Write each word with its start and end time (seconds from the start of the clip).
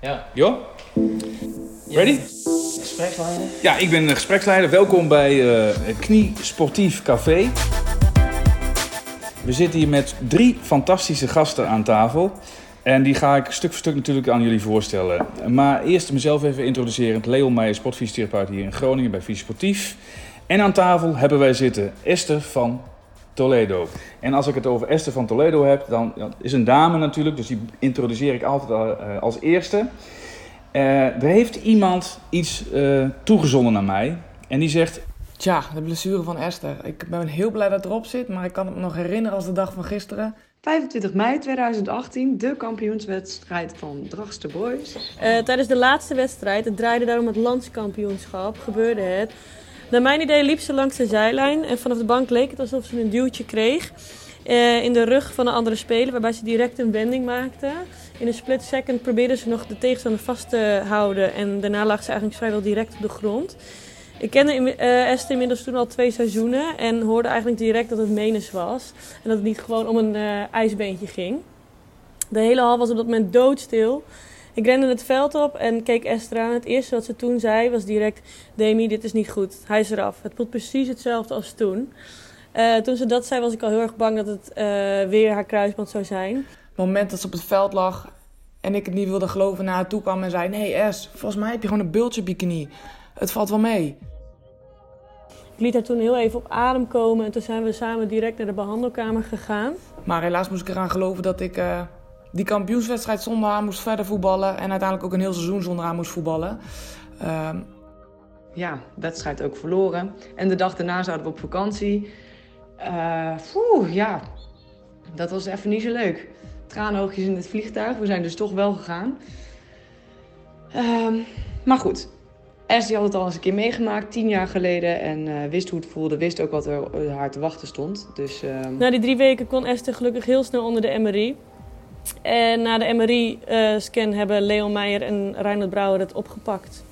Ja. 0.00 0.26
Jo? 0.34 0.58
Ready? 1.90 2.18
Gespreksleider. 2.80 3.46
Ja, 3.62 3.76
ik 3.76 3.90
ben 3.90 4.06
de 4.06 4.14
gespreksleider. 4.14 4.70
Welkom 4.70 5.08
bij 5.08 5.58
eh 5.68 5.74
Knie 5.98 6.32
Sportief 6.40 7.02
Café. 7.02 7.50
We 9.44 9.52
zitten 9.52 9.78
hier 9.78 9.88
met 9.88 10.14
drie 10.28 10.58
fantastische 10.62 11.28
gasten 11.28 11.68
aan 11.68 11.82
tafel. 11.82 12.32
En 12.82 13.02
die 13.02 13.14
ga 13.14 13.36
ik 13.36 13.50
stuk 13.50 13.70
voor 13.70 13.78
stuk 13.78 13.94
natuurlijk 13.94 14.28
aan 14.28 14.42
jullie 14.42 14.62
voorstellen. 14.62 15.26
Maar 15.46 15.84
eerst 15.84 16.12
mezelf 16.12 16.44
even 16.44 16.64
introducerend. 16.64 17.26
Leon 17.26 17.54
Meijer, 17.54 17.74
sportfysiotherapeut 17.74 18.48
hier 18.48 18.64
in 18.64 18.72
Groningen 18.72 19.10
bij 19.10 19.22
Fysiosportief. 19.22 19.96
En 20.46 20.60
aan 20.60 20.72
tafel 20.72 21.16
hebben 21.16 21.38
wij 21.38 21.52
zitten 21.52 21.92
Esther 22.02 22.40
van 22.40 22.80
Toledo. 23.38 23.88
En 24.20 24.34
als 24.34 24.46
ik 24.46 24.54
het 24.54 24.66
over 24.66 24.88
Esther 24.88 25.12
van 25.12 25.26
Toledo 25.26 25.64
heb, 25.64 25.86
dan 25.88 26.12
is 26.42 26.52
een 26.52 26.64
dame 26.64 26.98
natuurlijk. 26.98 27.36
Dus 27.36 27.46
die 27.46 27.60
introduceer 27.78 28.34
ik 28.34 28.42
altijd 28.42 28.98
eh, 28.98 29.22
als 29.22 29.40
eerste. 29.40 29.86
Eh, 30.70 31.04
er 31.04 31.28
heeft 31.28 31.56
iemand 31.56 32.20
iets 32.30 32.70
eh, 32.72 33.06
toegezonden 33.22 33.72
naar 33.72 33.84
mij. 33.84 34.16
En 34.48 34.58
die 34.58 34.68
zegt, 34.68 35.00
Tja, 35.36 35.62
de 35.74 35.82
blessure 35.82 36.22
van 36.22 36.38
Esther. 36.38 36.76
Ik 36.84 37.08
ben 37.08 37.26
heel 37.26 37.50
blij 37.50 37.68
dat 37.68 37.76
het 37.76 37.86
erop 37.86 38.06
zit, 38.06 38.28
maar 38.28 38.44
ik 38.44 38.52
kan 38.52 38.66
het 38.66 38.74
me 38.74 38.80
nog 38.80 38.94
herinneren 38.94 39.36
als 39.36 39.46
de 39.46 39.52
dag 39.52 39.72
van 39.72 39.84
gisteren. 39.84 40.34
25 40.60 41.14
mei 41.14 41.38
2018, 41.38 42.38
de 42.38 42.56
kampioenswedstrijd 42.56 43.72
van 43.76 44.06
Dragster 44.08 44.50
Boys. 44.50 45.16
Eh, 45.20 45.38
tijdens 45.38 45.68
de 45.68 45.76
laatste 45.76 46.14
wedstrijd, 46.14 46.64
het 46.64 46.76
draaide 46.76 47.04
daarom 47.04 47.26
het 47.26 47.36
landskampioenschap, 47.36 48.58
gebeurde 48.58 49.00
het. 49.00 49.32
Naar 49.90 50.02
mijn 50.02 50.20
idee 50.20 50.44
liep 50.44 50.58
ze 50.58 50.72
langs 50.72 50.96
de 50.96 51.06
zijlijn 51.06 51.64
en 51.64 51.78
vanaf 51.78 51.98
de 51.98 52.04
bank 52.04 52.30
leek 52.30 52.50
het 52.50 52.60
alsof 52.60 52.84
ze 52.84 53.00
een 53.00 53.10
duwtje 53.10 53.44
kreeg. 53.44 53.92
eh, 54.42 54.84
in 54.84 54.92
de 54.92 55.02
rug 55.02 55.34
van 55.34 55.46
een 55.46 55.54
andere 55.54 55.76
speler, 55.76 56.12
waarbij 56.12 56.32
ze 56.32 56.44
direct 56.44 56.78
een 56.78 56.92
wending 56.92 57.24
maakte. 57.24 57.70
In 58.18 58.26
een 58.26 58.34
split 58.34 58.62
second 58.62 59.02
probeerde 59.02 59.36
ze 59.36 59.48
nog 59.48 59.66
de 59.66 59.78
tegenstander 59.78 60.20
vast 60.20 60.48
te 60.48 60.82
houden 60.88 61.34
en 61.34 61.60
daarna 61.60 61.84
lag 61.86 62.02
ze 62.02 62.08
eigenlijk 62.08 62.38
vrijwel 62.38 62.62
direct 62.62 62.94
op 62.94 63.02
de 63.02 63.08
grond. 63.08 63.56
Ik 64.18 64.30
kende 64.30 64.74
eh, 64.74 65.10
Esther 65.10 65.30
inmiddels 65.30 65.62
toen 65.62 65.74
al 65.74 65.86
twee 65.86 66.10
seizoenen 66.10 66.76
en 66.76 67.00
hoorde 67.02 67.28
eigenlijk 67.28 67.58
direct 67.58 67.88
dat 67.88 67.98
het 67.98 68.10
menens 68.10 68.50
was. 68.50 68.92
En 69.14 69.28
dat 69.28 69.32
het 69.32 69.42
niet 69.42 69.60
gewoon 69.60 69.88
om 69.88 69.96
een 69.96 70.14
eh, 70.14 70.52
ijsbeentje 70.52 71.06
ging. 71.06 71.38
De 72.28 72.40
hele 72.40 72.60
hal 72.60 72.78
was 72.78 72.90
op 72.90 72.96
dat 72.96 73.04
moment 73.04 73.32
doodstil. 73.32 74.04
Ik 74.58 74.66
rende 74.66 74.86
het 74.86 75.02
veld 75.02 75.34
op 75.34 75.54
en 75.54 75.82
keek 75.82 76.04
Esther 76.04 76.40
aan. 76.40 76.52
Het 76.52 76.64
eerste 76.64 76.94
wat 76.94 77.04
ze 77.04 77.16
toen 77.16 77.40
zei 77.40 77.70
was 77.70 77.84
direct... 77.84 78.20
Demi, 78.54 78.88
dit 78.88 79.04
is 79.04 79.12
niet 79.12 79.30
goed. 79.30 79.56
Hij 79.66 79.80
is 79.80 79.90
eraf. 79.90 80.22
Het 80.22 80.32
voelt 80.36 80.50
precies 80.50 80.88
hetzelfde 80.88 81.34
als 81.34 81.52
toen. 81.52 81.92
Eh, 82.52 82.76
toen 82.76 82.96
ze 82.96 83.06
dat 83.06 83.26
zei 83.26 83.40
was 83.40 83.52
ik 83.52 83.62
al 83.62 83.68
heel 83.68 83.80
erg 83.80 83.96
bang 83.96 84.16
dat 84.16 84.26
het 84.26 84.52
eh, 84.52 84.64
weer 85.08 85.32
haar 85.32 85.44
kruisband 85.44 85.88
zou 85.88 86.04
zijn. 86.04 86.34
Het 86.36 86.76
moment 86.76 87.10
dat 87.10 87.20
ze 87.20 87.26
op 87.26 87.32
het 87.32 87.44
veld 87.44 87.72
lag 87.72 88.12
en 88.60 88.74
ik 88.74 88.86
het 88.86 88.94
niet 88.94 89.08
wilde 89.08 89.28
geloven, 89.28 89.64
naar 89.64 89.74
haar 89.74 89.88
toe 89.88 90.02
kwam 90.02 90.22
en 90.22 90.30
zei: 90.30 90.48
Nee, 90.48 90.74
Es, 90.74 91.08
volgens 91.12 91.40
mij 91.40 91.50
heb 91.50 91.62
je 91.62 91.68
gewoon 91.68 91.84
een 91.84 91.90
bultje 91.90 92.20
op 92.20 92.28
je 92.28 92.34
knie. 92.34 92.68
Het 93.14 93.30
valt 93.30 93.48
wel 93.48 93.58
mee. 93.58 93.96
Ik 95.28 95.64
liet 95.64 95.74
haar 95.74 95.82
toen 95.82 96.00
heel 96.00 96.18
even 96.18 96.38
op 96.38 96.46
adem 96.48 96.88
komen. 96.88 97.24
En 97.24 97.30
toen 97.30 97.42
zijn 97.42 97.62
we 97.62 97.72
samen 97.72 98.08
direct 98.08 98.38
naar 98.38 98.46
de 98.46 98.52
behandelkamer 98.52 99.22
gegaan. 99.22 99.72
Maar 100.04 100.22
helaas 100.22 100.48
moest 100.48 100.62
ik 100.62 100.68
eraan 100.68 100.90
geloven 100.90 101.22
dat 101.22 101.40
ik 101.40 101.56
eh, 101.56 101.80
die 102.32 102.44
kampioenswedstrijd 102.44 103.22
zonder 103.22 103.48
haar 103.48 103.62
moest 103.62 103.80
verder 103.80 104.04
voetballen. 104.04 104.56
En 104.56 104.70
uiteindelijk 104.70 105.04
ook 105.04 105.12
een 105.12 105.20
heel 105.20 105.32
seizoen 105.32 105.62
zonder 105.62 105.84
haar 105.84 105.94
moest 105.94 106.10
voetballen. 106.10 106.58
Ehm, 107.20 107.58
Ja, 108.54 108.80
wedstrijd 108.94 109.42
ook 109.42 109.56
verloren. 109.56 110.14
En 110.34 110.48
de 110.48 110.54
dag 110.54 110.76
daarna 110.76 111.02
zouden 111.02 111.26
we 111.26 111.32
op 111.32 111.38
vakantie. 111.38 112.10
Eh 112.76 113.34
Oeh, 113.54 113.94
ja, 113.94 114.20
dat 115.14 115.30
was 115.30 115.46
even 115.46 115.70
niet 115.70 115.82
zo 115.82 115.92
leuk. 115.92 116.28
Traanoogjes 116.66 117.24
in 117.24 117.36
het 117.36 117.48
vliegtuig. 117.48 117.98
We 117.98 118.06
zijn 118.06 118.22
dus 118.22 118.34
toch 118.36 118.52
wel 118.52 118.72
gegaan. 118.72 119.18
Ehm, 120.72 121.14
maar 121.64 121.78
goed, 121.78 122.08
Esther 122.66 122.96
had 122.96 123.04
het 123.04 123.14
al 123.14 123.24
eens 123.24 123.34
een 123.34 123.40
keer 123.40 123.54
meegemaakt, 123.54 124.12
tien 124.12 124.28
jaar 124.28 124.46
geleden. 124.48 125.00
En 125.00 125.28
eh, 125.28 125.50
wist 125.50 125.68
hoe 125.68 125.80
het 125.80 125.88
voelde, 125.88 126.16
wist 126.16 126.40
ook 126.40 126.50
wat 126.50 126.66
er 126.66 126.82
eh, 126.94 127.16
haar 127.16 127.30
te 127.30 127.38
wachten 127.40 127.66
stond. 127.66 128.08
Dus 128.14 128.42
ehm, 128.42 128.76
Na 128.76 128.90
die 128.90 129.00
drie 129.00 129.16
weken 129.16 129.46
kon 129.46 129.66
Esther 129.66 129.94
gelukkig 129.94 130.24
heel 130.24 130.42
snel 130.42 130.64
onder 130.64 130.82
de 130.82 130.98
MRI. 130.98 131.36
En 132.22 132.62
na 132.62 132.78
de 132.78 132.92
MRI-scan 132.94 134.12
hebben 134.12 134.42
Leon 134.42 134.72
Meijer 134.72 135.02
en 135.02 135.34
Reinhard 135.38 135.70
Brouwer 135.70 136.00
het 136.00 136.12
opgepakt. 136.12 136.84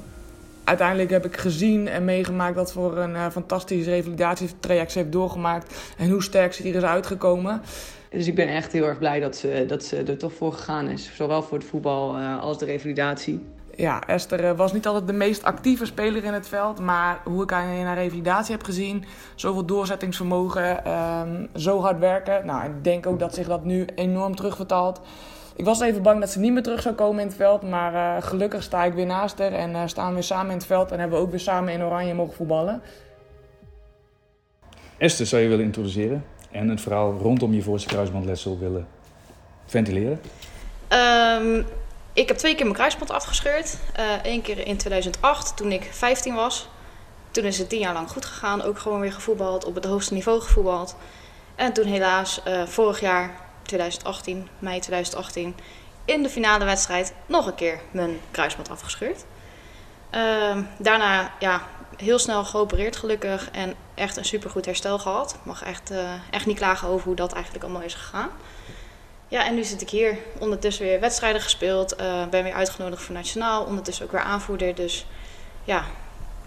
uiteindelijk 0.64 1.10
heb 1.10 1.24
ik 1.24 1.36
gezien 1.36 1.88
en 1.88 2.04
meegemaakt 2.04 2.56
wat 2.56 2.72
voor 2.72 2.96
een 2.96 3.14
eh, 3.14 3.30
fantastisch 3.30 3.86
revalidatietraject 3.86 4.92
ze 4.92 4.98
heeft 4.98 5.12
doorgemaakt. 5.12 5.74
En 5.98 6.10
hoe 6.10 6.22
sterk 6.22 6.52
ze 6.52 6.62
hier 6.62 6.74
is 6.74 6.82
uitgekomen. 6.82 7.62
Dus 8.10 8.26
ik 8.26 8.34
ben 8.34 8.48
echt 8.48 8.72
heel 8.72 8.84
erg 8.84 8.98
blij 8.98 9.20
dat 9.20 9.36
ze, 9.36 9.64
dat 9.68 9.84
ze 9.84 9.96
er 9.96 10.18
toch 10.18 10.32
voor 10.32 10.52
gegaan 10.52 10.88
is. 10.88 11.10
Zowel 11.14 11.42
voor 11.42 11.58
het 11.58 11.66
voetbal 11.66 12.16
eh, 12.16 12.40
als 12.40 12.58
de 12.58 12.64
revalidatie. 12.64 13.40
Ja, 13.76 14.06
Esther 14.06 14.44
eh, 14.44 14.56
was 14.56 14.72
niet 14.72 14.86
altijd 14.86 15.06
de 15.06 15.12
meest 15.12 15.44
actieve 15.44 15.84
speler 15.84 16.24
in 16.24 16.32
het 16.32 16.48
veld. 16.48 16.80
Maar 16.80 17.20
hoe 17.24 17.42
ik 17.42 17.50
haar 17.50 17.74
in 17.74 17.84
haar 17.84 17.96
revalidatie 17.96 18.54
heb 18.54 18.64
gezien, 18.64 19.04
zoveel 19.34 19.64
doorzettingsvermogen, 19.64 20.84
ehm, 20.84 21.46
zo 21.54 21.80
hard 21.80 21.98
werken. 21.98 22.46
Nou, 22.46 22.64
ik 22.64 22.84
denk 22.84 23.06
ook 23.06 23.18
dat 23.18 23.34
zich 23.34 23.46
dat 23.46 23.64
nu 23.64 23.86
enorm 23.94 24.34
terugvertaalt. 24.36 25.00
Ik 25.56 25.64
was 25.64 25.80
even 25.80 26.02
bang 26.02 26.20
dat 26.20 26.30
ze 26.30 26.38
niet 26.38 26.52
meer 26.52 26.62
terug 26.62 26.82
zou 26.82 26.94
komen 26.94 27.20
in 27.20 27.26
het 27.26 27.36
veld. 27.36 27.62
Maar 27.62 27.94
eh, 27.94 28.22
gelukkig 28.22 28.62
sta 28.62 28.84
ik 28.84 28.92
weer 28.92 29.06
naast 29.06 29.38
haar 29.38 29.52
en 29.52 29.74
eh, 29.74 29.82
staan 29.86 30.08
we 30.08 30.14
weer 30.14 30.22
samen 30.22 30.50
in 30.50 30.56
het 30.56 30.66
veld. 30.66 30.90
En 30.90 30.98
hebben 30.98 31.18
we 31.18 31.24
ook 31.24 31.30
weer 31.30 31.40
samen 31.40 31.72
in 31.72 31.82
oranje 31.82 32.14
mogen 32.14 32.34
voetballen. 32.34 32.82
Esther 34.98 35.26
zou 35.26 35.42
je 35.42 35.48
willen 35.48 35.64
introduceren. 35.64 36.24
En 36.50 36.68
het 36.68 36.80
verhaal 36.80 37.18
rondom 37.18 37.52
je 37.52 37.62
voorste 37.62 37.88
kruisbandletsel 37.88 38.58
willen 38.58 38.86
ventileren. 39.64 40.20
Ehm, 40.88 41.62
ik 42.16 42.28
heb 42.28 42.36
twee 42.36 42.54
keer 42.54 42.64
mijn 42.64 42.76
kruisband 42.76 43.10
afgescheurd. 43.10 43.76
Eén 44.22 44.42
keer 44.42 44.66
in 44.66 44.76
2008, 44.76 45.56
toen 45.56 45.72
ik 45.72 45.88
15 45.92 46.34
was. 46.34 46.68
Toen 47.30 47.44
is 47.44 47.58
het 47.58 47.68
tien 47.68 47.78
jaar 47.78 47.92
lang 47.92 48.10
goed 48.10 48.24
gegaan. 48.24 48.62
Ook 48.62 48.78
gewoon 48.78 49.00
weer 49.00 49.12
gevoetbald, 49.12 49.64
op 49.64 49.74
het 49.74 49.84
hoogste 49.84 50.14
niveau 50.14 50.40
gevoetbald. 50.40 50.96
En 51.54 51.72
toen 51.72 51.84
helaas 51.84 52.42
eh, 52.42 52.66
vorig 52.66 53.00
jaar, 53.00 53.40
2018, 53.62 54.48
mei 54.58 54.80
2018... 54.80 55.56
in 56.04 56.22
de 56.22 56.28
finale 56.28 56.64
wedstrijd 56.64 57.14
nog 57.26 57.46
een 57.46 57.54
keer 57.54 57.80
mijn 57.90 58.20
kruisband 58.30 58.70
afgescheurd. 58.70 59.24
Ehm, 60.10 60.62
daarna 60.78 61.32
ja, 61.38 61.62
heel 61.96 62.18
snel 62.18 62.44
geopereerd 62.44 62.96
gelukkig 62.96 63.50
en 63.50 63.74
echt 63.94 64.16
een 64.16 64.24
supergoed 64.24 64.64
herstel 64.64 64.98
gehad. 64.98 65.36
Mag 65.42 65.62
echt, 65.62 65.90
eh, 65.90 66.12
echt 66.30 66.46
niet 66.46 66.58
klagen 66.58 66.88
over 66.88 67.06
hoe 67.06 67.16
dat 67.16 67.32
eigenlijk 67.32 67.64
allemaal 67.64 67.82
is 67.82 67.94
gegaan. 67.94 68.30
Ja, 69.28 69.46
en 69.46 69.54
nu 69.54 69.64
zit 69.64 69.80
ik 69.82 69.90
hier. 69.90 70.16
Ondertussen 70.38 70.84
weer 70.84 71.00
wedstrijden 71.00 71.40
gespeeld. 71.40 71.94
eh, 71.96 72.26
ben 72.30 72.42
weer 72.42 72.52
uitgenodigd 72.52 73.02
voor 73.02 73.14
nationaal. 73.14 73.64
Ondertussen 73.64 74.04
ook 74.04 74.12
weer 74.12 74.20
aanvoerder. 74.20 74.74
Dus 74.74 75.06
ja, 75.64 75.82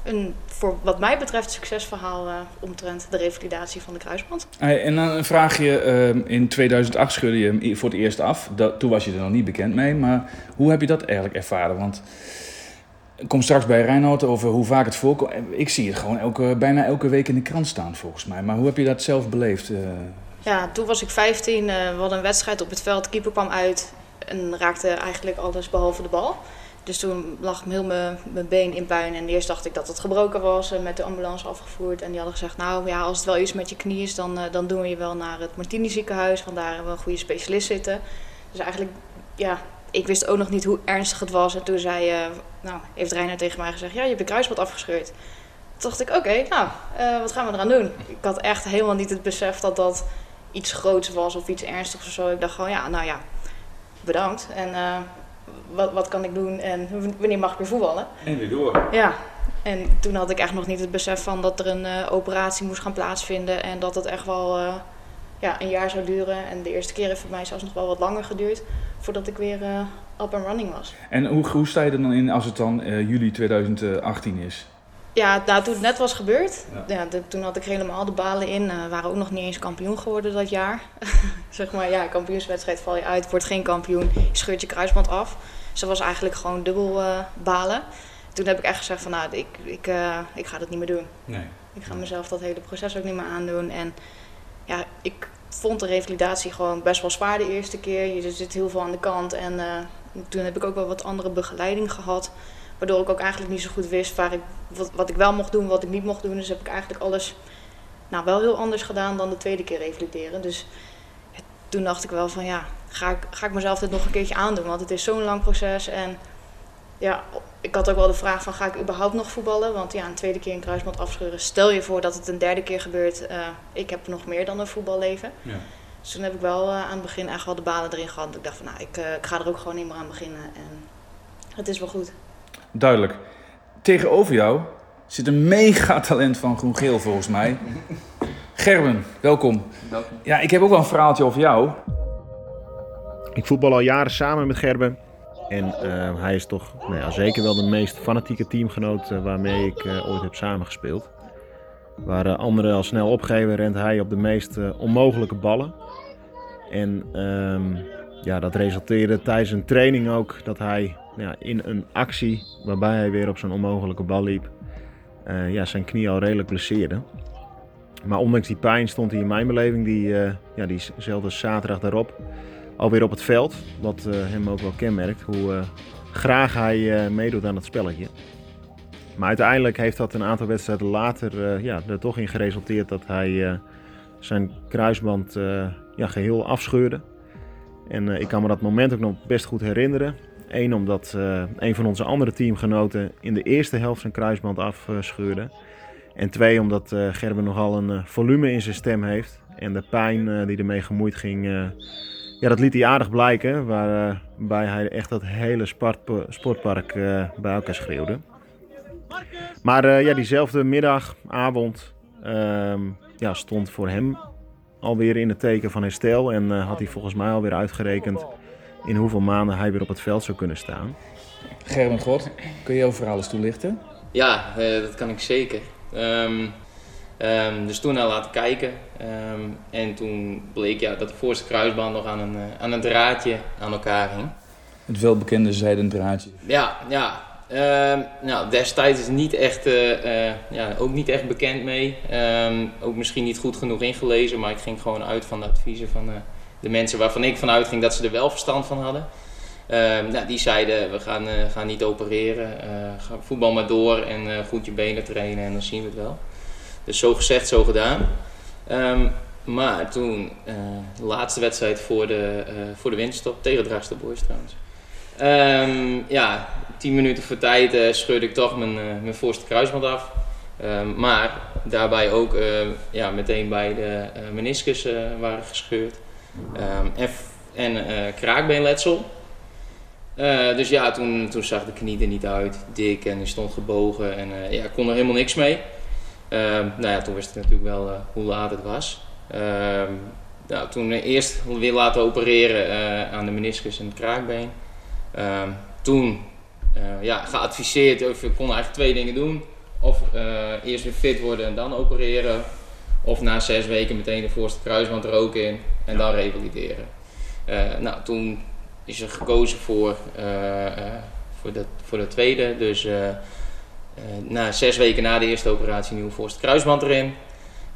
een 0.04 0.36
voor 0.46 0.78
wat 0.82 1.00
mij 1.00 1.18
betreft 1.18 1.52
succesverhaal 1.52 2.28
eh, 2.28 2.34
omtrent 2.60 3.08
de 3.10 3.18
revalidatie 3.18 3.82
van 3.82 3.94
de 3.94 4.00
kruisband. 4.00 4.48
En 4.60 4.96
dan 4.96 5.08
een 5.10 5.26
vraagje. 5.26 5.80
eh, 5.80 6.32
in 6.32 6.48
2008 6.48 7.12
scheurde 7.14 7.38
je 7.40 7.46
hem 7.46 7.76
voor 7.76 7.90
het 7.90 7.98
eerst 8.00 8.20
af. 8.20 8.50
Dat, 8.56 8.80
toen 8.80 8.90
was 8.90 9.06
je 9.06 9.12
er 9.14 9.20
nog 9.20 9.30
niet 9.30 9.46
bekend 9.46 9.76
mee. 9.76 9.94
Maar 9.96 10.30
hoe 10.56 10.70
heb 10.70 10.82
je 10.82 10.88
dat 10.88 11.02
eigenlijk 11.04 11.38
ervaren? 11.38 11.78
Want 11.78 12.02
ik 13.16 13.28
kom 13.28 13.42
straks 13.42 13.66
bij 13.66 13.82
Reinoud 13.82 14.24
over 14.24 14.50
hoe 14.50 14.66
vaak 14.66 14.86
het 14.86 14.96
voorkomt. 14.96 15.32
Ik 15.50 15.70
zie 15.70 15.88
het 15.90 16.00
gewoon 16.00 16.18
elke, 16.20 16.56
bijna 16.60 16.86
elke 16.86 17.10
week 17.10 17.28
in 17.28 17.36
de 17.36 17.42
krant 17.42 17.68
staan 17.68 17.96
volgens 17.96 18.26
mij. 18.26 18.44
Maar 18.44 18.56
hoe 18.56 18.66
heb 18.66 18.78
je 18.78 18.86
dat 18.86 19.02
zelf 19.04 19.30
beleefd? 19.30 19.72
Ja, 20.50 20.70
toen 20.74 20.86
was 20.86 21.02
ik 21.02 21.10
15. 21.10 21.70
eh, 21.70 21.76
we 21.76 22.00
hadden 22.00 22.18
een 22.18 22.24
wedstrijd 22.24 22.62
op 22.62 22.70
het 22.70 22.82
veld. 22.82 23.10
Keeper 23.10 23.32
kwam 23.32 23.50
uit 23.50 23.94
en 24.28 24.58
raakte 24.58 24.88
eigenlijk 24.88 25.38
alles 25.38 25.70
behalve 25.70 26.02
de 26.02 26.08
bal. 26.08 26.38
Dus 26.84 26.98
toen 27.00 27.38
lag 27.42 27.64
heel 27.64 27.84
mijn, 27.84 28.18
been 28.50 28.74
in 28.74 28.86
puin. 28.86 29.16
En 29.16 29.28
eerst 29.28 29.48
dacht 29.48 29.66
ik 29.66 29.74
dat 29.74 29.88
het 29.88 30.00
gebroken 30.00 30.42
was. 30.42 30.72
En 30.72 30.84
met 30.84 30.98
de 30.98 31.04
ambulance 31.04 31.48
afgevoerd. 31.48 32.02
En 32.02 32.08
die 32.08 32.20
hadden 32.20 32.38
gezegd, 32.38 32.58
nou 32.58 32.88
ja, 32.88 33.02
als 33.02 33.18
het 33.18 33.26
wel 33.26 33.38
iets 33.38 33.54
met 33.54 33.70
je 33.70 33.76
knie 33.76 34.02
is... 34.02 34.16
dan, 34.16 34.38
eh, 34.38 34.52
dan 34.52 34.68
doen 34.68 34.82
we 34.82 34.88
je 34.88 34.98
wel 34.98 35.16
naar 35.16 35.40
het 35.40 35.56
Martini 35.56 35.90
ziekenhuis. 35.90 36.44
Want 36.44 36.56
daar 36.56 36.68
hebben 36.68 36.86
we 36.86 36.92
een 36.92 37.04
goede 37.04 37.18
specialist 37.18 37.68
zitten. 37.68 38.02
Dus 38.52 38.60
eigenlijk, 38.60 38.92
ja, 39.36 39.62
ik 39.92 40.08
wist 40.08 40.28
ook 40.28 40.38
nog 40.38 40.50
niet 40.50 40.64
hoe 40.64 40.80
ernstig 40.86 41.20
het 41.20 41.32
was. 41.32 41.56
En 41.56 41.64
toen 41.64 41.80
zei, 41.80 42.10
eh, 42.10 42.18
nou, 42.62 42.80
heeft 42.94 43.12
Reiner 43.12 43.38
tegen 43.38 43.60
mij 43.60 43.72
gezegd... 43.72 43.94
ja, 43.94 44.02
je 44.02 44.08
hebt 44.08 44.20
je 44.20 44.26
kruisband 44.26 44.60
afgescheurd. 44.60 45.06
Toen 45.78 45.90
dacht 45.90 46.02
ik, 46.02 46.10
oké, 46.10 46.46
nou, 46.50 46.68
wat 47.22 47.32
gaan 47.32 47.46
we 47.48 47.54
eraan 47.54 47.68
doen? 47.68 47.92
Ik 48.08 48.18
had 48.22 48.42
echt 48.42 48.64
helemaal 48.64 48.96
niet 48.96 49.10
het 49.10 49.22
besef 49.22 49.60
dat 49.60 49.76
dat 49.76 50.06
iets 50.52 50.72
groots 50.72 51.10
was 51.10 51.36
of 51.36 51.48
iets 51.48 51.64
ernstigs 51.64 52.06
of 52.06 52.12
zo. 52.12 52.30
Ik 52.30 52.42
dacht 52.42 52.54
gewoon, 52.54 52.70
ja, 52.70 52.88
nou 52.88 53.06
ja, 53.06 53.20
bedankt. 54.02 54.48
En 54.56 54.74
eh, 54.74 54.98
wat, 55.72 55.94
wat 55.94 56.08
kan 56.08 56.24
ik 56.24 56.34
doen 56.34 56.60
en 56.60 56.88
wanneer 57.20 57.40
mag 57.40 57.52
ik 57.52 57.58
weer 57.58 57.68
voetballen? 57.68 58.08
En 58.24 58.38
weer 58.38 58.50
door. 58.50 58.88
Ja, 58.92 59.14
en 59.64 59.98
toen 60.00 60.16
had 60.16 60.30
ik 60.30 60.40
echt 60.40 60.54
nog 60.54 60.68
niet 60.68 60.80
het 60.80 60.92
besef 60.92 61.24
van 61.24 61.42
dat 61.42 61.60
er 61.60 61.68
een 61.68 61.86
eh, 61.86 62.08
operatie 62.12 62.66
moest 62.66 62.82
gaan 62.82 62.94
plaatsvinden. 62.94 63.64
En 63.64 63.80
dat 63.80 63.96
het 63.96 64.06
echt 64.06 64.26
wel 64.26 64.58
eh, 64.58 64.74
ja, 65.40 65.62
een 65.62 65.70
jaar 65.70 65.90
zou 65.90 66.06
duren. 66.06 66.48
En 66.48 66.64
de 66.64 66.74
eerste 66.74 66.94
keer 66.94 67.08
heeft 67.08 67.22
voor 67.22 67.30
mij 67.30 67.46
zelfs 67.46 67.64
nog 67.64 67.74
wel 67.74 67.88
wat 67.88 68.00
langer 68.00 68.24
geduurd 68.24 68.64
voordat 68.98 69.28
ik 69.28 69.38
weer 69.38 69.60
up 70.22 70.34
and 70.34 70.46
running 70.46 70.74
was. 70.74 70.94
En 71.10 71.26
hoe, 71.26 71.48
hoe 71.48 71.68
sta 71.68 71.82
je 71.82 71.92
er 71.92 72.02
dan 72.02 72.14
in 72.14 72.30
als 72.30 72.46
het 72.46 72.58
dan 72.58 72.82
juli 73.08 73.32
2018 73.32 74.38
is? 74.38 74.68
Ja, 75.14 75.44
nou, 75.46 75.64
toen 75.64 75.74
het 75.74 75.82
net 75.82 75.98
was 75.98 76.14
gebeurd, 76.14 76.66
Ja. 76.74 76.96
ja. 76.96 77.06
de- 77.06 77.28
toen 77.28 77.42
had 77.44 77.56
ik 77.56 77.64
helemaal 77.64 78.06
de 78.06 78.12
balen 78.12 78.48
in. 78.48 78.70
Eh, 78.70 78.84
We 78.84 78.90
waren 78.90 79.10
ook 79.10 79.16
nog 79.16 79.32
niet 79.32 79.44
eens 79.44 79.60
kampioen 79.60 80.00
geworden 80.00 80.34
dat 80.34 80.50
jaar. 80.50 80.82
zeg 81.50 81.72
maar, 81.72 81.90
ja, 81.90 82.06
kampioenswedstrijd 82.08 82.80
val 82.80 82.96
je 82.96 83.04
uit, 83.04 83.30
wordt 83.30 83.46
geen 83.46 83.64
kampioen, 83.64 84.12
je 84.14 84.30
scheurt 84.32 84.62
je 84.62 84.68
kruisband 84.68 85.08
af. 85.08 85.38
Dus 85.72 85.80
dat 85.80 85.90
was 85.90 86.00
eigenlijk 86.00 86.36
gewoon 86.36 86.64
dubbel 86.64 87.02
uh, 87.02 87.20
balen. 87.44 87.82
Toen 88.34 88.46
heb 88.48 88.58
ik 88.58 88.64
echt 88.64 88.78
gezegd 88.78 89.02
van 89.02 89.12
nou, 89.12 89.30
ik, 89.36 89.48
ik, 89.64 89.88
uh, 89.88 90.20
ik 90.36 90.48
ga 90.48 90.58
dat 90.58 90.70
niet 90.70 90.78
meer 90.80 90.88
doen. 90.88 91.06
Nee. 91.26 91.44
Ik 91.74 91.84
ga 91.84 91.94
mezelf 91.94 92.28
dat 92.28 92.40
hele 92.40 92.60
proces 92.60 92.98
ook 92.98 93.04
niet 93.04 93.14
meer 93.14 93.26
aandoen. 93.26 93.70
En 93.70 93.94
ja, 94.66 94.84
ik 95.02 95.30
vond 95.50 95.80
de 95.80 95.86
revalidatie 95.86 96.52
gewoon 96.52 96.82
best 96.84 97.02
wel 97.02 97.10
zwaar 97.12 97.38
de 97.38 97.52
eerste 97.52 97.80
keer. 97.80 98.06
Je 98.16 98.32
zit 98.32 98.54
heel 98.54 98.70
veel 98.70 98.82
aan 98.82 98.92
de 98.92 99.00
kant. 99.00 99.34
En 99.34 99.60
toen 100.30 100.44
heb 100.44 100.56
ik 100.56 100.64
ook 100.64 100.76
wel 100.76 100.88
wat 100.88 101.04
andere 101.04 101.30
begeleiding 101.30 101.92
gehad. 101.94 102.32
Waardoor 102.80 103.02
ik 103.02 103.10
ook 103.10 103.20
eigenlijk 103.20 103.52
niet 103.52 103.62
zo 103.62 103.70
goed 103.74 103.88
wist 103.88 104.16
waar 104.16 104.34
ik, 104.34 104.42
wat, 104.68 104.92
wat 104.94 105.10
ik 105.10 105.16
wel 105.16 105.34
mocht 105.34 105.52
doen, 105.52 105.68
wat 105.68 105.84
ik 105.84 105.90
niet 105.90 106.04
mocht 106.04 106.22
doen. 106.22 106.36
Dus 106.36 106.48
heb 106.48 106.60
ik 106.60 106.68
eigenlijk 106.68 107.02
alles 107.02 107.36
nou, 108.08 108.26
wel 108.26 108.40
heel 108.40 108.58
anders 108.58 108.82
gedaan 108.82 109.18
dan 109.18 109.30
de 109.30 109.38
tweede 109.38 109.64
keer 109.64 109.78
revalideren. 109.78 110.42
Dus 110.42 110.66
toen 111.70 111.84
dacht 111.84 112.04
ik 112.04 112.10
wel 112.10 112.30
van 112.30 112.46
ja, 112.46 112.66
ga 112.88 113.10
ik, 113.10 113.28
ga 113.30 113.46
ik 113.46 113.54
mezelf 113.54 113.80
dit 113.80 113.92
nog 113.92 114.06
een 114.06 114.12
keertje 114.12 114.36
aandoen? 114.36 114.66
Want 114.66 114.82
het 114.82 114.92
is 114.92 115.04
zo'n 115.04 115.24
lang 115.24 115.42
proces. 115.42 115.88
En 115.88 116.18
ja, 116.98 117.24
ik 117.62 117.76
had 117.76 117.90
ook 117.90 117.96
wel 117.96 118.08
de 118.08 118.14
vraag 118.14 118.44
van 118.44 118.54
ga 118.54 118.66
ik 118.66 118.78
überhaupt 118.78 119.14
nog 119.14 119.32
voetballen? 119.32 119.74
Want 119.74 119.94
ja, 119.94 120.06
een 120.06 120.14
tweede 120.14 120.40
keer 120.40 120.54
een 120.54 120.60
kruisband 120.60 121.00
afscheuren. 121.00 121.40
Stel 121.40 121.72
je 121.72 121.82
voor 121.82 122.02
dat 122.02 122.14
het 122.14 122.28
een 122.28 122.38
derde 122.38 122.64
keer 122.64 122.82
gebeurt. 122.82 123.32
Uh, 123.32 123.48
ik 123.74 123.90
heb 123.90 124.08
nog 124.08 124.26
meer 124.26 124.46
dan 124.46 124.60
een 124.60 124.68
voetballeven. 124.68 125.32
Ja. 125.42 125.56
Dus 126.02 126.12
toen 126.12 126.24
heb 126.24 126.34
ik 126.34 126.42
wel 126.42 126.68
uh, 126.68 126.84
aan 126.84 126.92
het 126.92 127.02
begin 127.02 127.30
echt 127.30 127.46
wel 127.46 127.56
de 127.56 127.62
banen 127.62 127.92
erin 127.92 128.10
gehad. 128.10 128.36
Ik 128.36 128.44
dacht 128.44 128.58
van 128.58 128.66
nou, 128.66 128.80
ik, 128.80 128.98
uh, 128.98 129.14
ik 129.14 129.26
ga 129.26 129.40
er 129.40 129.48
ook 129.48 129.58
gewoon 129.58 129.76
niet 129.76 129.88
meer 129.88 129.96
aan 129.96 130.08
beginnen. 130.08 130.44
En 130.44 130.88
het 131.56 131.68
is 131.68 131.80
wel 131.80 131.88
goed. 131.88 132.12
Duidelijk. 132.72 133.16
Tegenover 133.82 134.34
jou 134.34 134.60
zit 135.08 135.28
een 135.28 135.48
mega 135.48 136.00
talent 136.00 136.38
van 136.38 136.58
groen-geel 136.58 137.00
volgens 137.00 137.28
mij. 137.28 137.58
Gerben, 138.54 139.04
welkom. 139.20 139.64
welkom. 139.90 140.18
Ja, 140.24 140.40
ik 140.40 140.52
heb 140.52 140.62
ook 140.62 140.70
wel 140.70 140.78
een 140.78 140.86
verhaaltje 140.86 141.24
over 141.24 141.40
jou. 141.40 141.70
Ik 143.34 143.46
voetbal 143.46 143.72
al 143.72 143.80
jaren 143.80 144.12
samen 144.12 144.48
met 144.48 144.58
Gerben. 144.58 144.98
En 145.50 145.66
uh, 145.84 146.22
hij 146.22 146.36
is 146.36 146.46
toch 146.46 146.74
nou 146.80 146.96
ja, 146.96 147.10
zeker 147.10 147.44
wel 147.44 147.56
de 147.56 147.70
meest 147.70 147.98
fanatieke 147.98 148.48
teamgenoot 148.48 149.12
uh, 149.12 149.24
waarmee 149.24 149.66
ik 149.66 149.84
uh, 149.84 150.10
ooit 150.10 150.22
heb 150.22 150.36
samengespeeld. 150.36 151.10
Waar 151.96 152.36
anderen 152.36 152.74
al 152.76 152.84
snel 152.84 153.12
opgeven, 153.12 153.56
rent 153.56 153.76
hij 153.76 154.00
op 154.00 154.10
de 154.10 154.16
meest 154.16 154.58
onmogelijke 154.78 155.36
ballen. 155.36 155.74
En 156.72 157.20
um, 157.20 157.78
ja, 158.22 158.40
dat 158.40 158.56
resulteerde 158.56 159.22
tijdens 159.22 159.52
een 159.52 159.66
training 159.66 160.10
ook 160.10 160.36
dat 160.44 160.58
hij 160.58 160.96
ja, 161.20 161.36
in 161.40 161.62
een 161.64 161.86
actie 161.92 162.44
waarbij 162.66 162.96
hij 162.96 163.12
weer 163.12 163.30
op 163.30 163.38
zo'n 163.38 163.52
onmogelijke 163.52 164.04
bal 164.04 164.24
liep, 164.24 164.50
ja, 165.50 165.66
zijn 165.66 165.84
knie 165.84 166.10
al 166.10 166.20
redelijk 166.20 166.48
blesseerde. 166.48 167.02
Maar 168.06 168.20
ondanks 168.20 168.48
die 168.48 168.56
pijn 168.56 168.88
stond 168.88 169.12
hij 169.12 169.20
in 169.20 169.28
mijn 169.28 169.48
beleving 169.48 169.86
die, 169.86 170.08
ja, 170.56 170.66
diezelfde 170.66 171.30
zaterdag 171.30 171.80
daarop 171.80 172.22
alweer 172.80 173.04
op 173.04 173.10
het 173.10 173.22
veld. 173.22 173.56
Wat 173.82 174.06
uh, 174.08 174.14
hem 174.16 174.50
ook 174.50 174.60
wel 174.60 174.74
kenmerkt, 174.76 175.22
hoe 175.22 175.54
uh, 175.54 175.64
graag 176.12 176.54
hij 176.54 176.78
uh, 176.78 177.12
meedoet 177.12 177.46
aan 177.46 177.56
het 177.56 177.66
spelletje. 177.66 178.08
Maar 179.16 179.28
uiteindelijk 179.28 179.78
heeft 179.78 179.98
dat 179.98 180.14
een 180.14 180.24
aantal 180.24 180.48
wedstrijden 180.48 180.88
later 180.88 181.62
ja, 181.62 181.82
er 181.88 182.00
toch 182.00 182.18
in 182.18 182.28
geresulteerd 182.28 182.90
dat 182.90 183.06
hij 183.06 183.60
zijn 184.20 184.52
kruisband 184.70 185.34
ja, 185.96 186.08
geheel 186.08 186.48
afscheurde. 186.48 187.02
En 187.88 188.10
ik 188.10 188.28
kan 188.28 188.42
me 188.42 188.48
dat 188.48 188.62
moment 188.62 188.94
ook 188.94 189.00
nog 189.00 189.26
best 189.28 189.46
goed 189.46 189.62
herinneren. 189.62 190.16
Eén, 190.50 190.74
omdat 190.74 191.18
een 191.58 191.76
van 191.76 191.86
onze 191.86 192.04
andere 192.04 192.32
teamgenoten 192.32 193.12
in 193.20 193.34
de 193.34 193.44
eerste 193.44 193.78
helft 193.78 194.02
zijn 194.02 194.14
kruisband 194.14 194.60
afscheurde. 194.60 195.50
En 196.16 196.30
twee, 196.30 196.62
omdat 196.62 196.96
Gerben 197.12 197.44
nogal 197.44 197.78
een 197.78 198.06
volume 198.06 198.52
in 198.52 198.62
zijn 198.62 198.76
stem 198.76 199.04
heeft. 199.04 199.42
En 199.56 199.74
de 199.74 199.84
pijn 199.90 200.48
die 200.48 200.58
ermee 200.58 200.82
gemoeid 200.82 201.16
ging, 201.16 201.72
ja, 202.40 202.50
dat 202.50 202.60
liet 202.60 202.74
hij 202.74 202.86
aardig 202.86 203.10
blijken, 203.10 203.66
waarbij 203.66 204.66
hij 204.66 204.90
echt 204.90 205.10
dat 205.10 205.22
hele 205.26 205.66
sportpark 206.30 206.96
uh, 206.96 207.30
bij 207.38 207.54
elkaar 207.54 207.76
schreeuwde. 207.76 208.20
Maar 209.64 209.86
uh, 209.86 210.02
ja, 210.02 210.14
diezelfde 210.14 210.64
middag, 210.64 211.16
avond, 211.28 211.94
uh, 212.26 212.74
ja, 213.18 213.34
stond 213.34 213.70
voor 213.70 213.90
hem 213.90 214.18
alweer 214.80 215.18
in 215.18 215.30
het 215.30 215.40
teken 215.40 215.72
van 215.72 215.82
herstel. 215.82 216.34
En 216.34 216.44
uh, 216.44 216.68
had 216.68 216.78
hij 216.78 216.88
volgens 216.88 217.14
mij 217.14 217.32
alweer 217.32 217.54
uitgerekend 217.54 218.26
in 218.86 218.96
hoeveel 218.96 219.20
maanden 219.20 219.58
hij 219.58 219.72
weer 219.72 219.82
op 219.82 219.88
het 219.88 220.02
veld 220.02 220.24
zou 220.24 220.38
kunnen 220.38 220.58
staan. 220.58 220.96
Gerben 221.66 222.00
God, 222.00 222.30
kun 222.64 222.74
je 222.74 222.80
jouw 222.80 222.92
verhaal 222.92 223.18
eens 223.18 223.30
toelichten? 223.30 223.80
Ja, 224.12 224.54
dat 224.56 224.96
kan 224.96 225.10
ik 225.10 225.20
zeker. 225.20 225.60
Um, 225.96 226.54
Um, 227.24 227.68
dus 227.68 227.80
toen 227.80 227.94
naar 227.94 228.08
laten 228.08 228.32
kijken. 228.32 228.72
Um, 229.34 229.58
en 229.70 229.94
toen 229.94 230.42
bleek 230.54 230.80
ja, 230.80 230.96
dat 230.96 231.08
de 231.08 231.14
voorste 231.14 231.46
kruisband 231.46 231.94
nog 231.94 232.06
aan 232.06 232.20
een, 232.20 232.36
uh, 232.36 232.42
aan 232.60 232.72
een 232.72 232.82
draadje 232.82 233.38
aan 233.60 233.72
elkaar 233.72 234.16
hing. 234.16 234.30
Het 234.86 235.00
welbekende 235.00 235.54
zijden 235.54 235.90
draadje. 235.90 236.30
Ja, 236.46 236.78
ja. 236.90 237.28
Um, 237.94 238.06
nou, 238.22 238.50
destijds 238.50 239.00
is 239.00 239.08
niet 239.08 239.34
echt, 239.34 239.68
uh, 239.68 240.06
uh, 240.06 240.34
ja, 240.50 240.76
ook 240.78 240.94
niet 240.94 241.10
echt 241.10 241.28
bekend 241.28 241.64
mee. 241.64 241.98
ook 242.82 242.96
misschien 242.96 243.24
niet 243.24 243.38
goed 243.38 243.58
genoeg 243.58 243.82
ingelezen, 243.82 244.40
maar 244.40 244.52
ik 244.52 244.60
ging 244.60 244.82
gewoon 244.82 245.04
uit 245.04 245.26
van 245.26 245.40
de 245.40 245.46
adviezen 245.46 245.90
van 245.90 246.10
de 246.60 246.70
mensen 246.70 247.00
waarvan 247.00 247.24
ik 247.24 247.38
vanuit 247.38 247.68
ging 247.68 247.82
dat 247.82 247.94
ze 247.94 248.04
er 248.04 248.12
wel 248.12 248.30
verstand 248.30 248.66
van 248.66 248.82
hadden. 248.82 249.08
nou, 250.12 250.26
die 250.28 250.40
zeiden, 250.40 250.92
we 250.92 251.00
gaan, 251.00 251.28
gaan 251.54 251.68
niet 251.68 251.84
opereren, 251.84 252.58
ga 253.00 253.16
voetbal 253.22 253.52
maar 253.52 253.68
door 253.68 253.98
en 253.98 254.46
goed 254.46 254.66
je 254.66 254.72
benen 254.72 255.04
trainen 255.04 255.46
en 255.46 255.52
dan 255.52 255.62
zien 255.62 255.82
we 255.82 255.88
het 255.88 255.98
wel. 255.98 256.18
Dus 256.84 257.00
zo 257.00 257.14
gezegd, 257.14 257.48
zo 257.48 257.64
gedaan. 257.64 258.08
Um, 258.72 259.12
maar 259.44 259.92
toen, 259.92 260.32
uh, 260.46 260.54
de 260.96 261.04
laatste 261.04 261.40
wedstrijd 261.40 261.82
voor 261.82 262.08
de, 262.08 262.44
uh, 262.48 262.54
voor 262.76 262.90
de 262.92 262.98
winterstop, 262.98 263.44
tegen 263.44 263.64
Draagster 263.64 263.98
Boys 263.98 264.20
trouwens. 264.20 264.56
Um, 265.22 266.06
ja, 266.08 266.48
tien 266.78 266.96
minuten 266.96 267.24
voor 267.24 267.38
tijd 267.38 267.74
uh, 267.74 267.94
scheurde 267.94 268.26
ik 268.26 268.34
toch 268.34 268.58
mijn, 268.58 268.74
mijn 268.74 269.16
voorste 269.16 269.46
kruisband 269.46 269.84
af. 269.84 270.12
Maar 270.96 271.42
daarbij 271.64 272.12
ook 272.12 272.36
ja, 272.92 273.12
meteen 273.12 273.50
bij 273.50 273.76
de 273.76 274.06
meniscus 274.34 274.88
waren 275.20 275.44
gescheurd. 275.44 275.96
En 276.96 277.08
en 277.56 278.14
kraakbeenletsel. 278.14 279.06
dus 280.56 280.70
ja, 280.70 280.92
toen, 280.92 281.30
toen 281.30 281.44
zag 281.44 281.66
de 281.66 281.74
knie 281.74 282.02
er 282.02 282.08
niet 282.08 282.26
uit, 282.26 282.58
dik 282.74 283.06
en 283.06 283.18
die 283.18 283.28
stond 283.28 283.54
gebogen 283.54 284.18
en 284.18 284.52
ja, 284.52 284.64
ik 284.64 284.72
kon 284.74 284.88
er 284.88 284.94
helemaal 284.94 285.16
niks 285.16 285.36
mee. 285.36 285.60
Ehm, 286.30 286.68
nou 286.78 286.88
ja, 286.88 287.02
toen 287.02 287.16
wist 287.16 287.30
ik 287.30 287.36
natuurlijk 287.36 287.64
wel 287.64 287.90
uh, 287.90 287.96
hoe 288.14 288.24
laat 288.24 288.52
het 288.52 288.64
was. 288.64 289.02
Ehm, 289.28 289.94
nou, 290.48 290.70
toen 290.70 290.92
eerst 290.92 291.42
weer 291.46 291.74
laten 291.74 292.02
opereren 292.02 292.68
uh, 292.68 293.14
aan 293.14 293.26
de 293.26 293.32
meniscus 293.32 293.80
en 293.80 293.86
het 293.86 293.94
kraakbeen. 293.94 294.50
Ehm, 295.12 295.50
toen 295.82 296.22
uh, 296.78 297.04
ja, 297.04 297.26
geadviseerd, 297.26 298.10
of 298.10 298.24
ik 298.24 298.36
kon 298.36 298.46
eigenlijk 298.46 298.74
twee 298.74 298.94
dingen 298.94 299.16
doen. 299.16 299.44
Of 299.82 300.02
eerst 300.64 300.84
weer 300.84 300.94
fit 300.94 301.20
worden 301.20 301.46
en 301.46 301.56
dan 301.56 301.74
opereren. 301.74 302.44
Of 303.04 303.22
na 303.22 303.40
zes 303.40 303.66
weken 303.66 303.96
meteen 303.96 304.22
de 304.22 304.30
voorste 304.30 304.60
kruisband 304.64 305.04
er 305.04 305.12
ook 305.12 305.36
in 305.36 305.60
en 305.90 305.98
dan 305.98 306.14
revalideren. 306.14 306.86
nou, 307.80 308.04
toen 308.04 308.44
is 308.86 309.02
er 309.02 309.10
gekozen 309.10 309.58
voor, 309.58 309.96
voor, 311.42 311.52
de, 311.54 311.66
voor 311.84 311.98
de 311.98 312.08
tweede. 312.08 312.58
Dus 312.58 312.88
na 314.28 314.52
zes 314.52 314.78
weken 314.78 315.04
na 315.04 315.20
de 315.20 315.26
eerste 315.26 315.50
operatie 315.50 315.96
nieuwe 315.96 316.12
voorste 316.12 316.40
kruisband 316.40 316.82
erin. 316.82 317.14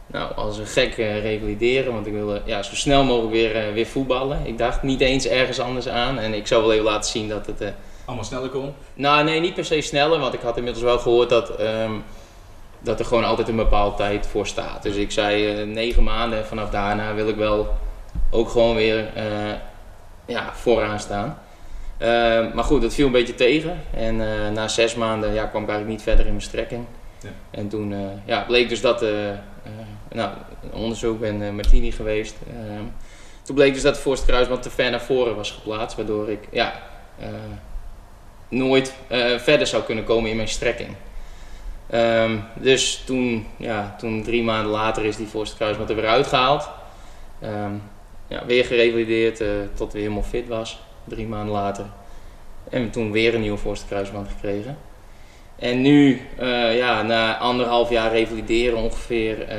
Nou, 0.07 0.35
als 0.35 0.57
een 0.57 0.65
gek 0.65 0.97
uh, 0.97 1.21
revalideren, 1.21 1.93
want 1.93 2.07
ik 2.07 2.13
wilde 2.13 2.41
ja, 2.45 2.63
zo 2.63 2.75
snel 2.75 3.03
mogelijk 3.03 3.33
weer, 3.33 3.67
uh, 3.67 3.73
weer 3.73 3.85
voetballen. 3.85 4.45
Ik 4.45 4.57
dacht 4.57 4.83
niet 4.83 5.01
eens 5.01 5.27
ergens 5.27 5.59
anders 5.59 5.87
aan 5.87 6.19
en 6.19 6.33
ik 6.33 6.47
zou 6.47 6.61
wel 6.61 6.71
even 6.71 6.85
laten 6.85 7.11
zien 7.11 7.29
dat 7.29 7.45
het... 7.45 7.73
Allemaal 8.05 8.25
sneller 8.25 8.49
kon? 8.49 8.73
Nou, 8.93 9.23
nee, 9.23 9.39
niet 9.39 9.53
per 9.53 9.65
se 9.65 9.81
sneller, 9.81 10.19
want 10.19 10.33
ik 10.33 10.41
had 10.41 10.57
inmiddels 10.57 10.83
wel 10.83 10.99
gehoord 10.99 11.29
dat, 11.29 11.59
um, 11.59 12.03
dat 12.79 12.99
er 12.99 13.05
gewoon 13.05 13.23
altijd 13.23 13.47
een 13.47 13.55
bepaalde 13.55 13.97
tijd 13.97 14.27
voor 14.27 14.47
staat. 14.47 14.83
Dus 14.83 14.95
ik 14.95 15.11
zei 15.11 15.65
negen 15.65 16.03
maanden 16.03 16.39
en 16.39 16.45
vanaf 16.45 16.69
daarna 16.69 17.13
wil 17.13 17.27
ik 17.27 17.35
wel 17.35 17.67
ook 18.33 18.49
gewoon 18.49 18.75
weer 18.75 19.09
ja, 20.25 20.53
vooraan 20.53 20.99
staan. 20.99 21.37
Ehm, 21.97 22.49
maar 22.53 22.63
goed, 22.63 22.81
dat 22.81 22.93
viel 22.93 23.05
een 23.05 23.11
beetje 23.11 23.35
tegen. 23.35 23.81
En 23.93 24.15
uh, 24.15 24.49
na 24.49 24.67
zes 24.67 24.95
maanden 24.95 25.33
ja, 25.33 25.45
kwam 25.45 25.63
ik 25.63 25.69
eigenlijk 25.69 25.97
niet 25.97 26.07
verder 26.07 26.25
in 26.25 26.31
mijn 26.31 26.43
strekking. 26.43 26.85
Ja. 27.19 27.29
En 27.51 27.67
toen 27.67 27.91
uh, 27.91 27.99
ja, 28.25 28.41
bleek 28.41 28.69
dus 28.69 28.81
dat, 28.81 29.01
nou, 30.11 30.31
een 30.63 30.73
onderzoek 30.73 31.19
ben 31.19 31.55
Martini 31.55 31.91
geweest. 31.91 32.35
Ehm, 32.49 32.83
toen 33.43 33.55
bleek 33.55 33.73
dus 33.73 33.81
dat 33.81 33.95
de 33.95 34.01
voorste 34.01 34.25
kruisband 34.25 34.61
te 34.61 34.69
ver 34.69 34.91
naar 34.91 35.01
voren 35.01 35.35
was 35.35 35.51
geplaatst. 35.51 35.97
Waardoor 35.97 36.29
ik 36.29 36.47
ja, 36.51 36.81
nooit 38.49 38.93
verder 39.37 39.67
zou 39.67 39.83
kunnen 39.83 40.03
komen 40.03 40.29
in 40.29 40.35
mijn 40.35 40.47
strekking. 40.47 40.95
Um, 41.93 42.43
dus 42.55 43.03
toen, 43.05 43.47
ja, 43.57 43.95
toen 43.97 44.23
drie 44.23 44.43
maanden 44.43 44.71
later 44.71 45.05
is 45.05 45.15
die 45.15 45.27
voorste 45.27 45.55
kruisband 45.55 45.89
er 45.89 45.95
weer 45.95 46.07
uitgehaald. 46.07 46.69
Ja, 48.27 48.45
weer 48.45 48.65
gerevalideerd 48.65 49.43
tot 49.73 49.93
weer 49.93 50.01
helemaal 50.01 50.23
fit 50.23 50.47
was 50.47 50.79
drie 51.03 51.27
maanden 51.27 51.53
later. 51.53 51.85
En 52.69 52.89
toen 52.89 53.11
weer 53.11 53.33
een 53.33 53.41
nieuwe 53.41 53.57
voorste 53.57 53.85
kruisband 53.85 54.27
gekregen. 54.27 54.77
En 55.55 55.81
nu, 55.81 56.21
uh, 56.39 56.77
ja, 56.77 57.01
na 57.01 57.37
anderhalf 57.37 57.89
jaar 57.89 58.11
revalideren 58.11 58.77
ongeveer, 58.77 59.39
uh, 59.39 59.55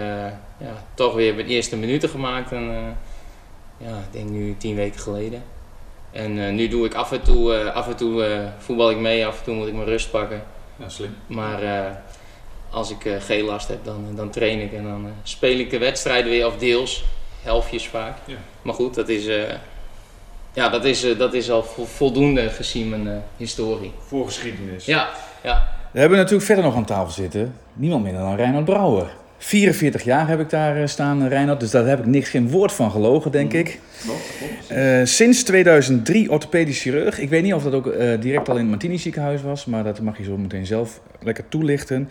ja, 0.59 0.85
toch 0.95 1.15
weer 1.15 1.35
mijn 1.35 1.47
eerste 1.47 1.77
minuten 1.77 2.09
gemaakt. 2.09 2.53
En, 2.53 2.97
ja, 3.77 3.97
ik 3.97 4.13
denk 4.13 4.29
nu 4.29 4.55
tien 4.59 4.75
weken 4.75 5.01
geleden. 5.01 5.43
En 6.11 6.47
eh, 6.47 6.53
nu 6.53 6.69
doe 6.69 6.87
ik 6.87 6.95
af 6.95 7.13
en 7.13 7.23
toe, 7.23 7.55
eh, 7.55 7.75
af 7.75 7.89
en 7.89 7.97
toe 7.97 8.25
eh, 8.25 8.49
voetbal 8.59 8.91
ik 8.91 8.97
mee, 8.97 9.27
af 9.27 9.39
en 9.39 9.45
toe 9.45 9.55
moet 9.55 9.67
ik 9.67 9.75
mijn 9.75 9.87
rust 9.87 10.11
pakken. 10.11 10.43
Ja, 10.77 10.89
slim. 10.89 11.17
Maar 11.27 11.63
eh, 11.63 11.93
als 12.71 12.91
ik 12.91 13.05
eh, 13.05 13.21
geen 13.21 13.45
last 13.45 13.69
heb, 13.69 13.85
dan, 13.85 14.07
dan 14.15 14.31
train 14.31 14.61
ik 14.61 14.73
en 14.73 14.83
dan 14.83 15.07
eh, 15.07 15.13
speel 15.23 15.59
ik 15.59 15.71
de 15.71 15.79
wedstrijden 15.79 16.31
weer, 16.31 16.47
of 16.47 16.57
deels, 16.57 17.05
helftjes 17.45 17.89
vaak. 17.89 18.17
Ja. 18.27 18.37
Maar 18.63 18.75
goed, 18.75 18.95
dat 18.95 19.09
is, 19.09 19.27
eh, 19.27 19.43
ja, 20.53 20.69
dat 20.69 20.85
is, 20.85 21.05
eh, 21.05 21.19
dat 21.19 21.35
is 21.35 21.51
al 21.51 21.63
vo- 21.63 21.85
voldoende 21.85 22.49
gezien 22.49 22.89
mijn 22.89 23.09
eh, 23.09 23.15
historie. 23.37 23.93
Voorgeschiedenis. 24.07 24.85
Ja, 24.85 25.09
ja. 25.43 25.69
We 25.91 26.01
hebben 26.01 26.19
natuurlijk 26.19 26.45
verder 26.47 26.65
nog 26.65 26.77
aan 26.77 26.85
tafel 26.85 27.13
zitten. 27.13 27.55
Niemand 27.73 28.03
minder 28.03 28.23
dan 28.23 28.37
Reinhard 28.37 28.65
Brouwer. 28.65 29.07
44 29.39 30.03
jaar 30.05 30.29
heb 30.29 30.41
ik 30.41 30.51
daar 30.51 30.77
eh, 30.77 30.87
staan, 30.87 31.29
Reinhard. 31.29 31.61
Dus 31.61 31.71
daar 31.71 31.87
heb 31.87 31.99
ik 31.99 32.07
niks, 32.07 32.29
geen 32.29 32.51
woord 32.51 32.73
van 32.73 32.91
gelogen, 32.91 33.31
denk 33.31 33.53
ik. 33.53 33.81
Eh, 34.69 35.01
sinds 35.05 35.43
2003 35.43 36.31
orthopedisch 36.31 36.81
chirurg. 36.81 37.19
Ik 37.19 37.29
weet 37.29 37.43
niet 37.43 37.55
of 37.55 37.63
dat 37.63 37.73
ook 37.73 37.87
eh, 37.87 38.21
direct 38.21 38.49
al 38.49 38.55
in 38.55 38.61
het 38.61 38.71
Martini 38.71 38.99
ziekenhuis 38.99 39.43
was. 39.43 39.65
Maar 39.65 39.85
dat 39.85 40.01
mag 40.01 40.19
je 40.19 40.25
zo 40.25 40.37
meteen 40.37 40.67
zelf 40.67 41.01
lekker 41.21 41.45
toelichten. 41.49 42.09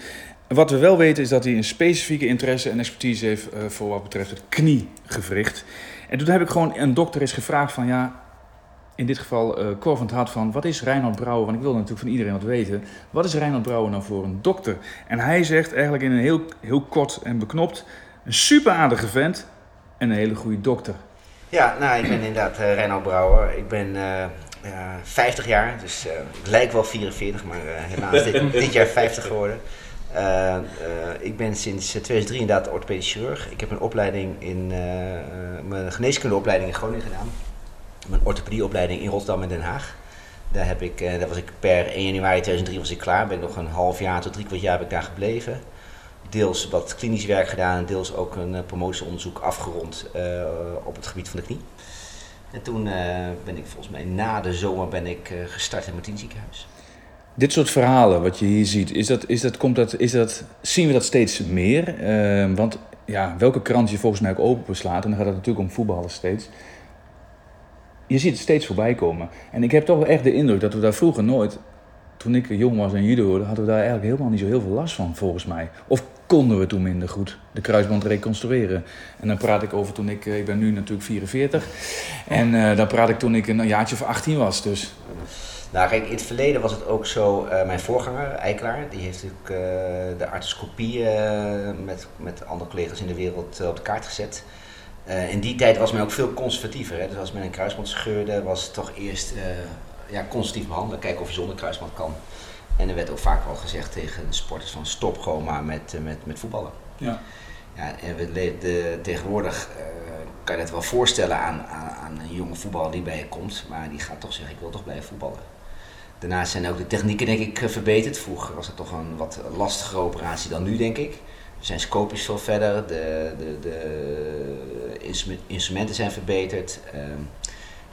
Wat 0.53 0.69
we 0.69 0.77
wel 0.77 0.97
weten 0.97 1.23
is 1.23 1.29
dat 1.29 1.43
hij 1.43 1.55
een 1.55 1.63
specifieke 1.63 2.27
interesse 2.27 2.69
en 2.69 2.79
expertise 2.79 3.25
heeft 3.25 3.49
eh, 3.49 3.59
voor 3.67 3.89
wat 3.89 4.03
betreft 4.03 4.29
het 4.29 4.41
kniegewricht. 4.49 5.65
En 6.09 6.17
toen 6.17 6.27
heb 6.27 6.41
ik 6.41 6.49
gewoon 6.49 6.77
een 6.77 6.93
dokter 6.93 7.21
eens 7.21 7.31
gevraagd 7.31 7.73
van 7.73 7.87
ja, 7.87 8.21
in 8.95 9.05
dit 9.05 9.17
geval 9.17 9.57
eh 9.57 9.67
Cor 9.79 9.97
van 9.97 10.05
het 10.05 10.15
Hart 10.15 10.29
van 10.29 10.51
wat 10.51 10.65
is 10.65 10.83
Reinhard 10.83 11.15
Brouwer? 11.15 11.45
Want 11.45 11.57
ik 11.57 11.63
wil 11.63 11.73
natuurlijk 11.73 11.99
van 11.99 12.09
iedereen 12.09 12.31
wat 12.33 12.43
weten. 12.43 12.83
Wat 13.09 13.25
is 13.25 13.33
Reinhard 13.33 13.63
Brouwer 13.63 13.91
nou 13.91 14.03
voor 14.03 14.23
een 14.23 14.39
dokter? 14.41 14.77
En 15.07 15.19
hij 15.19 15.43
zegt 15.43 15.73
eigenlijk 15.73 16.03
in 16.03 16.11
een 16.11 16.19
heel, 16.19 16.41
heel 16.59 16.81
kort 16.81 17.19
en 17.23 17.39
beknopt, 17.39 17.85
een 18.25 18.33
super 18.33 18.71
aardige 18.71 19.07
vent 19.07 19.47
en 19.97 20.09
een 20.09 20.15
hele 20.15 20.35
goede 20.35 20.61
dokter. 20.61 20.93
Ja, 21.49 21.75
nou, 21.79 22.03
ik 22.03 22.09
ben 22.09 22.17
inderdaad 22.17 22.59
uh, 22.59 22.73
Reinhard 22.73 23.03
Brouwer. 23.03 23.57
Ik 23.57 23.67
ben 23.67 23.95
eh, 23.95 24.25
ja, 24.63 24.99
50 25.03 25.47
jaar, 25.47 25.77
dus 25.81 26.07
eh, 26.07 26.13
ik 26.13 26.49
lijk 26.49 26.71
wel 26.71 26.83
44, 26.83 27.43
maar 27.43 27.57
eh, 27.57 27.63
helaas 27.77 28.23
dit, 28.23 28.51
dit 28.63 28.73
jaar 28.73 28.85
50 28.85 29.27
geworden. 29.27 29.59
Eh, 30.13 30.55
eh, 30.55 30.63
ik 31.19 31.37
ben 31.37 31.55
sinds 31.55 31.91
2003 31.91 32.39
inderdaad 32.39 32.73
orthopedisch 32.73 33.11
chirurg. 33.11 33.51
Ik 33.51 33.59
heb 33.59 33.71
een 33.71 33.79
opleiding 33.79 34.35
in, 34.39 34.67
eh, 34.71 35.19
eh, 35.19 35.25
mijn 35.67 35.91
geneeskundeopleiding 35.91 36.69
in 36.69 36.75
Groningen 36.75 37.05
gedaan. 37.05 37.31
Mijn 38.07 38.21
orthopedieopleiding 38.23 39.01
in 39.01 39.09
Rotterdam 39.09 39.41
en 39.41 39.49
Den 39.49 39.61
Haag. 39.61 39.95
Daar, 40.51 40.67
heb 40.67 40.81
ik, 40.81 41.01
eh, 41.01 41.19
daar 41.19 41.27
was 41.27 41.37
ik 41.37 41.51
per 41.59 41.87
1 41.95 42.05
januari 42.05 42.41
2003 42.41 42.79
was 42.79 42.91
ik 42.91 42.97
klaar. 42.97 43.27
Ben 43.27 43.37
ik 43.37 43.43
nog 43.43 43.55
een 43.55 43.67
half 43.67 43.99
jaar 43.99 44.21
tot 44.21 44.33
drie 44.33 44.45
kwart 44.45 44.61
jaar 44.61 44.73
heb 44.73 44.81
ik 44.81 44.89
daar 44.89 45.03
gebleven 45.03 45.61
deels 46.29 46.69
wat 46.69 46.95
klinisch 46.95 47.25
werk 47.25 47.47
gedaan 47.47 47.85
deels 47.85 48.15
ook 48.15 48.35
een 48.35 48.65
promotieonderzoek 48.65 49.39
afgerond 49.39 50.05
op 50.83 50.95
het 50.95 51.07
gebied 51.07 51.29
van 51.29 51.39
de 51.39 51.45
knie. 51.45 51.59
En 52.51 52.61
toen 52.61 52.83
ben 53.43 53.57
ik 53.57 53.65
volgens 53.65 53.89
mij 53.89 54.03
na 54.03 54.41
de 54.41 54.53
zomer 54.53 54.87
ben 54.87 55.07
ik 55.07 55.33
gestart 55.47 55.87
in 55.87 55.93
het 55.95 56.19
ziekenhuis. 56.19 56.67
Dit 57.35 57.51
soort 57.51 57.69
verhalen 57.69 58.21
wat 58.21 58.39
je 58.39 58.45
hier 58.45 58.65
ziet, 58.65 58.91
is 58.91 59.07
dat, 59.07 59.29
is 59.29 59.41
dat, 59.41 59.57
komt 59.57 59.75
dat, 59.75 59.99
is 59.99 60.11
dat, 60.11 60.43
zien 60.61 60.87
we 60.87 60.93
dat 60.93 61.03
steeds 61.03 61.39
meer? 61.39 61.95
Uh, 62.01 62.55
want 62.55 62.79
ja, 63.05 63.35
welke 63.37 63.61
krant 63.61 63.89
je 63.89 63.97
volgens 63.97 64.21
mij 64.21 64.31
ook 64.31 64.39
open 64.39 64.63
beslaat, 64.67 65.03
en 65.03 65.09
dan 65.09 65.17
gaat 65.17 65.27
het 65.27 65.35
natuurlijk 65.35 65.65
om 65.65 65.71
voetballen 65.71 66.09
steeds. 66.09 66.49
Je 68.07 68.17
ziet 68.17 68.31
het 68.31 68.41
steeds 68.41 68.65
voorbij 68.65 68.95
komen. 68.95 69.29
En 69.51 69.63
ik 69.63 69.71
heb 69.71 69.85
toch 69.85 70.05
echt 70.05 70.23
de 70.23 70.33
indruk 70.33 70.59
dat 70.59 70.73
we 70.73 70.79
daar 70.79 70.93
vroeger 70.93 71.23
nooit 71.23 71.59
toen 72.17 72.35
ik 72.35 72.49
jong 72.49 72.77
was 72.77 72.93
en 72.93 73.03
judo 73.03 73.43
hadden 73.43 73.65
we 73.65 73.71
daar 73.71 73.81
eigenlijk 73.81 74.05
helemaal 74.05 74.29
niet 74.29 74.39
zo 74.39 74.45
heel 74.45 74.61
veel 74.61 74.71
last 74.71 74.95
van, 74.95 75.15
volgens 75.15 75.45
mij. 75.45 75.69
Of 75.87 76.03
konden 76.25 76.59
we 76.59 76.65
toen 76.65 76.81
minder 76.81 77.09
goed 77.09 77.37
de 77.51 77.61
kruisband 77.61 78.03
reconstrueren. 78.03 78.83
En 79.19 79.27
dan 79.27 79.37
praat 79.37 79.63
ik 79.63 79.73
over 79.73 79.93
toen 79.93 80.09
ik, 80.09 80.25
ik 80.25 80.45
ben 80.45 80.59
nu 80.59 80.71
natuurlijk 80.71 81.03
44, 81.03 81.67
en 82.27 82.53
uh, 82.53 82.77
dan 82.77 82.87
praat 82.87 83.09
ik 83.09 83.19
toen 83.19 83.35
ik 83.35 83.47
een 83.47 83.67
jaartje 83.67 83.95
of 83.95 84.01
18 84.01 84.37
was, 84.37 84.63
dus... 84.63 84.93
Nou, 85.73 85.89
kijk, 85.89 86.05
in 86.05 86.11
het 86.11 86.21
verleden 86.21 86.61
was 86.61 86.71
het 86.71 86.87
ook 86.87 87.05
zo, 87.05 87.45
uh, 87.45 87.65
mijn 87.65 87.79
voorganger, 87.79 88.31
Eikelaar, 88.31 88.89
die 88.89 88.99
heeft 88.99 89.23
natuurlijk 89.23 89.49
uh, 89.49 90.17
de 90.17 90.27
arthroscopie 90.29 90.99
uh, 90.99 91.69
met, 91.83 92.07
met 92.15 92.45
andere 92.45 92.69
collega's 92.69 93.01
in 93.01 93.07
de 93.07 93.13
wereld 93.13 93.61
op 93.61 93.75
de 93.75 93.81
kaart 93.81 94.05
gezet. 94.05 94.43
in 95.29 95.39
die 95.39 95.55
tijd 95.55 95.77
was 95.77 95.91
men 95.91 96.01
ook 96.01 96.11
veel 96.11 96.33
conservatiever. 96.33 96.99
Hè? 96.99 97.07
Dus 97.07 97.17
als 97.17 97.31
men 97.31 97.43
een 97.43 97.49
kruisband 97.49 97.87
scheurde, 97.87 98.43
was 98.43 98.63
het 98.63 98.73
toch 98.73 98.91
eerst 98.95 99.33
ja, 100.09 100.25
conservatief 100.29 100.67
behandelen, 100.67 100.99
kijken 100.99 101.21
of 101.21 101.27
je 101.27 101.33
zonder 101.33 101.55
kruisband 101.55 101.93
kan. 101.93 102.13
En 102.77 102.89
er 102.89 102.95
werd 102.95 103.09
ook 103.09 103.19
vaak 103.19 103.45
al 103.47 103.55
gezegd 103.55 103.91
tegen 103.91 104.27
de 104.27 104.35
sporters 104.35 104.71
van 104.71 104.85
stop 104.85 105.17
gewoon 105.17 105.43
maar 105.43 105.63
met, 105.63 105.95
met, 106.03 106.25
met 106.25 106.39
voetballen. 106.39 106.71
Ja. 106.97 107.21
Ja, 107.75 107.99
en 107.99 108.15
we, 108.15 108.31
de, 108.31 108.99
tegenwoordig 109.01 109.69
kan 110.43 110.55
je 110.55 110.61
het 110.61 110.71
wel 110.71 110.81
voorstellen 110.81 111.37
aan, 111.37 111.65
aan, 111.65 111.89
aan, 111.89 112.19
een 112.19 112.35
jonge 112.35 112.55
voetballer 112.55 112.91
die 112.91 113.01
bij 113.01 113.17
je 113.17 113.27
komt, 113.27 113.65
maar 113.69 113.89
die 113.89 113.99
gaat 113.99 114.19
toch 114.19 114.33
zeggen 114.33 114.53
ik 114.53 114.59
wil 114.59 114.69
toch 114.69 114.83
blijven 114.83 115.03
voetballen. 115.03 115.52
Daarnaast 116.23 116.51
zijn 116.51 116.67
ook 116.67 116.77
de 116.77 116.87
technieken 116.87 117.25
denk 117.25 117.39
ik 117.39 117.69
verbeterd. 117.69 118.17
Vroeger 118.17 118.55
was 118.55 118.67
het 118.67 118.75
toch 118.75 118.91
een 118.91 119.17
wat 119.17 119.39
lastigere 119.57 120.01
operatie 120.01 120.49
dan 120.49 120.63
nu 120.63 120.77
denk 120.77 120.97
ik. 120.97 121.11
Er 121.59 121.65
zijn 121.65 121.79
scoopjes 121.79 122.25
veel 122.25 122.37
verder, 122.37 122.87
de, 122.87 123.31
de, 123.37 123.59
de 123.59 125.37
instrumenten 125.47 125.95
zijn 125.95 126.11
verbeterd. 126.11 126.79
Um, 126.95 127.29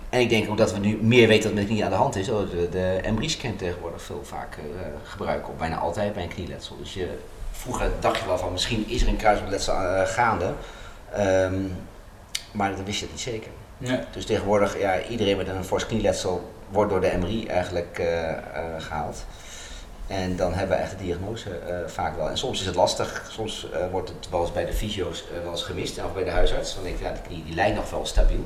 en 0.09 0.21
ik 0.21 0.29
denk 0.29 0.51
ook 0.51 0.57
dat 0.57 0.73
we 0.73 0.79
nu 0.79 0.99
meer 1.03 1.29
weten 1.29 1.45
wat 1.45 1.55
met 1.55 1.63
de 1.67 1.71
knie 1.73 1.85
aan 1.85 1.91
de 1.91 1.97
hand 1.97 2.17
is. 2.17 2.27
De, 2.27 2.69
de 2.71 3.01
MRI-scan 3.13 3.57
tegenwoordig 3.57 4.03
veel 4.03 4.21
vaker 4.25 4.63
uh, 4.63 4.81
gebruiken, 5.05 5.53
of 5.53 5.59
bijna 5.59 5.79
altijd 5.79 6.13
bij 6.13 6.23
een 6.23 6.29
knieletsel. 6.29 6.77
Dus 6.79 6.95
je, 6.95 7.09
vroeger 7.53 7.91
dacht 8.01 8.21
je 8.21 8.27
wel 8.27 8.39
van 8.39 8.53
misschien 8.53 8.89
is 8.89 9.03
er 9.03 9.09
een 9.09 9.17
kruisbandletsel 9.17 9.75
uh, 9.75 10.03
gaande, 10.07 10.53
um, 11.19 11.77
maar 12.53 12.77
dat 12.77 12.85
wist 12.85 13.01
je 13.01 13.07
niet 13.11 13.21
zeker. 13.21 13.51
Ja. 13.79 14.05
Dus 14.13 14.27
tegenwoordig, 14.27 14.79
ja, 14.79 15.03
iedereen 15.03 15.37
met 15.37 15.49
een 15.49 15.65
fors 15.65 15.87
knieletsel 15.87 16.51
wordt 16.71 16.91
door 16.91 17.01
de 17.01 17.17
MRI 17.19 17.47
eigenlijk 17.47 17.99
uh, 18.01 18.07
gehaald. 18.79 19.25
En 20.07 20.37
dan 20.37 20.55
hebben 20.55 20.77
we 20.77 20.83
echt 20.83 20.99
de 20.99 21.05
diagnose 21.05 21.49
vaak 21.87 22.17
wel. 22.17 22.31
En 22.31 22.39
soms 22.39 22.61
is 22.61 22.67
het 22.67 22.75
lastig, 22.75 23.29
soms 23.31 23.67
wordt 23.91 24.09
het 24.09 24.31
wel 24.31 24.41
eens 24.41 24.53
bij 24.53 24.65
de 24.65 24.73
fysio's 24.73 25.25
wel 25.43 25.51
eens 25.51 25.63
gemist, 25.63 26.05
of 26.05 26.13
bij 26.13 26.25
de 26.25 26.31
huisarts. 26.31 26.75
Dan 26.75 26.83
denk 26.85 26.97
ik, 26.97 27.03
ja, 27.03 27.13
de 27.13 27.21
knie 27.21 27.45
die 27.45 27.55
lijkt 27.55 27.77
nog 27.77 27.91
wel 27.91 28.07
stabiel. 28.07 28.45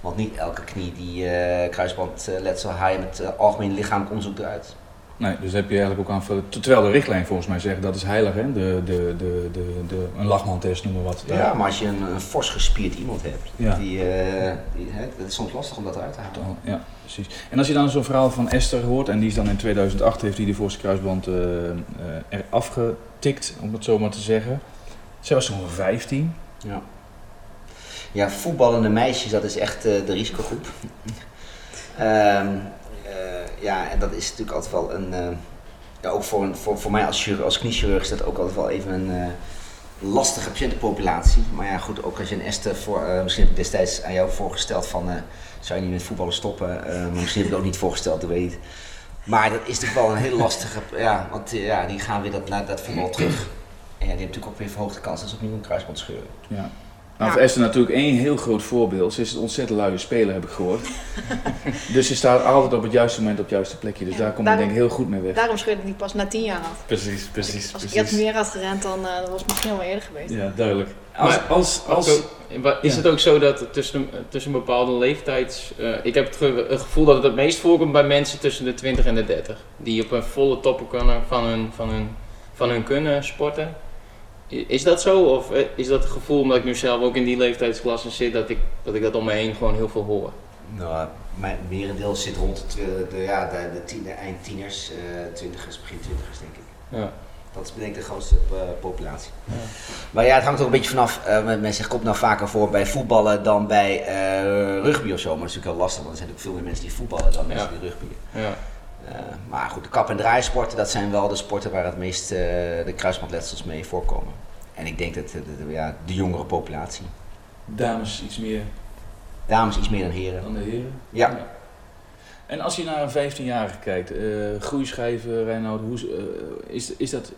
Want 0.00 0.16
niet 0.16 0.36
elke 0.36 0.64
knie 0.64 0.92
die 0.92 1.28
kruisbandletsel 1.68 2.70
haal 2.70 2.92
je 2.92 2.98
met 2.98 3.36
algemeen 3.36 3.74
lichamelijk 3.74 4.10
onderzoek 4.10 4.38
eruit. 4.38 4.74
Nee, 5.16 5.36
dus 5.40 5.52
heb 5.52 5.70
je 5.70 5.76
eigenlijk 5.78 6.08
ook 6.08 6.14
aanvullen. 6.14 6.48
Terwijl 6.48 6.82
de 6.82 6.90
richtlijn 6.90 7.26
volgens 7.26 7.48
mij 7.48 7.58
zegt 7.58 7.82
dat 7.82 7.94
is 7.94 8.02
heilig, 8.02 8.34
hè? 8.34 8.52
De, 8.52 8.82
de, 8.84 9.14
de, 9.18 9.48
de, 9.52 9.84
de, 9.88 10.08
een 10.18 10.26
lachmantest 10.26 10.84
noemen 10.84 11.02
we 11.02 11.08
wat. 11.08 11.24
Ja, 11.26 11.54
maar 11.54 11.66
als 11.66 11.78
je 11.78 11.86
een, 11.86 12.02
een 12.02 12.20
fors 12.20 12.50
gespierd 12.50 12.94
iemand 12.94 13.22
hebt, 13.22 13.50
ja. 13.56 13.74
die, 13.74 13.96
uh, 13.96 14.52
die, 14.76 14.88
hè, 14.90 15.08
dat 15.18 15.26
is 15.26 15.34
soms 15.34 15.52
lastig 15.52 15.76
om 15.76 15.84
dat 15.84 15.96
eruit 15.96 16.12
te 16.12 16.20
halen. 16.20 16.56
Ja, 16.60 16.80
precies. 17.00 17.26
En 17.50 17.58
als 17.58 17.66
je 17.66 17.72
dan 17.72 17.90
zo'n 17.90 18.04
verhaal 18.04 18.30
van 18.30 18.48
Esther 18.48 18.82
hoort, 18.82 19.08
en 19.08 19.18
die 19.18 19.28
is 19.28 19.34
dan 19.34 19.48
in 19.48 19.56
2008 19.56 20.20
heeft 20.20 20.36
hij 20.36 20.46
de 20.46 20.54
voorste 20.54 20.80
kruisband 20.80 21.26
er 21.26 22.44
afgetikt, 22.50 23.56
om 23.60 23.72
het 23.72 23.84
zo 23.84 23.98
maar 23.98 24.10
te 24.10 24.20
zeggen. 24.20 24.60
Zij 25.20 25.36
was 25.36 25.46
toen 25.46 25.68
15. 25.68 26.34
Ja. 26.58 26.82
Ja, 28.12 28.30
voetballende 28.30 28.88
meisjes, 28.88 29.30
dat 29.30 29.44
is 29.44 29.56
echt 29.56 29.82
de 29.82 30.12
risicogroep. 30.12 30.66
um, 32.00 32.62
ja, 33.60 33.90
en 33.90 33.98
dat 33.98 34.12
is 34.12 34.30
natuurlijk 34.30 34.56
altijd 34.56 34.72
wel 34.72 34.94
een. 34.94 35.12
Uh, 35.12 35.36
ja, 36.00 36.10
ook 36.10 36.22
voor, 36.22 36.42
een, 36.42 36.56
voor, 36.56 36.78
voor 36.78 36.90
mij 36.90 37.06
als, 37.06 37.22
chirurg, 37.22 37.44
als 37.44 37.58
kniechirurg 37.58 38.02
is 38.02 38.08
dat 38.08 38.24
ook 38.24 38.38
altijd 38.38 38.56
wel 38.56 38.70
even 38.70 38.92
een 38.92 39.32
lastige 39.98 40.50
patiëntenpopulatie. 40.50 41.42
Maar 41.54 41.66
ja, 41.66 41.78
goed, 41.78 42.04
ook 42.04 42.18
als 42.18 42.28
je 42.28 42.34
een 42.34 42.42
Esther 42.42 42.76
voor. 42.76 43.00
misschien 43.22 43.42
heb 43.44 43.52
ik 43.52 43.58
destijds 43.58 44.02
aan 44.02 44.12
jou 44.12 44.30
voorgesteld 44.30 44.86
van. 44.86 45.08
zou 45.60 45.78
je 45.78 45.84
niet 45.84 45.94
met 45.94 46.02
voetballen 46.02 46.32
stoppen? 46.32 46.66
maar 46.86 47.10
misschien 47.10 47.42
heb 47.42 47.50
ik 47.50 47.58
ook 47.58 47.64
niet 47.64 47.76
voorgesteld, 47.76 48.20
dat 48.20 48.30
weet 48.30 48.52
ik. 48.52 48.58
Maar 49.24 49.50
dat 49.50 49.60
is 49.64 49.80
natuurlijk 49.80 50.06
wel 50.06 50.10
een 50.10 50.22
hele 50.22 50.36
lastige. 50.36 50.80
Ja, 50.96 51.28
want 51.30 51.50
ja, 51.50 51.86
die 51.86 51.98
gaan 51.98 52.22
weer 52.22 52.30
dat, 52.30 52.48
naar 52.48 52.66
dat 52.66 52.80
voetbal 52.80 53.10
terug. 53.10 53.40
En 53.98 54.06
ja, 54.10 54.16
die 54.16 54.24
hebben 54.24 54.26
natuurlijk 54.26 54.46
ook 54.46 54.58
weer 54.58 54.68
verhoogde 54.68 55.00
kans 55.00 55.28
ze 55.28 55.34
opnieuw 55.34 55.52
een 55.52 55.60
kruisband 55.60 55.98
scheuren. 55.98 56.26
Ja. 56.48 56.70
Nou, 57.18 57.32
voor 57.32 57.40
Esther 57.40 57.62
natuurlijk 57.62 57.94
één 57.94 58.16
heel 58.16 58.36
groot 58.36 58.62
voorbeeld. 58.62 59.12
Ze 59.12 59.20
is 59.20 59.32
een 59.32 59.40
ontzettend 59.40 59.78
luie 59.78 59.98
speler, 59.98 60.34
heb 60.34 60.44
ik 60.44 60.50
gehoord. 60.50 60.88
dus 61.94 62.06
ze 62.06 62.16
staat 62.16 62.44
altijd 62.44 62.72
op 62.72 62.82
het 62.82 62.92
juiste 62.92 63.20
moment 63.20 63.38
op 63.38 63.44
het 63.44 63.54
juiste 63.54 63.78
plekje. 63.78 64.04
Dus 64.04 64.16
ja, 64.16 64.20
daar 64.20 64.36
ze 64.36 64.42
denk 64.42 64.70
ik 64.70 64.76
heel 64.76 64.88
goed 64.88 65.08
mee 65.08 65.20
weg. 65.20 65.34
Daarom 65.34 65.56
scheurde 65.56 65.82
ik 65.84 65.96
pas 65.96 66.14
na 66.14 66.26
tien 66.26 66.42
jaar 66.42 66.60
af. 66.60 66.82
Precies, 66.86 67.24
precies. 67.24 67.72
Als 67.72 67.82
precies. 67.82 68.00
ik 68.00 68.02
iets 68.02 68.12
meer 68.12 68.34
had 68.34 68.48
gerend, 68.48 68.82
dan 68.82 69.00
uh, 69.00 69.30
was 69.30 69.40
het 69.40 69.46
misschien 69.50 69.70
al 69.70 69.76
wel 69.76 69.86
eerder 69.86 70.02
geweest. 70.02 70.30
Ja, 70.30 70.52
duidelijk. 70.56 70.88
Als, 71.16 71.36
maar, 71.36 71.44
als, 71.48 71.82
als, 71.86 72.08
ook, 72.08 72.78
is 72.82 72.90
ja. 72.90 72.96
het 72.96 73.06
ook 73.06 73.18
zo 73.18 73.38
dat 73.38 73.72
tussen, 73.72 74.08
tussen 74.28 74.52
een 74.52 74.58
bepaalde 74.58 74.92
leeftijds... 74.92 75.72
Uh, 75.80 75.94
ik 76.02 76.14
heb 76.14 76.26
het, 76.26 76.36
ge 76.36 76.66
het, 76.68 76.80
gevoel 76.80 77.04
dat 77.04 77.14
het 77.14 77.24
het 77.24 77.34
meest 77.34 77.58
voorkomt 77.58 77.92
bij 77.92 78.04
mensen 78.04 78.38
tussen 78.38 78.64
de 78.64 78.74
20 78.74 79.04
en 79.04 79.14
de 79.14 79.24
30. 79.24 79.58
Die 79.76 80.04
op 80.04 80.10
een 80.10 80.22
volle 80.22 80.60
toppen 80.60 80.88
kunnen 80.88 81.22
van 81.28 81.44
hun, 81.44 81.70
van 81.74 81.88
hun, 81.88 82.08
van 82.54 82.70
hun 82.70 82.82
kunnen 82.82 83.24
sporten. 83.24 83.76
Is 84.66 84.82
dat 84.82 85.00
zo? 85.00 85.22
Of 85.22 85.50
is 85.74 85.86
dat 85.88 86.02
het 86.02 86.12
gevoel, 86.12 86.40
omdat 86.40 86.56
ik 86.56 86.64
nu 86.64 86.74
zelf 86.74 87.02
ook 87.02 87.16
in 87.16 87.24
die 87.24 87.36
leeftijdsklasse 87.36 88.10
zit, 88.10 88.32
dat 88.32 88.50
ik 88.50 88.58
dat, 88.82 88.94
ik 88.94 89.02
dat 89.02 89.14
om 89.14 89.24
me 89.24 89.32
heen 89.32 89.54
gewoon 89.54 89.74
heel 89.74 89.88
veel 89.88 90.04
hoor? 90.04 90.32
Nou, 90.76 91.06
mijn 91.34 91.58
merendeel 91.68 92.14
zit 92.16 92.36
rond 92.36 92.64
de, 92.76 93.06
de, 93.10 93.16
ja, 93.16 93.44
de, 93.50 93.70
de, 93.74 93.84
tien, 93.84 94.02
de 94.02 94.10
eindtieners, 94.10 94.90
uh, 94.90 94.96
twintigers, 95.34 95.80
begin 95.80 96.00
twintigers 96.00 96.38
denk 96.38 96.52
ik. 96.52 96.98
Ja. 96.98 97.12
Dat 97.52 97.64
is 97.64 97.72
denk 97.76 97.88
ik 97.88 97.94
de 97.94 98.02
grootste 98.06 98.34
eh, 98.34 98.60
populatie. 98.80 99.30
Maar 100.10 100.24
ja, 100.24 100.34
het 100.34 100.44
hangt 100.44 100.60
ook 100.60 100.66
een 100.66 100.72
beetje 100.72 100.90
vanaf. 100.90 101.20
eh, 101.26 101.44
men 101.44 101.74
zegt 101.74 101.88
komt 101.88 102.02
nou 102.02 102.16
vaker 102.16 102.48
voor 102.48 102.70
bij 102.70 102.86
voetballen 102.86 103.42
dan 103.42 103.66
bij 103.66 104.02
eh, 104.04 104.82
rugby 104.82 105.12
of 105.12 105.18
zo. 105.18 105.30
Maar 105.30 105.38
dat 105.38 105.48
is 105.48 105.54
natuurlijk 105.54 105.64
heel 105.64 105.76
lastig, 105.76 106.02
want 106.02 106.10
er 106.18 106.22
zijn 106.22 106.28
natuurlijk 106.28 106.40
veel 106.40 106.52
meer 106.52 106.62
mensen 106.62 106.84
die 106.84 106.92
voetballen 106.92 107.32
dan 107.32 107.46
mensen 107.46 107.68
Ja. 107.72 107.78
die 107.80 107.88
rugbyen. 107.88 108.54
Eh, 109.08 109.14
maar 109.48 109.70
goed, 109.70 109.82
de 109.82 109.88
kap- 109.88 110.10
en 110.10 110.16
draaisporten, 110.16 110.76
dat 110.76 110.90
zijn 110.90 111.10
wel 111.10 111.28
de 111.28 111.36
sporten 111.36 111.70
waar 111.70 111.84
het 111.84 111.96
meest 111.98 112.30
eh, 112.32 112.38
de 112.84 112.92
kruisbandletsels 112.96 113.64
mee 113.64 113.84
voorkomen. 113.86 114.32
En 114.74 114.86
ik 114.86 114.98
denk 114.98 115.14
dat 115.14 115.28
de, 115.28 115.42
de- 115.66 115.72
ja, 115.72 115.96
de 116.04 116.14
jongere 116.14 116.44
populatie. 116.44 117.04
Dames 117.64 118.22
iets 118.24 118.38
meer 118.38 118.60
Dames 119.46 119.76
iets 119.78 119.88
meer 119.88 120.02
dan 120.02 120.10
heren. 120.10 120.42
dan 120.42 120.54
de 120.54 120.60
heren. 120.60 120.92
Ja. 121.10 121.46
En 122.46 122.60
als 122.60 122.76
je 122.76 122.84
naar 122.84 123.02
een 123.02 123.32
15-jarige 123.32 123.78
kijkt, 123.78 124.10
eh 124.10 124.60
groeischijven, 124.60 125.44
Reinoud, 125.44 125.80
hoe, 125.80 125.98
is, 126.66 126.96
is 126.96 127.10
dat... 127.10 127.32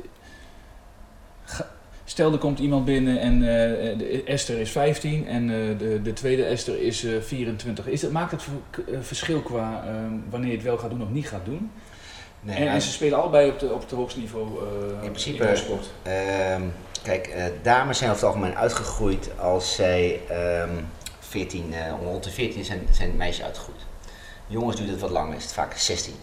Stel, 2.17 2.33
er 2.33 2.39
komt 2.39 2.59
iemand 2.59 2.85
binnen 2.85 3.21
en 3.21 3.35
eh, 3.35 3.99
de 3.99 4.23
Esther 4.27 4.59
is 4.59 4.71
15 4.71 5.29
en 5.29 5.51
eh, 5.51 5.79
de, 5.79 6.03
de 6.03 6.13
tweede 6.13 6.45
Esther 6.45 6.83
is 6.83 7.05
eh, 7.05 7.21
24. 7.21 7.87
Is 7.87 8.01
dat, 8.01 8.11
maakt 8.11 8.31
het 8.31 8.43
eh, 8.89 8.99
verschil 9.01 9.41
qua 9.41 9.85
eh, 9.87 9.95
wanneer 10.31 10.51
je 10.51 10.57
het 10.57 10.65
wel 10.65 10.79
gaat 10.79 10.91
doen 10.91 11.03
of 11.03 11.09
niet 11.11 11.29
gaat 11.29 11.45
doen? 11.45 11.71
Nee, 12.41 12.69
en, 12.69 12.83
ze 12.83 12.91
spelen 12.91 13.19
allebei 13.19 13.51
op, 13.51 13.59
de, 13.59 13.73
op 13.73 13.81
het 13.81 13.91
hoogste 13.91 14.21
niveau 14.21 14.47
eh 14.59 15.03
In 15.05 15.11
principe- 15.11 15.47
de 15.47 15.57
sport. 15.57 15.91
Ehm, 16.03 16.63
kijk, 17.03 17.27
eh, 17.27 17.45
dames 17.63 17.99
zijn 17.99 18.11
over 18.11 18.23
het 18.23 18.35
algemeen 18.35 18.57
uitgegroeid 18.57 19.31
als 19.39 19.75
zij 19.75 20.21
ehm 20.29 20.71
14, 21.21 21.73
eh, 21.73 21.93
rond 22.03 22.25
de 22.25 22.31
14 22.31 22.65
zijn, 22.65 22.81
zijn 22.91 23.17
meisjes 23.17 23.45
uitgegroeid. 23.45 23.81
Jongens 24.47 24.77
duurt 24.77 24.91
het 24.91 25.01
wat 25.01 25.11
langer, 25.11 25.37
is 25.37 25.43
het 25.43 25.53
vaak 25.53 25.77
16. 25.77 26.15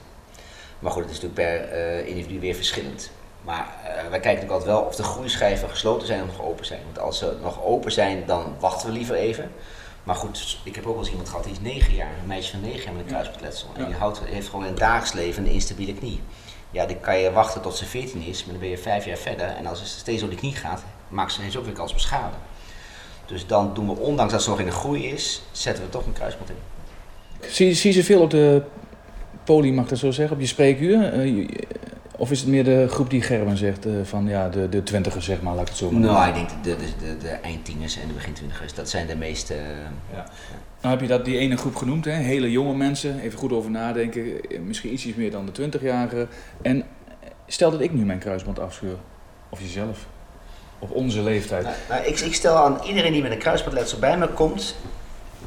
Maar 0.80 0.92
goed, 0.92 1.04
het 1.04 1.12
is 1.12 1.22
natuurlijk 1.22 1.70
per 1.70 1.70
eh, 1.80 2.08
individu 2.08 2.40
weer 2.40 2.56
verschillend. 2.56 3.12
Maar 3.44 3.68
eh, 3.84 3.94
wij 3.94 4.20
kijken 4.20 4.24
natuurlijk 4.24 4.52
altijd 4.52 4.72
wel 4.72 4.82
of 4.82 4.96
de 4.96 5.04
groeischijven 5.04 5.70
gesloten 5.70 6.08
zijn 6.08 6.22
of 6.22 6.28
nog 6.28 6.42
open 6.42 6.66
zijn. 6.66 6.82
Want 6.86 7.00
als 7.00 7.18
ze 7.18 7.38
nog 7.42 7.64
open 7.64 7.92
zijn, 7.92 8.24
dan 8.26 8.56
wachten 8.60 8.88
we 8.88 8.94
liever 8.94 9.16
even. 9.16 9.52
Maar 10.04 10.16
goed, 10.16 10.60
ik 10.64 10.76
heb 10.76 10.86
ook 10.86 10.94
wel 10.94 11.00
eens 11.00 11.10
iemand 11.10 11.30
gehad 11.30 11.44
die 11.44 11.54
is 11.54 11.60
9 11.60 11.96
jaar, 11.96 12.12
een 12.22 12.28
meisje 12.28 12.52
van 12.52 12.62
9 12.62 12.84
jaar 12.84 12.94
met 12.94 13.02
een 13.02 13.08
kruisbandletsel. 13.08 13.68
En 13.78 13.86
die 13.86 13.96
houdt, 13.96 14.22
heeft 14.24 14.48
gewoon 14.48 14.66
in 14.66 14.70
het 14.70 14.80
dagelijks 14.80 15.14
leven 15.14 15.46
een 15.46 15.52
instabiele 15.52 15.94
knie. 15.94 16.22
Ja, 16.72 16.86
dan 16.86 17.00
kan 17.00 17.20
je 17.20 17.32
wachten 17.32 17.62
tot 17.62 17.76
ze 17.76 17.86
14 17.86 18.22
is, 18.22 18.44
maar 18.44 18.52
dan 18.52 18.62
ben 18.62 18.70
je 18.70 18.78
5 18.78 19.06
jaar 19.06 19.18
verder. 19.18 19.46
En 19.46 19.66
als 19.66 19.80
ze 19.80 19.86
steeds 19.86 20.20
door 20.20 20.30
die 20.30 20.38
knie 20.38 20.56
gaat, 20.56 20.84
maakt 21.08 21.32
ze 21.32 21.40
ineens 21.40 21.58
ook 21.58 21.66
weer 21.66 21.74
kans 21.74 21.92
op 21.92 22.00
schade. 22.00 22.36
Dus 23.26 23.48
dan 23.48 23.74
doen 23.74 23.88
we, 23.88 24.02
ondanks 24.02 24.32
dat 24.32 24.44
ze 24.44 24.50
nog 24.50 24.60
in 24.60 24.66
de 24.66 24.72
groei 24.72 25.08
is, 25.08 25.42
zetten 25.52 25.84
we 25.84 25.90
toch 25.90 26.06
een 26.06 26.14
kruisband 26.14 26.50
in. 26.50 26.56
Zie, 27.50 27.74
zie 27.74 27.94
je 27.94 28.00
ze 28.00 28.06
veel 28.06 28.22
op 28.22 28.30
de 28.30 28.62
poli, 29.44 29.74
mag 29.74 29.84
ik 29.84 29.90
dat 29.90 30.00
zo 30.00 30.12
zeggen, 30.12 30.36
op 30.36 30.42
je 30.42 30.48
spreekuur? 30.48 31.14
Eh, 31.14 31.48
of 32.18 32.32
is 32.32 32.40
het 32.40 32.50
meer 32.50 32.64
de 32.64 32.88
groep 32.90 33.10
die 33.10 33.22
Gerben 33.22 33.58
zegt, 33.58 33.86
eh, 33.86 33.92
van 34.04 34.28
ja, 34.28 34.50
de, 34.50 34.70
de 34.70 34.84
twintigers 34.84 35.26
zeg 35.26 35.42
maar, 35.42 35.54
laat 35.54 35.62
ik 35.62 35.68
het 35.68 35.78
zo 35.78 35.92
maar 35.92 36.02
Nou, 36.02 36.28
ik 36.28 36.34
denk 36.34 36.50
de, 36.64 36.76
de, 36.76 37.06
de, 37.06 37.18
de 37.18 37.28
eindtieners 37.30 37.98
en 38.00 38.08
de 38.08 38.14
begintwintigers, 38.14 38.74
dat 38.74 38.90
zijn 38.90 39.08
de 39.08 39.16
meeste... 39.16 39.54
eh, 39.54 40.18
Nou 40.82 40.94
heb 40.94 41.02
je 41.02 41.08
dat, 41.08 41.26
die 41.26 41.38
ene 41.38 41.58
groep 41.58 41.76
genoemd, 41.76 42.06
hè? 42.06 42.12
hele 42.12 42.52
jonge 42.52 42.74
mensen, 42.76 43.20
even 43.20 43.40
goed 43.40 43.52
over 43.52 43.72
nadenken, 43.72 44.22
eh, 44.50 44.60
misschien 44.60 44.94
ietsjes 44.94 45.16
meer 45.16 45.32
dan 45.32 45.46
de 45.46 45.52
twintigjarigen. 45.52 46.30
En 46.62 46.84
stel 47.48 47.72
dat 47.72 47.82
ik 47.82 47.94
nu 47.94 48.06
mijn 48.06 48.20
kruisband 48.20 48.60
afscheur, 48.60 48.96
of 49.50 49.60
jezelf, 49.62 50.06
op 50.80 50.92
onze 50.92 51.22
leeftijd. 51.22 51.64
Nou, 51.64 51.76
nou, 51.90 52.04
ik, 52.04 52.20
ik 52.20 52.34
stel 52.34 52.56
aan 52.56 52.80
iedereen 52.86 53.12
die 53.12 53.22
met 53.22 53.32
een 53.32 53.38
kruisbandletsel 53.38 54.00
bij 54.00 54.18
me 54.18 54.28
komt, 54.28 54.76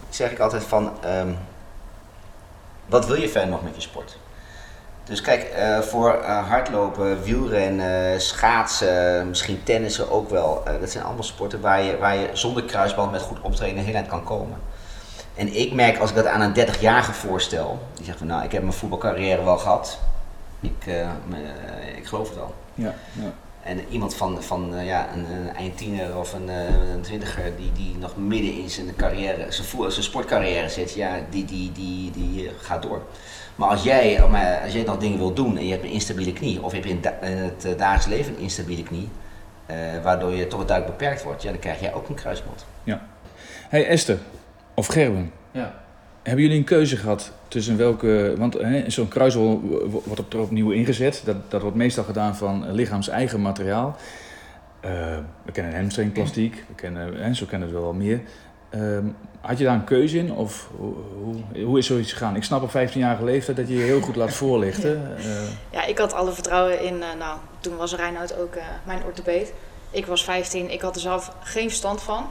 zeg 0.09 0.31
ik 0.31 0.39
altijd 0.39 0.65
van, 0.65 0.93
ehm, 1.03 1.29
wat 2.87 3.07
wil 3.07 3.17
je 3.21 3.29
verder 3.29 3.51
nog 3.51 3.63
met 3.63 3.75
je 3.75 3.81
sport? 3.81 4.19
Dus 5.07 5.21
kijk, 5.21 5.43
eh, 5.43 5.79
voor 5.79 6.15
eh, 6.15 6.49
hardlopen, 6.49 7.23
wielrennen, 7.23 8.21
schaatsen, 8.21 9.29
misschien 9.29 9.63
tennissen 9.63 10.11
ook 10.11 10.31
wel. 10.31 10.63
eh, 10.67 10.81
dat 10.81 10.91
zijn 10.91 11.05
allemaal 11.05 11.23
sporten 11.23 11.61
waar 11.61 11.83
je, 11.83 11.99
waar 11.99 12.17
je 12.17 12.29
zonder 12.33 12.65
kruisband 12.65 13.11
met 13.11 13.21
goed 13.21 13.41
optreden 13.41 13.85
heel 13.85 13.95
eind 13.95 14.07
kan 14.09 14.25
komen. 14.25 14.59
En 15.35 15.57
ik 15.57 15.73
merk 15.73 15.99
als 15.99 16.11
ik 16.11 16.17
dat 16.17 16.27
aan 16.27 16.41
een 16.41 16.55
30-jarige 16.55 17.13
voorstel, 17.13 17.79
die 17.95 18.05
zegt 18.05 18.19
van 18.19 18.27
nou, 18.27 18.45
ik 18.45 18.53
heb 18.53 18.63
mijn 18.63 18.75
voetbalcarrière 18.75 19.45
wel 19.45 19.59
gehad. 19.59 19.99
Ik, 20.61 20.87
ik 21.97 22.07
geloof 22.07 22.29
het 22.29 22.37
wel. 22.37 22.55
Ja, 22.75 22.95
ja. 23.13 23.33
En 23.67 23.81
iemand 23.91 24.15
van, 24.15 24.43
van 24.43 24.75
eh, 24.77 24.87
ja, 24.87 25.09
een, 25.15 25.25
een 25.31 25.55
eindtiener 25.55 26.19
of 26.19 26.33
een, 26.35 26.49
eh, 26.49 26.91
een 26.95 27.01
twintiger 27.01 27.57
die, 27.57 27.73
die 27.73 27.97
nog 27.99 28.17
midden 28.17 28.53
in 28.59 28.71
zijn 28.71 28.97
carrière, 28.97 29.47
zijn, 29.53 29.67
voer- 29.69 29.91
zijn 29.93 30.05
sportcarrière 30.05 30.69
zit, 30.69 30.93
ja, 30.95 31.19
die, 31.31 31.45
die, 31.45 31.73
die, 31.73 32.11
die 32.11 32.47
eh, 32.49 32.53
gaat 32.61 32.83
door. 32.83 33.03
Maar 33.55 33.69
als 33.69 33.83
jij, 33.83 34.23
als 34.63 34.73
jij 34.73 34.83
nog 34.83 34.99
dingen 34.99 35.19
wil 35.19 35.33
doen 35.33 35.57
en 35.57 35.65
je 35.65 35.71
hebt 35.73 35.85
een 35.85 35.91
instabiele 35.91 36.33
knie, 36.33 36.63
of 36.63 36.73
je 36.75 36.81
in, 36.81 37.01
da- 37.01 37.21
in 37.23 37.37
het 37.37 37.63
dagelijks 37.79 38.07
leven 38.07 38.35
een 38.35 38.41
instabiele 38.43 38.83
knie, 38.83 39.09
eh, 39.67 39.77
waardoor 40.03 40.33
je 40.35 40.47
toch 40.47 40.65
duidelijk 40.65 40.99
beperkt 40.99 41.23
wordt, 41.23 41.43
ja, 41.43 41.51
dan 41.51 41.59
krijg 41.61 41.81
jij 41.81 41.95
ook 41.95 42.09
een 42.09 42.15
kruisband. 42.15 42.67
Hey 43.69 43.87
Esther, 43.87 44.19
of 44.75 44.87
Gerben, 44.87 45.33
Ja. 45.51 45.75
Hebben 46.27 46.45
jullie 46.45 46.59
een 46.59 46.65
keuze 46.65 46.97
gehad 46.97 47.33
tussen 47.49 47.77
welke, 47.77 48.35
want 48.37 48.57
zo'n 48.87 49.09
kruisel 49.09 49.61
wordt 50.05 50.21
op, 50.21 50.35
opnieuw 50.35 50.71
ingezet, 50.71 51.23
dat, 51.25 51.51
dat 51.51 51.63
wordt 51.63 51.77
meestal 51.77 52.05
gedaan 52.05 52.37
van 52.37 52.73
lichaams-eigen 52.73 53.43
materiaal. 53.43 53.97
Eh, 54.81 54.91
we 55.43 55.53
kennen 55.53 55.75
hamstringplastiek, 55.77 56.65
we 56.69 56.75
kennen, 56.75 57.15
hè, 57.17 57.35
zo 57.35 57.47
kennen 57.47 57.69
we 57.69 57.75
het 57.75 57.85
wel 57.85 57.93
meer. 57.93 58.21
Ehm, 58.71 59.05
had 59.41 59.59
je 59.59 59.65
daar 59.65 59.75
een 59.75 59.85
keuze 59.85 60.19
in 60.19 60.33
of 60.33 60.71
hoe, 60.77 60.95
hoe, 61.23 61.63
hoe 61.65 61.79
is 61.79 61.87
zoiets 61.87 62.13
gegaan? 62.13 62.37
Ik 62.37 62.43
snap 62.43 62.63
op 62.63 62.71
15-jarige 62.71 63.25
leeftijd 63.25 63.57
dat 63.57 63.69
je 63.69 63.75
je 63.75 63.83
heel 63.83 64.01
goed 64.01 64.17
laat 64.17 64.33
voorlichten. 64.33 65.03
Eh, 65.17 65.23
Ja, 65.71 65.85
ik 65.85 65.99
had 65.99 66.13
alle 66.13 66.33
vertrouwen 66.33 66.81
in, 66.83 67.03
eh, 67.03 67.09
nou, 67.19 67.39
toen 67.61 67.77
was 67.77 67.95
Reinoud 67.95 68.39
ook 68.39 68.55
eh, 68.55 68.65
mijn 68.85 69.05
orthopeed. 69.05 69.53
Ik 69.91 70.07
was 70.07 70.25
15, 70.25 70.71
ik 70.71 70.81
had 70.81 70.95
er 70.95 71.01
zelf 71.01 71.33
geen 71.41 71.69
verstand 71.69 72.03
van. 72.03 72.27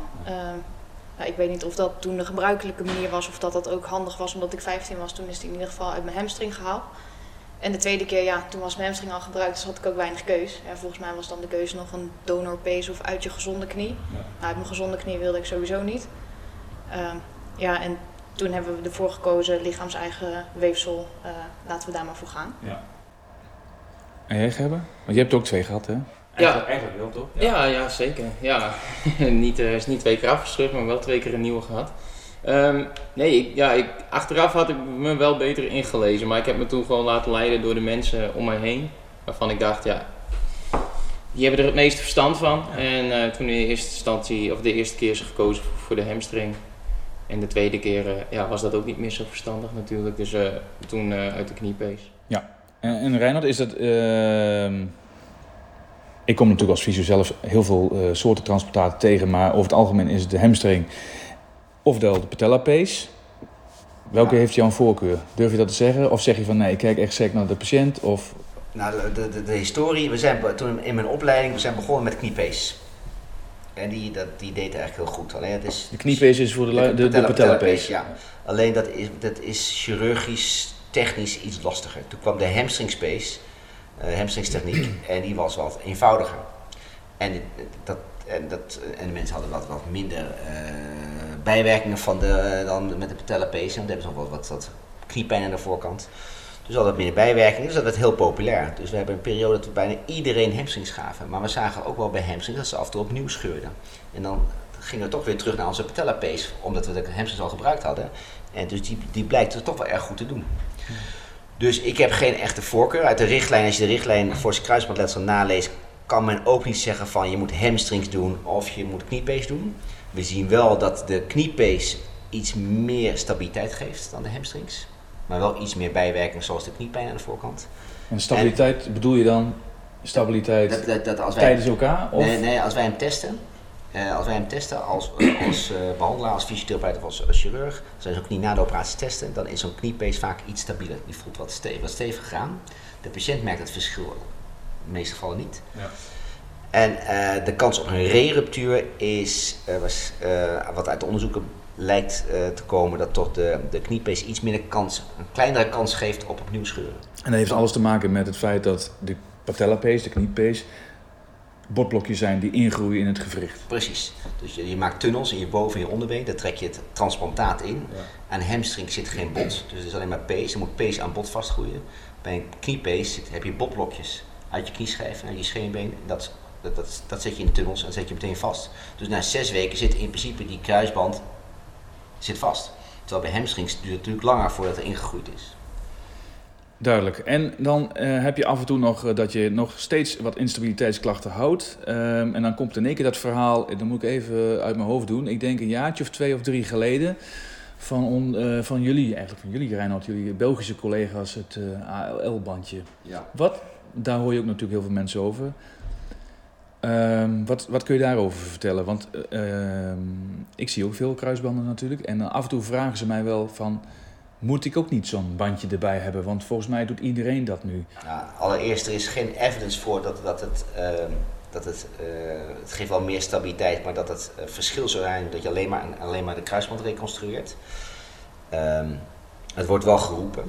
Nou, 1.17 1.29
ik 1.29 1.35
weet 1.35 1.49
niet 1.49 1.63
of 1.63 1.75
dat 1.75 2.01
toen 2.01 2.17
de 2.17 2.25
gebruikelijke 2.25 2.83
manier 2.83 3.09
was 3.09 3.27
of 3.27 3.39
dat 3.39 3.53
dat 3.53 3.69
ook 3.69 3.85
handig 3.85 4.17
was 4.17 4.33
omdat 4.33 4.53
ik 4.53 4.61
15 4.61 4.97
was. 4.97 5.13
Toen 5.13 5.27
is 5.27 5.35
het 5.35 5.43
in 5.43 5.51
ieder 5.51 5.67
geval 5.67 5.91
uit 5.91 6.03
mijn 6.03 6.17
hamstring 6.17 6.55
gehaald. 6.55 6.83
En 7.59 7.71
de 7.71 7.77
tweede 7.77 8.05
keer, 8.05 8.23
ja, 8.23 8.43
toen 8.49 8.61
was 8.61 8.73
mijn 8.75 8.85
hamstring 8.85 9.13
al 9.13 9.21
gebruikt, 9.21 9.55
dus 9.55 9.63
had 9.63 9.77
ik 9.77 9.85
ook 9.85 9.95
weinig 9.95 10.23
keus. 10.23 10.61
En 10.69 10.77
volgens 10.77 10.99
mij 10.99 11.13
was 11.15 11.27
dan 11.27 11.41
de 11.41 11.47
keuze 11.47 11.75
nog 11.75 11.91
een 11.91 12.11
donorpees 12.23 12.89
of 12.89 13.01
uit 13.01 13.23
je 13.23 13.29
gezonde 13.29 13.67
knie. 13.67 13.95
Nou, 14.11 14.23
uit 14.41 14.55
mijn 14.55 14.67
gezonde 14.67 14.97
knie 14.97 15.17
wilde 15.17 15.37
ik 15.37 15.45
sowieso 15.45 15.81
niet. 15.83 16.07
Ehm, 16.91 17.17
ja, 17.55 17.81
en 17.81 17.97
toen 18.33 18.51
hebben 18.51 18.81
we 18.81 18.89
ervoor 18.89 19.11
gekozen, 19.11 19.61
lichaams-eigen 19.61 20.45
weefsel, 20.53 21.07
eh, 21.21 21.31
laten 21.67 21.87
we 21.87 21.93
daar 21.95 22.05
maar 22.05 22.15
voor 22.15 22.27
gaan. 22.27 22.55
en 24.27 24.37
jij 24.37 24.51
Gerben? 24.51 24.87
Want 25.05 25.17
je 25.17 25.23
hebt 25.23 25.33
ook 25.33 25.43
twee 25.43 25.63
gehad, 25.63 25.85
hè? 25.85 25.97
Ja. 26.37 26.65
eigenlijk 26.65 26.97
wel 26.97 27.09
toch? 27.09 27.27
Ja, 27.33 27.63
ja, 27.63 27.89
zeker. 27.89 28.23
Ja. 28.39 28.73
niet, 29.29 29.59
eh, 29.59 29.73
is 29.73 29.87
niet 29.87 29.99
twee 29.99 30.17
keer 30.17 30.29
afgescheurd, 30.29 30.73
maar 30.73 30.85
wel 30.85 30.99
twee 30.99 31.19
keer 31.19 31.33
een 31.33 31.41
nieuwe 31.41 31.61
gehad. 31.61 31.91
Ehm, 32.41 32.83
nee, 33.13 33.35
ik, 33.37 33.55
ja, 33.55 33.71
ik, 33.71 33.85
achteraf 34.09 34.53
had 34.53 34.69
ik 34.69 34.75
me 34.97 35.15
wel 35.15 35.37
beter 35.37 35.67
ingelezen, 35.67 36.27
maar 36.27 36.39
ik 36.39 36.45
heb 36.45 36.57
me 36.57 36.65
toen 36.65 36.85
gewoon 36.85 37.05
laten 37.05 37.31
leiden 37.31 37.61
door 37.61 37.73
de 37.73 37.81
mensen 37.81 38.33
om 38.33 38.45
mij 38.45 38.57
heen. 38.57 38.89
Waarvan 39.23 39.49
ik 39.49 39.59
dacht, 39.59 39.83
ja, 39.83 40.05
die 41.31 41.45
hebben 41.45 41.59
er 41.59 41.65
het 41.65 41.75
meeste 41.75 42.01
verstand 42.01 42.37
van. 42.37 42.63
En 42.77 43.11
eh, 43.11 43.31
toen 43.31 43.49
in 43.49 43.61
de 43.61 43.67
eerste 43.67 43.89
instantie, 43.89 44.53
of 44.53 44.61
de 44.61 44.73
eerste 44.73 44.95
keer 44.95 45.11
is 45.11 45.19
er 45.19 45.25
gekozen 45.25 45.63
voor, 45.63 45.73
voor 45.77 45.95
de 45.95 46.05
hamstring. 46.05 46.55
En 47.27 47.39
de 47.39 47.47
tweede 47.47 47.79
keer 47.79 48.07
eh, 48.07 48.21
ja, 48.29 48.47
was 48.47 48.61
dat 48.61 48.73
ook 48.73 48.85
niet 48.85 48.97
meer 48.97 49.09
zo 49.09 49.23
verstandig 49.27 49.69
natuurlijk. 49.73 50.17
Dus 50.17 50.33
eh, 50.33 50.47
toen 50.87 51.11
eh, 51.11 51.35
uit 51.35 51.47
de 51.47 51.53
kniepees. 51.53 52.11
En, 52.79 52.99
en 52.99 53.17
Reinhard, 53.17 53.45
is 53.45 53.57
dat... 53.57 53.75
ik 56.25 56.35
kom 56.35 56.47
natuurlijk 56.47 56.77
als 56.77 56.83
fysio 56.87 57.03
zelf 57.03 57.33
heel 57.39 57.63
veel 57.63 57.91
eh, 57.93 57.99
soorten 58.11 58.43
transportaten 58.43 58.97
tegen, 58.99 59.29
maar 59.29 59.49
over 59.51 59.63
het 59.63 59.73
algemeen 59.73 60.07
is 60.09 60.21
het 60.21 60.29
de 60.29 60.39
hamstring 60.39 60.85
ofwel 61.83 62.19
de 62.19 62.27
patellapees. 62.27 63.09
Welke 64.11 64.35
heeft 64.35 64.55
jouw 64.55 64.69
voorkeur? 64.69 65.17
Durf 65.33 65.51
je 65.51 65.57
dat 65.57 65.67
te 65.67 65.73
zeggen? 65.73 66.11
Of 66.11 66.21
zeg 66.21 66.37
je 66.37 66.43
van 66.45 66.57
nee, 66.57 66.71
ik 66.71 66.77
kijk 66.77 66.97
echt 66.97 67.13
sec 67.13 67.33
naar 67.33 67.47
de 67.47 67.55
patiënt? 67.55 67.99
Of 67.99 68.33
Nou, 68.71 69.13
de, 69.13 69.29
de, 69.29 69.43
de 69.43 69.51
historie, 69.53 70.09
we 70.09 70.17
zijn 70.17 70.41
toen 70.55 70.83
in 70.83 70.95
mijn 70.95 71.07
opleiding, 71.07 71.53
we 71.53 71.59
zijn 71.59 71.75
begonnen 71.75 72.03
met 72.03 72.17
kniepees. 72.17 72.75
En 73.73 73.89
die, 73.89 74.11
dat, 74.11 74.25
die 74.37 74.53
deed 74.53 74.75
eigenlijk 74.75 74.95
heel 74.95 75.05
goed. 75.05 75.35
Alleen 75.35 75.51
het 75.51 75.63
is, 75.63 75.87
de 75.91 75.97
kniepees 75.97 76.39
is 76.39 76.53
voor 76.53 76.65
de, 76.65 76.71
de, 76.71 76.93
de, 76.93 77.03
patella- 77.03 77.27
patellapees. 77.27 77.87
Ja. 77.87 78.05
Alleen 78.45 78.73
dat 78.73 78.87
is, 78.87 79.07
dat 79.19 79.39
is 79.39 79.81
chirurgisch, 79.83 80.73
technisch 80.89 81.41
iets 81.41 81.59
lastiger. 81.61 82.01
Toen 82.07 82.19
kwam 82.19 82.37
de 82.37 82.53
hamstringspace, 82.53 83.37
eh 83.97 84.19
en 85.15 85.21
die 85.21 85.35
was 85.35 85.55
wat 85.55 85.79
eenvoudiger. 85.83 86.37
En, 87.17 87.41
dat, 87.83 87.97
en, 88.27 88.47
dat, 88.47 88.79
en 88.97 89.07
de 89.07 89.13
mensen 89.13 89.33
hadden 89.33 89.51
wat, 89.51 89.67
wat 89.67 89.89
minder 89.89 90.17
eh, 90.17 90.53
bijwerkingen 91.43 91.97
van 91.97 92.19
de, 92.19 92.63
dan 92.65 92.97
met 92.97 93.09
de 93.09 93.15
patellapees. 93.15 93.75
En 93.75 93.79
dan 93.79 93.89
hebben 93.89 94.05
ze 94.05 94.19
nog 94.19 94.29
wat, 94.29 94.47
wat, 94.47 94.69
kniepijn 95.05 95.43
aan 95.43 95.49
de 95.49 95.57
voorkant. 95.57 96.09
Dus 96.65 96.75
hadden 96.75 96.93
wat 96.93 97.03
minder 97.03 97.23
bijwerkingen, 97.23 97.65
dus 97.65 97.75
dat 97.75 97.83
werd 97.83 97.95
heel 97.95 98.11
populair. 98.11 98.73
Dus 98.79 98.89
we 98.89 98.97
hebben 98.97 99.15
een 99.15 99.21
periode 99.21 99.59
dat 99.59 99.73
bijna 99.73 99.95
iedereen 100.05 100.55
hamstrings 100.55 100.89
gaven. 100.89 101.29
Maar 101.29 101.41
we 101.41 101.47
zagen 101.47 101.85
ook 101.85 101.97
wel 101.97 102.09
bij 102.09 102.21
hamstrings 102.21 102.59
dat 102.59 102.69
ze 102.69 102.75
af 102.75 102.85
en 102.85 102.91
toe 102.91 103.01
opnieuw 103.01 103.27
scheurden. 103.27 103.71
En 104.13 104.21
dan 104.21 104.45
gingen 104.79 105.05
we 105.05 105.11
toch 105.11 105.25
weer 105.25 105.37
terug 105.37 105.57
naar 105.57 105.67
onze 105.67 105.85
patellapees, 105.85 106.53
omdat 106.61 106.85
we 106.85 106.93
de 106.93 106.99
hamstrings 106.99 107.39
al 107.39 107.49
gebruikt 107.49 107.83
hadden. 107.83 108.09
En 108.53 108.67
dus 108.67 108.81
die, 108.81 108.97
die 109.11 109.23
blijkt 109.23 109.53
er 109.53 109.63
toch 109.63 109.77
wel 109.77 109.87
erg 109.87 110.01
goed 110.01 110.17
te 110.17 110.25
doen. 110.25 110.45
Dus 111.57 111.79
ik 111.79 111.97
heb 111.97 112.11
geen 112.11 112.35
echte 112.35 112.61
voorkeur. 112.61 113.03
Uit 113.03 113.17
de 113.17 113.23
richtlijn, 113.23 113.65
als 113.65 113.77
je 113.77 113.85
de 113.85 113.91
richtlijn 113.91 114.35
voor 114.35 114.53
zijn 114.53 114.65
kruisbandletsel 114.65 115.21
naleest, 115.21 115.69
kan 116.05 116.25
men 116.25 116.45
ook 116.45 116.65
niet 116.65 116.77
zeggen 116.77 117.07
van 117.07 117.29
je 117.29 117.37
moet 117.37 117.55
hamstrings 117.55 118.09
doen 118.09 118.37
of 118.43 118.69
je 118.69 118.85
moet 118.85 119.05
kniepees 119.07 119.47
doen. 119.47 119.75
We 120.11 120.23
zien 120.23 120.49
wel 120.49 120.77
dat 120.77 121.03
de 121.07 121.21
kniepees 121.21 121.97
iets 122.29 122.53
meer 122.53 123.17
stabiliteit 123.17 123.73
geeft 123.73 124.11
dan 124.11 124.23
de 124.23 124.29
hamstrings. 124.29 124.87
Maar 125.25 125.39
wel 125.39 125.61
iets 125.61 125.75
meer 125.75 125.91
bijwerking 125.91 126.43
zoals 126.43 126.63
de 126.63 126.71
kniepijn 126.71 127.07
aan 127.07 127.17
de 127.17 127.23
voorkant. 127.23 127.67
En 128.09 128.19
stabiliteit 128.19 128.93
bedoel 128.93 129.15
je 129.15 129.23
dan 129.23 129.53
stabiliteit 130.03 130.69
Dat, 130.69 130.85
dat, 130.85 131.05
dat 131.05 131.19
als 131.19 131.35
wij, 131.35 131.43
tijdens 131.43 131.67
elkaar? 131.67 132.09
Of? 132.11 132.25
Nee, 132.25 132.37
nee, 132.37 132.61
als 132.61 132.73
wij 132.73 132.83
hem 132.83 132.97
testen, 132.97 133.39
eh, 133.95 134.15
als 134.15 134.25
wij 134.25 134.35
hem 134.35 134.47
testen 134.47 134.85
als, 134.85 135.11
als 135.47 135.71
eh, 135.71 135.77
behandelaar, 135.97 136.31
als 136.31 136.43
fysiotherapeut 136.43 136.97
of 136.97 137.03
als, 137.03 137.27
als 137.27 137.41
chirurg, 137.41 137.83
als 137.95 138.05
wij 138.05 138.13
zo'n 138.13 138.25
knie 138.25 138.39
na 138.39 138.53
de 138.53 138.61
operatie 138.61 138.97
testen, 138.97 139.33
dan 139.33 139.47
is 139.47 139.59
zo'n 139.59 139.75
kniepees 139.75 140.19
vaak 140.19 140.39
iets 140.45 140.61
stabieler. 140.61 140.97
Die 141.05 141.15
voelt 141.15 141.37
wat, 141.37 141.51
stevig, 141.51 141.81
wat 141.81 141.89
steviger 141.89 142.37
aan. 142.37 142.61
De 143.01 143.09
patiënt 143.09 143.43
merkt 143.43 143.59
het 143.59 143.71
verschil 143.71 144.03
in 144.03 144.11
de 144.85 144.91
meeste 144.91 145.13
gevallen 145.13 145.37
niet. 145.37 145.61
Ja. 145.71 145.89
En 146.69 146.97
eh, 146.97 147.45
de 147.45 147.53
kans 147.53 147.79
op 147.79 147.87
een 147.87 148.07
re-ruptuur 148.07 148.83
is, 148.97 149.57
eh, 149.65 149.77
was, 149.77 150.11
eh, 150.19 150.69
wat 150.73 150.89
uit 150.89 150.99
de 150.99 151.05
onderzoeken 151.05 151.43
lijkt 151.75 152.25
eh, 152.31 152.47
te 152.47 152.63
komen, 152.63 152.99
dat 152.99 153.13
toch 153.13 153.31
de, 153.31 153.59
de 153.69 153.81
kniepees 153.81 154.25
iets 154.25 154.41
minder 154.41 154.61
kans, 154.61 155.03
een 155.17 155.25
kleinere 155.31 155.69
kans 155.69 155.93
geeft 155.93 156.25
op 156.25 156.39
opnieuw 156.39 156.63
scheuren. 156.63 156.95
En 157.23 157.31
dat 157.31 157.39
heeft 157.39 157.51
alles 157.51 157.71
te 157.71 157.79
maken 157.79 158.11
met 158.11 158.27
het 158.27 158.37
feit 158.37 158.63
dat 158.63 158.91
de 158.99 159.15
patellapees, 159.43 160.03
de 160.03 160.09
kniepees, 160.09 160.65
botblokjes 161.67 162.17
zijn 162.17 162.39
die 162.39 162.51
ingroeien 162.51 162.99
in 163.01 163.07
het 163.07 163.19
gewricht. 163.19 163.59
Precies. 163.67 164.11
Dus 164.41 164.55
je, 164.55 164.69
je 164.69 164.77
maakt 164.77 164.99
tunnels 164.99 165.31
in 165.31 165.39
je 165.39 165.47
boven- 165.47 165.79
en 165.79 165.85
je 165.85 165.91
onderbeen, 165.91 166.25
daar 166.25 166.35
trek 166.35 166.55
je 166.55 166.65
het 166.65 166.79
transplantaat 166.93 167.61
in. 167.61 167.87
Aan 168.29 168.39
de 168.39 168.45
hamstring 168.45 168.91
zit 168.91 169.09
geen 169.09 169.31
bot, 169.33 169.43
dus 169.69 169.77
het 169.77 169.87
is 169.87 169.95
alleen 169.95 170.07
maar 170.07 170.19
pees. 170.19 170.53
Er 170.53 170.59
moet 170.59 170.75
pees 170.75 170.99
aan 170.99 171.13
bot 171.13 171.29
vastgroeien. 171.29 171.83
Bij 172.21 172.33
een 172.35 172.45
kniepees 172.59 173.13
zit- 173.13 173.29
heb 173.31 173.43
je 173.43 173.53
botblokjes 173.53 174.23
uit 174.49 174.67
je 174.67 174.73
knieschijf 174.73 175.23
naar 175.23 175.35
je 175.35 175.43
scheenbeen. 175.43 175.93
Dat, 176.05 176.31
dat, 176.61 176.75
dat, 176.75 177.03
dat 177.07 177.21
zet 177.21 177.33
je 177.35 177.39
in 177.39 177.45
de 177.45 177.51
tunnels 177.51 177.79
en 177.79 177.85
dat 177.85 177.93
zet 177.93 178.07
je 178.07 178.13
meteen 178.13 178.37
vast. 178.37 178.69
Dus 178.97 179.07
na 179.07 179.21
zes 179.21 179.51
weken 179.51 179.77
zit 179.77 179.93
in 179.95 180.09
principe 180.09 180.45
die 180.45 180.59
kruisband 180.61 181.21
zit 182.19 182.37
vast. 182.37 182.71
Terwijl 183.05 183.21
bij 183.31 183.37
hamstrings 183.39 183.73
duurt 183.73 183.85
het 183.85 183.95
natuurlijk 183.97 184.23
langer 184.25 184.51
voordat 184.51 184.75
het 184.75 184.85
ingegroeid 184.85 185.27
is. 185.35 185.55
Duidelijk. 186.77 187.17
En 187.17 187.53
dan 187.57 187.95
eh, 187.95 188.23
heb 188.23 188.37
je 188.37 188.45
af 188.45 188.59
en 188.59 188.65
toe 188.65 188.77
nog 188.77 189.05
eh, 189.05 189.15
dat 189.15 189.31
je 189.31 189.49
nog 189.51 189.79
steeds 189.79 190.17
wat 190.17 190.37
instabiliteitsklachten 190.37 191.31
houdt. 191.31 191.77
Ehm, 191.85 192.35
en 192.35 192.41
dan 192.41 192.55
komt 192.55 192.77
in 192.77 192.85
één 192.85 192.95
keer 192.95 193.03
dat 193.03 193.17
verhaal, 193.17 193.69
eh, 193.69 193.77
dat 193.77 193.87
moet 193.87 194.03
ik 194.03 194.09
even 194.09 194.61
uit 194.61 194.75
mijn 194.75 194.87
hoofd 194.87 195.07
doen. 195.07 195.27
Ik 195.27 195.39
denk 195.39 195.59
een 195.59 195.67
jaartje 195.67 196.03
of 196.03 196.09
twee 196.09 196.35
of 196.35 196.41
drie 196.41 196.63
geleden. 196.63 197.15
Van, 197.77 198.03
on- 198.03 198.63
van 198.63 198.81
jullie, 198.81 199.15
eigenlijk 199.15 199.41
van 199.41 199.49
jullie 199.51 199.75
Reinhard, 199.75 200.05
jullie 200.05 200.33
Belgische 200.33 200.75
collega's, 200.75 201.33
het 201.35 201.59
ALL-bandje. 201.87 202.81
Ja. 203.01 203.27
Wat, 203.31 203.61
daar 203.93 204.19
hoor 204.19 204.33
je 204.33 204.39
ook 204.39 204.45
natuurlijk 204.45 204.71
heel 204.71 204.81
veel 204.81 204.91
mensen 204.91 205.21
over. 205.21 205.53
Ehm, 206.85 207.45
wat, 207.45 207.67
wat 207.69 207.83
kun 207.83 207.95
je 207.95 208.01
daarover 208.01 208.39
vertellen? 208.39 208.85
Want 208.85 209.07
eh, 209.29 209.89
ehm, 209.89 209.97
ik 210.55 210.69
zie 210.69 210.85
ook 210.85 210.93
veel 210.93 211.13
kruisbanden 211.13 211.65
natuurlijk. 211.65 212.01
En 212.01 212.21
af 212.31 212.43
en 212.43 212.49
toe 212.49 212.61
vragen 212.61 212.97
ze 212.97 213.05
mij 213.05 213.23
wel 213.23 213.47
van... 213.47 213.81
Moet 214.45 214.65
ik 214.65 214.77
ook 214.77 214.89
niet 214.89 215.07
zo'n 215.07 215.33
bandje 215.37 215.67
erbij 215.67 215.97
hebben? 215.97 216.23
Want 216.23 216.43
volgens 216.43 216.67
mij 216.67 216.85
doet 216.85 216.99
iedereen 216.99 217.45
dat 217.45 217.63
nu. 217.63 217.85
Nou, 218.05 218.23
allereerst, 218.39 218.87
er 218.87 218.93
is 218.93 219.07
geen 219.07 219.33
evidence 219.33 219.79
voor 219.79 220.01
dat, 220.01 220.23
dat 220.23 220.41
het. 220.41 220.65
ehm, 220.75 221.11
dat 221.49 221.65
het, 221.65 221.87
eh, 221.99 222.05
het 222.61 222.73
geeft 222.73 222.89
wel 222.89 223.01
meer 223.01 223.21
stabiliteit, 223.21 223.83
maar 223.83 223.93
dat 223.93 224.07
het 224.07 224.31
eh, 224.35 224.45
verschil 224.47 224.89
zou 224.89 225.03
zijn 225.03 225.27
dat 225.31 225.41
je 225.41 225.49
alleen 225.49 225.69
maar, 225.69 225.83
alleen 225.99 226.23
maar 226.23 226.35
de 226.35 226.41
kruisband 226.41 226.81
reconstrueert. 226.81 227.55
Ehm, 228.49 228.89
het 229.53 229.65
wordt 229.65 229.85
wel 229.85 229.97
geroepen. 229.97 230.43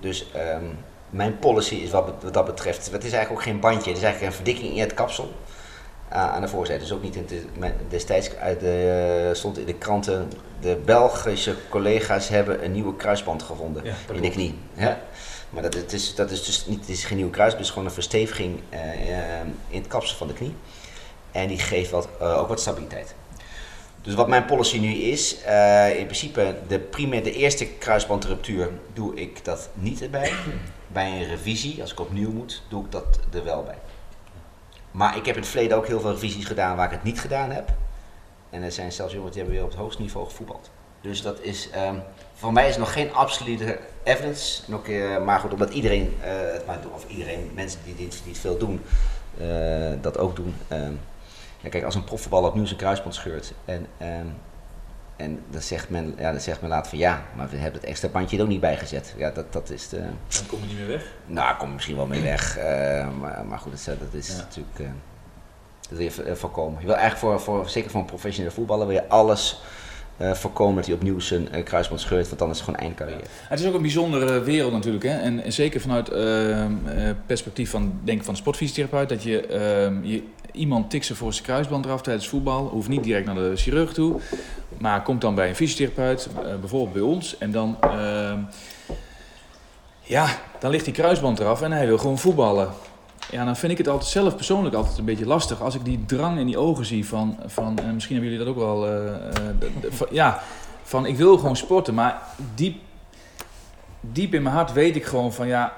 Dus 0.00 0.30
ehm, 0.32 0.64
mijn 1.10 1.38
policy 1.38 1.74
is 1.74 1.90
wat, 1.90 2.12
wat 2.22 2.34
dat 2.34 2.44
betreft. 2.44 2.90
Het 2.90 3.04
is 3.04 3.12
eigenlijk 3.12 3.30
ook 3.30 3.42
geen 3.52 3.60
bandje, 3.60 3.88
het 3.88 3.98
is 3.98 4.04
eigenlijk 4.04 4.32
een 4.32 4.44
verdikking 4.44 4.74
in 4.74 4.80
het 4.80 4.94
kapsel. 4.94 5.32
Ah, 6.10 6.34
aan 6.34 6.40
de 6.40 6.48
voorzijde. 6.48 6.82
Dus 6.82 6.92
ook 6.92 7.02
niet 7.02 7.16
in 7.16 7.26
de, 7.26 7.72
destijds 7.88 8.36
uit 8.36 8.60
de, 8.60 9.30
stond 9.32 9.58
in 9.58 9.66
de 9.66 9.74
kranten. 9.74 10.32
De 10.60 10.78
Belgische 10.84 11.54
collega's 11.68 12.28
hebben 12.28 12.64
een 12.64 12.72
nieuwe 12.72 12.96
kruisband 12.96 13.42
gevonden 13.42 13.84
Ja, 13.84 13.94
in 14.12 14.22
de 14.22 14.30
knie. 14.30 14.54
Ja. 14.72 15.00
Maar 15.50 15.62
dat, 15.62 15.74
het 15.74 15.92
is, 15.92 16.14
dat 16.14 16.30
is 16.30 16.44
dus 16.44 16.66
niet, 16.66 16.80
het 16.80 16.88
is 16.88 17.04
geen 17.04 17.16
nieuwe 17.16 17.32
kruisband, 17.32 17.58
het 17.58 17.68
is 17.68 17.72
gewoon 17.72 17.88
een 17.88 17.94
versteviging 17.94 18.60
eh, 18.68 18.80
eh, 18.80 19.46
in 19.68 19.78
het 19.78 19.88
kapsel 19.88 20.16
van 20.16 20.26
de 20.26 20.32
knie. 20.32 20.54
En 21.32 21.48
die 21.48 21.58
geeft 21.58 21.90
wat, 21.90 22.08
eh, 22.20 22.38
ook 22.38 22.48
wat 22.48 22.60
stabiliteit. 22.60 23.14
Dus 24.02 24.14
wat 24.14 24.28
mijn 24.28 24.44
policy 24.44 24.78
nu 24.78 24.94
is, 24.94 25.42
eh, 25.42 25.98
in 25.98 26.04
principe 26.04 26.54
de, 26.68 26.78
primair, 26.78 27.22
de 27.22 27.32
eerste 27.32 27.66
kruisbandruptuur 27.66 28.70
doe 28.92 29.14
ik 29.14 29.44
dat 29.44 29.68
niet 29.74 30.02
erbij. 30.02 30.32
Bij 30.86 31.10
een 31.10 31.28
revisie, 31.28 31.80
als 31.80 31.92
ik 31.92 32.00
opnieuw 32.00 32.30
moet, 32.30 32.62
doe 32.68 32.84
ik 32.84 32.92
dat 32.92 33.18
er 33.32 33.44
wel 33.44 33.62
bij. 33.62 33.78
Maar 34.90 35.16
ik 35.16 35.26
heb 35.26 35.34
in 35.34 35.40
het 35.40 35.50
verleden 35.50 35.76
ook 35.76 35.86
heel 35.86 36.00
veel 36.00 36.10
revisies 36.10 36.44
gedaan 36.44 36.76
waar 36.76 36.86
ik 36.86 36.92
het 36.92 37.02
niet 37.02 37.20
gedaan 37.20 37.50
heb. 37.50 37.70
En 38.50 38.62
er 38.62 38.72
zijn 38.72 38.92
zelfs 38.92 39.12
jongens 39.12 39.32
die 39.32 39.42
hebben 39.42 39.60
weer 39.60 39.68
op 39.68 39.72
het 39.72 39.82
hoogste 39.84 40.02
niveau 40.02 40.26
gevoetbald. 40.26 40.70
Dus 41.00 41.22
dat 41.22 41.40
is, 41.40 41.70
ehm, 41.70 41.94
voor 42.34 42.52
mij 42.52 42.68
is 42.68 42.76
nog 42.76 42.92
geen 42.92 43.14
absolute 43.14 43.78
evidence. 44.02 44.62
En 44.66 44.74
ook, 44.74 44.88
eh, 44.88 45.24
maar 45.24 45.40
goed, 45.40 45.52
omdat 45.52 45.70
iedereen 45.70 46.16
doet, 46.82 46.92
of 46.92 47.08
iedereen, 47.08 47.50
mensen 47.54 47.80
die, 47.84 47.94
die 47.94 48.08
het 48.24 48.38
veel 48.38 48.58
doen, 48.58 48.82
eh, 49.38 49.92
dat 50.00 50.18
ook 50.18 50.36
doen. 50.36 50.54
Ehm, 50.68 50.92
ja, 51.60 51.68
kijk, 51.68 51.84
als 51.84 51.94
een 51.94 52.04
profvoetballer 52.04 52.48
opnieuw 52.48 52.66
zijn 52.66 52.78
kruisband 52.78 53.14
scheurt 53.14 53.52
en, 53.64 53.86
ehm, 53.98 54.26
en 55.18 55.38
dan, 55.50 55.60
zegt 55.60 55.88
men, 55.90 56.14
ja, 56.18 56.30
dan 56.32 56.40
zegt 56.40 56.60
men 56.60 56.70
later 56.70 56.90
van 56.90 56.98
ja, 56.98 57.22
maar 57.36 57.48
we 57.48 57.56
hebben 57.56 57.80
het 57.80 57.90
extra 57.90 58.08
bandje 58.08 58.36
er 58.36 58.42
ook 58.42 58.48
niet 58.48 58.60
bij 58.60 58.76
gezet. 58.76 59.14
Ja, 59.16 59.30
dat, 59.30 59.52
dat 59.52 59.70
is 59.70 59.88
de, 59.88 59.96
Dan 60.28 60.46
kom 60.48 60.58
je 60.60 60.66
niet 60.66 60.76
meer 60.78 60.86
weg. 60.88 61.04
nou, 61.26 61.56
kom 61.56 61.68
je 61.68 61.74
misschien 61.74 61.96
wel 61.96 62.06
mee 62.06 62.22
weg. 62.22 62.56
eh, 62.58 62.64
maar, 63.20 63.44
maar 63.48 63.58
goed, 63.58 63.70
dat, 63.70 63.80
is- 63.80 63.84
dat 63.84 64.14
is 64.20 64.28
Ja. 64.28 64.36
natuurlijk. 64.36 64.78
eh, 64.78 64.86
dat 65.88 65.96
wil 65.98 66.06
je 66.06 66.10
vo- 66.10 66.22
eh, 66.22 66.34
voorkomen. 66.34 66.80
Je 66.80 66.86
wil 66.86 66.96
eigenlijk 66.96 67.24
voor, 67.40 67.54
voor, 67.54 67.68
zeker 67.68 67.90
voor 67.90 68.00
een 68.00 68.06
professionele 68.06 68.54
voetballer, 68.54 68.86
wil 68.86 68.96
je 68.96 69.08
alles 69.08 69.60
eh, 70.16 70.32
voorkomen 70.32 70.74
dat 70.76 70.86
hij 70.86 70.94
opnieuw 70.94 71.18
zijn 71.18 71.52
eh, 71.52 71.64
kruisband 71.64 72.00
scheurt, 72.00 72.26
want 72.26 72.38
dan 72.38 72.50
is 72.50 72.56
het 72.56 72.64
gewoon 72.64 72.80
eind 72.80 72.94
carrière. 72.96 73.20
Het 73.48 73.60
is 73.60 73.66
ook 73.66 73.74
een 73.74 73.82
bijzondere 73.82 74.40
wereld 74.40 74.72
natuurlijk. 74.72 75.04
Hè? 75.04 75.18
En, 75.20 75.42
en 75.42 75.52
zeker 75.52 75.80
vanuit 75.80 76.08
eh, 76.08 76.66
perspectief 77.26 77.70
van, 77.70 78.00
denk 78.04 78.24
van 78.24 78.34
de 78.34 78.40
sportfysiotherapeut. 78.40 79.08
Dat 79.08 79.22
je, 79.22 79.46
ehm, 79.46 80.04
je 80.04 80.22
iemand 80.52 80.90
tiksen 80.90 81.16
voor 81.16 81.32
zijn 81.32 81.44
kruisband 81.44 81.84
eraf 81.84 82.02
tijdens 82.02 82.28
voetbal. 82.28 82.66
Hoeft 82.68 82.88
niet 82.88 83.04
direct 83.04 83.26
naar 83.26 83.34
de 83.34 83.52
chirurg 83.56 83.92
toe. 83.92 84.20
Maar 84.80 85.02
komt 85.02 85.20
dan 85.20 85.34
bij 85.34 85.48
een 85.48 85.54
fysiotherapeut, 85.54 86.28
eh, 86.44 86.54
bijvoorbeeld 86.60 86.92
bij 86.92 87.02
ons. 87.02 87.38
En 87.38 87.50
dan, 87.50 87.76
ehm, 87.80 88.38
ja, 90.00 90.26
dan 90.58 90.70
ligt 90.70 90.84
die 90.84 90.94
kruisband 90.94 91.38
eraf 91.38 91.62
en 91.62 91.72
hij 91.72 91.86
wil 91.86 91.98
gewoon 91.98 92.18
voetballen. 92.18 92.68
Ja, 93.30 93.44
dan 93.44 93.56
vind 93.56 93.72
ik 93.72 93.78
het 93.78 93.88
altijd 93.88 94.10
zelf 94.10 94.36
persoonlijk 94.36 94.74
altijd 94.74 94.98
een 94.98 95.04
beetje 95.04 95.26
lastig. 95.26 95.62
Als 95.62 95.74
ik 95.74 95.84
die 95.84 96.04
drang 96.06 96.38
in 96.38 96.46
die 96.46 96.58
ogen 96.58 96.84
zie 96.86 97.06
van, 97.06 97.36
van 97.46 97.78
en 97.78 97.94
misschien 97.94 98.14
hebben 98.16 98.32
jullie 98.32 98.46
dat 98.46 98.54
ook 98.56 98.62
wel, 98.62 98.86
eh, 98.86 99.14
eh, 99.14 99.54
van- 99.88 100.06
ja, 100.10 100.42
van 100.82 101.06
ik 101.06 101.16
wil 101.16 101.38
gewoon 101.38 101.56
sporten. 101.56 101.94
Maar 101.94 102.22
diep 102.54 102.76
diep 104.00 104.34
in 104.34 104.42
mijn 104.42 104.54
hart 104.54 104.72
weet 104.72 104.96
ik 104.96 105.04
gewoon 105.04 105.32
van 105.32 105.46
ja, 105.46 105.72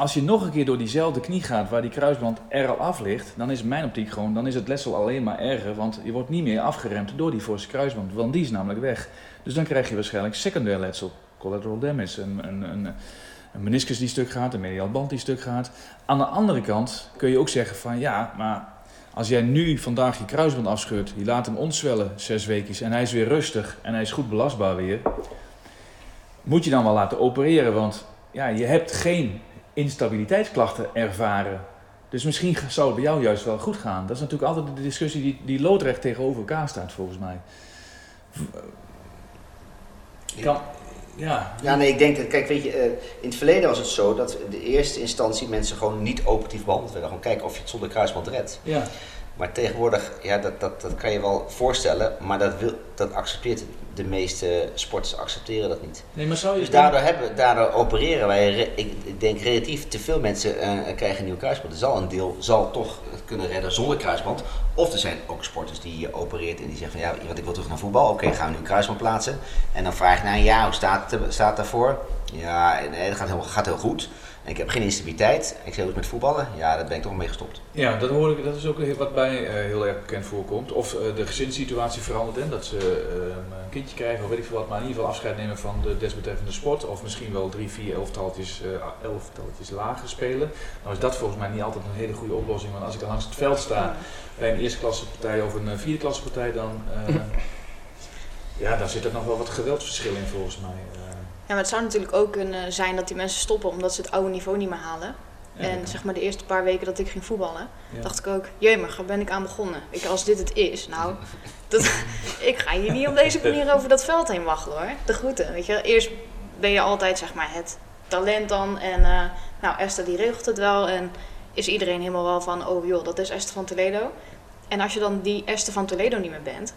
als 0.00 0.14
je 0.14 0.22
nog 0.22 0.42
een 0.42 0.50
keer 0.50 0.64
door 0.64 0.78
diezelfde 0.78 1.20
knie 1.20 1.42
gaat 1.42 1.70
waar 1.70 1.82
die 1.82 1.90
kruisband 1.90 2.38
er 2.48 2.68
al 2.68 2.76
af 2.76 3.00
ligt, 3.00 3.32
dan 3.36 3.50
is 3.50 3.62
mijn 3.62 3.84
optiek 3.84 4.10
gewoon, 4.10 4.34
dan 4.34 4.46
is 4.46 4.54
het 4.54 4.68
letsel 4.68 4.94
alleen 4.94 5.22
maar 5.22 5.38
erger, 5.38 5.74
want 5.74 6.00
je 6.04 6.12
wordt 6.12 6.28
niet 6.28 6.42
meer 6.42 6.60
afgeremd 6.60 7.12
door 7.16 7.30
die 7.30 7.40
forse 7.40 7.68
kruisband, 7.68 8.12
want 8.12 8.32
die 8.32 8.42
is 8.42 8.50
namelijk 8.50 8.80
weg. 8.80 9.08
Dus 9.42 9.54
dan 9.54 9.64
krijg 9.64 9.88
je 9.88 9.94
waarschijnlijk 9.94 10.34
secundair 10.34 10.78
letsel, 10.78 11.12
collateral 11.38 11.78
damage, 11.78 12.22
een, 12.22 12.48
een, 12.48 12.62
een, 12.62 12.84
een 13.52 13.62
meniscus 13.62 13.98
die 13.98 14.08
stuk 14.08 14.30
gaat, 14.30 14.54
een 14.54 14.60
medial 14.60 14.90
band 14.90 15.10
die 15.10 15.18
stuk 15.18 15.40
gaat. 15.40 15.70
Aan 16.04 16.18
de 16.18 16.24
andere 16.24 16.60
kant 16.60 17.10
kun 17.16 17.30
je 17.30 17.38
ook 17.38 17.48
zeggen 17.48 17.76
van 17.76 17.98
ja, 17.98 18.34
maar 18.36 18.68
als 19.14 19.28
jij 19.28 19.42
nu 19.42 19.78
vandaag 19.78 20.18
je 20.18 20.24
kruisband 20.24 20.66
afscheurt, 20.66 21.12
je 21.16 21.24
laat 21.24 21.46
hem 21.46 21.56
ontzwellen 21.56 22.12
zes 22.16 22.46
weken 22.46 22.84
en 22.84 22.92
hij 22.92 23.02
is 23.02 23.12
weer 23.12 23.28
rustig 23.28 23.78
en 23.82 23.92
hij 23.92 24.02
is 24.02 24.12
goed 24.12 24.28
belastbaar 24.28 24.76
weer, 24.76 25.00
moet 26.42 26.64
je 26.64 26.70
dan 26.70 26.84
wel 26.84 26.92
laten 26.92 27.20
opereren, 27.20 27.74
want 27.74 28.04
ja, 28.30 28.46
je 28.46 28.64
hebt 28.64 28.92
geen 28.92 29.40
instabiliteitsklachten 29.72 30.86
ervaren. 30.92 31.60
Dus 32.08 32.24
misschien 32.24 32.56
zou 32.68 32.86
het 32.86 32.96
bij 32.96 33.04
jou 33.04 33.22
juist 33.22 33.44
wel 33.44 33.58
goed 33.58 33.76
gaan. 33.76 34.06
Dat 34.06 34.16
is 34.16 34.22
natuurlijk 34.22 34.48
altijd 34.48 34.76
de 34.76 34.82
discussie 34.82 35.22
die, 35.22 35.40
die 35.44 35.60
loodrecht 35.60 36.00
tegenover 36.00 36.38
elkaar 36.38 36.68
staat, 36.68 36.92
volgens 36.92 37.18
mij. 37.18 37.40
Kan, 40.40 40.60
ja, 41.16 41.54
Ja, 41.62 41.76
nee, 41.76 41.88
ik 41.88 41.98
denk 41.98 42.16
dat, 42.16 42.26
kijk, 42.26 42.48
weet 42.48 42.62
je, 42.62 42.70
eh, 42.72 42.84
in 43.20 43.28
het 43.28 43.34
verleden 43.34 43.68
was 43.68 43.78
het 43.78 43.86
zo 43.86 44.14
dat 44.14 44.36
in 44.44 44.50
de 44.50 44.62
eerste 44.62 45.00
instantie 45.00 45.48
mensen 45.48 45.76
gewoon 45.76 46.02
niet 46.02 46.24
operatief 46.24 46.64
behandeld 46.64 46.92
werden. 46.92 47.08
Gewoon 47.08 47.24
kijken 47.24 47.46
of 47.46 47.54
je 47.54 47.60
het 47.60 47.70
zonder 47.70 47.88
kruisband 47.88 48.28
redt. 48.28 48.60
ja. 48.62 48.86
Maar 49.40 49.52
tegenwoordig, 49.52 50.12
ja, 50.22 50.38
dat, 50.38 50.60
dat, 50.60 50.80
dat 50.80 50.94
kan 50.94 51.10
je 51.10 51.20
wel 51.20 51.44
voorstellen, 51.48 52.16
maar 52.18 52.38
dat, 52.38 52.58
wil, 52.58 52.72
dat 52.94 53.12
accepteert 53.12 53.62
de 53.94 54.04
meeste 54.04 54.68
sporters 54.74 55.16
accepteren 55.16 55.68
dat 55.68 55.82
niet. 55.82 56.04
Nee, 56.12 56.26
maar 56.26 56.36
zou 56.36 56.54
je... 56.54 56.60
Dus 56.60 56.70
daardoor, 56.70 57.00
hebben, 57.00 57.36
daardoor 57.36 57.72
opereren 57.72 58.26
wij, 58.26 58.70
ik 58.74 58.92
ik 59.04 59.20
denk 59.20 59.40
relatief 59.40 59.88
te 59.88 59.98
veel 59.98 60.20
mensen 60.20 60.60
eh, 60.60 60.96
krijgen 60.96 61.18
een 61.18 61.24
nieuw 61.24 61.36
kruisband. 61.36 61.72
Er 61.72 61.78
zal 61.78 61.96
een 61.96 62.08
deel 62.08 62.36
zal 62.38 62.70
toch 62.70 62.98
het 63.10 63.20
kunnen 63.24 63.46
redden 63.46 63.72
zonder 63.72 63.96
kruisband. 63.96 64.42
Of 64.74 64.92
er 64.92 64.98
zijn 64.98 65.16
ook 65.26 65.44
sporters 65.44 65.80
die 65.80 65.98
je 65.98 66.14
opereert 66.14 66.60
en 66.60 66.66
die 66.66 66.76
zeggen 66.76 67.00
van 67.00 67.08
ja, 67.08 67.26
want 67.26 67.38
ik 67.38 67.44
wil 67.44 67.52
terug 67.52 67.68
naar 67.68 67.78
voetbal. 67.78 68.10
Oké, 68.10 68.32
gaan 68.32 68.46
we 68.46 68.52
nu 68.52 68.58
een 68.58 68.64
kruisband 68.64 68.98
plaatsen. 68.98 69.38
En 69.72 69.84
dan 69.84 69.92
vraag 69.92 70.18
je 70.18 70.24
na 70.24 70.34
een 70.34 70.42
jaar, 70.42 70.64
hoe 70.64 70.74
staat 70.74 71.10
het, 71.10 71.20
staat 71.28 71.56
daarvoor? 71.56 71.98
Ja, 72.32 72.80
dat 73.08 73.16
gaat 73.16 73.28
heel, 73.28 73.42
gaat 73.42 73.66
heel 73.66 73.78
goed. 73.78 74.08
Ik 74.50 74.56
heb 74.56 74.68
geen 74.68 74.82
instabiliteit. 74.82 75.56
Ik 75.64 75.74
zeg 75.74 75.86
ook 75.86 75.94
met 75.94 76.06
voetballen. 76.06 76.48
Ja, 76.56 76.76
daar 76.76 76.86
ben 76.86 76.96
ik 76.96 77.02
toch 77.02 77.16
mee 77.16 77.28
gestopt. 77.28 77.60
Ja, 77.70 77.98
dat 77.98 78.10
hoor 78.10 78.30
ik. 78.30 78.44
Dat 78.44 78.56
is 78.56 78.66
ook 78.66 78.96
wat 78.96 79.14
bij 79.14 79.46
eh, 79.46 79.52
heel 79.52 79.86
erg 79.86 80.00
bekend 80.00 80.26
voorkomt. 80.26 80.72
Of 80.72 80.94
eh, 80.94 81.16
de 81.16 81.26
gezinssituatie 81.26 82.02
verandert 82.02 82.38
en 82.38 82.50
dat 82.50 82.64
ze 82.64 82.76
eh, 82.76 83.62
een 83.62 83.68
kindje 83.70 83.96
krijgen 83.96 84.24
of 84.24 84.30
weet 84.30 84.38
ik 84.38 84.44
veel 84.44 84.58
wat, 84.58 84.68
maar 84.68 84.80
in 84.80 84.86
ieder 84.86 84.96
geval 84.96 85.10
afscheid 85.10 85.36
nemen 85.36 85.58
van 85.58 85.80
de 85.82 85.96
desbetreffende 85.96 86.52
sport. 86.52 86.84
Of 86.84 87.02
misschien 87.02 87.32
wel 87.32 87.48
drie, 87.48 87.68
vier 87.68 87.94
elftalletjes, 87.94 88.62
eh 88.62 89.08
elftalletjes 89.08 89.70
lager 89.70 90.08
spelen. 90.08 90.50
Nou 90.82 90.94
is 90.94 91.00
dat 91.00 91.16
volgens 91.16 91.38
mij 91.38 91.48
niet 91.48 91.62
altijd 91.62 91.84
een 91.84 92.00
hele 92.00 92.12
goede 92.12 92.34
oplossing. 92.34 92.72
Want 92.72 92.84
als 92.84 92.94
ik 92.94 93.00
dan 93.00 93.08
langs 93.08 93.24
het 93.24 93.34
veld 93.34 93.58
sta 93.58 93.96
bij 94.38 94.52
een 94.52 94.60
eerste 94.60 94.78
klasse 94.78 95.06
partij 95.06 95.42
of 95.42 95.54
een 95.54 95.78
vierde 95.78 95.98
klasse 95.98 96.22
partij, 96.22 96.52
dan, 96.52 96.82
ja, 98.64 98.76
dan 98.76 98.88
zit 98.88 99.04
er 99.04 99.12
nog 99.12 99.24
wel 99.24 99.38
wat 99.38 99.48
geweldsverschil 99.48 100.14
in 100.14 100.26
volgens 100.26 100.58
mij. 100.58 100.99
Ja, 101.50 101.56
maar 101.56 101.64
het 101.64 101.74
zou 101.74 101.82
natuurlijk 101.84 102.12
ook 102.12 102.32
kunnen 102.32 102.72
zijn 102.72 102.96
dat 102.96 103.06
die 103.06 103.16
mensen 103.16 103.40
stoppen 103.40 103.70
omdat 103.70 103.94
ze 103.94 104.00
het 104.00 104.10
oude 104.10 104.28
niveau 104.28 104.58
niet 104.58 104.68
meer 104.68 104.78
halen. 104.78 105.14
Ja, 105.52 105.68
en 105.68 105.86
zeg 105.86 106.04
maar 106.04 106.14
de 106.14 106.20
eerste 106.20 106.44
paar 106.44 106.64
weken 106.64 106.86
dat 106.86 106.98
ik 106.98 107.08
ging 107.08 107.24
voetballen, 107.24 107.68
Ja. 107.90 108.02
dacht 108.02 108.18
ik 108.18 108.26
ook, 108.26 108.44
jemig, 108.58 108.96
waar 108.96 109.06
ben 109.06 109.20
ik 109.20 109.30
aan 109.30 109.42
begonnen? 109.42 109.82
Ik, 109.90 110.04
als 110.04 110.24
dit 110.24 110.38
het 110.38 110.54
is, 110.54 110.88
nou, 110.88 111.14
dat, 111.68 111.80
ik 112.50 112.58
ga 112.58 112.78
hier 112.78 112.92
niet 112.92 113.08
op 113.08 113.16
deze 113.16 113.40
manier 113.42 113.74
over 113.74 113.88
dat 113.88 114.04
veld 114.04 114.28
heen 114.28 114.42
waggelen 114.44 114.78
hoor. 114.78 114.90
De 115.04 115.12
groeten, 115.12 115.52
weet 115.52 115.66
je. 115.66 115.82
Eerst 115.82 116.10
ben 116.60 116.70
je 116.70 116.80
altijd 116.80 117.18
zeg 117.18 117.34
maar 117.34 117.48
het 117.52 117.78
talent 118.08 118.48
dan 118.48 118.78
en 118.78 119.04
eh, 119.04 119.22
nou 119.60 119.78
Esther 119.78 120.04
die 120.04 120.16
regelt 120.16 120.46
het 120.46 120.58
wel 120.58 120.88
en 120.88 121.10
is 121.52 121.68
iedereen 121.68 122.00
helemaal 122.00 122.24
wel 122.24 122.40
van, 122.40 122.66
oh 122.66 122.86
joh, 122.86 123.04
dat 123.04 123.18
is 123.18 123.30
Esther 123.30 123.54
van 123.54 123.64
Toledo. 123.64 124.10
En 124.68 124.80
als 124.80 124.94
je 124.94 125.00
dan 125.00 125.20
die 125.20 125.44
Esther 125.44 125.72
van 125.72 125.86
Toledo 125.86 126.18
niet 126.18 126.30
meer 126.30 126.42
bent, 126.42 126.74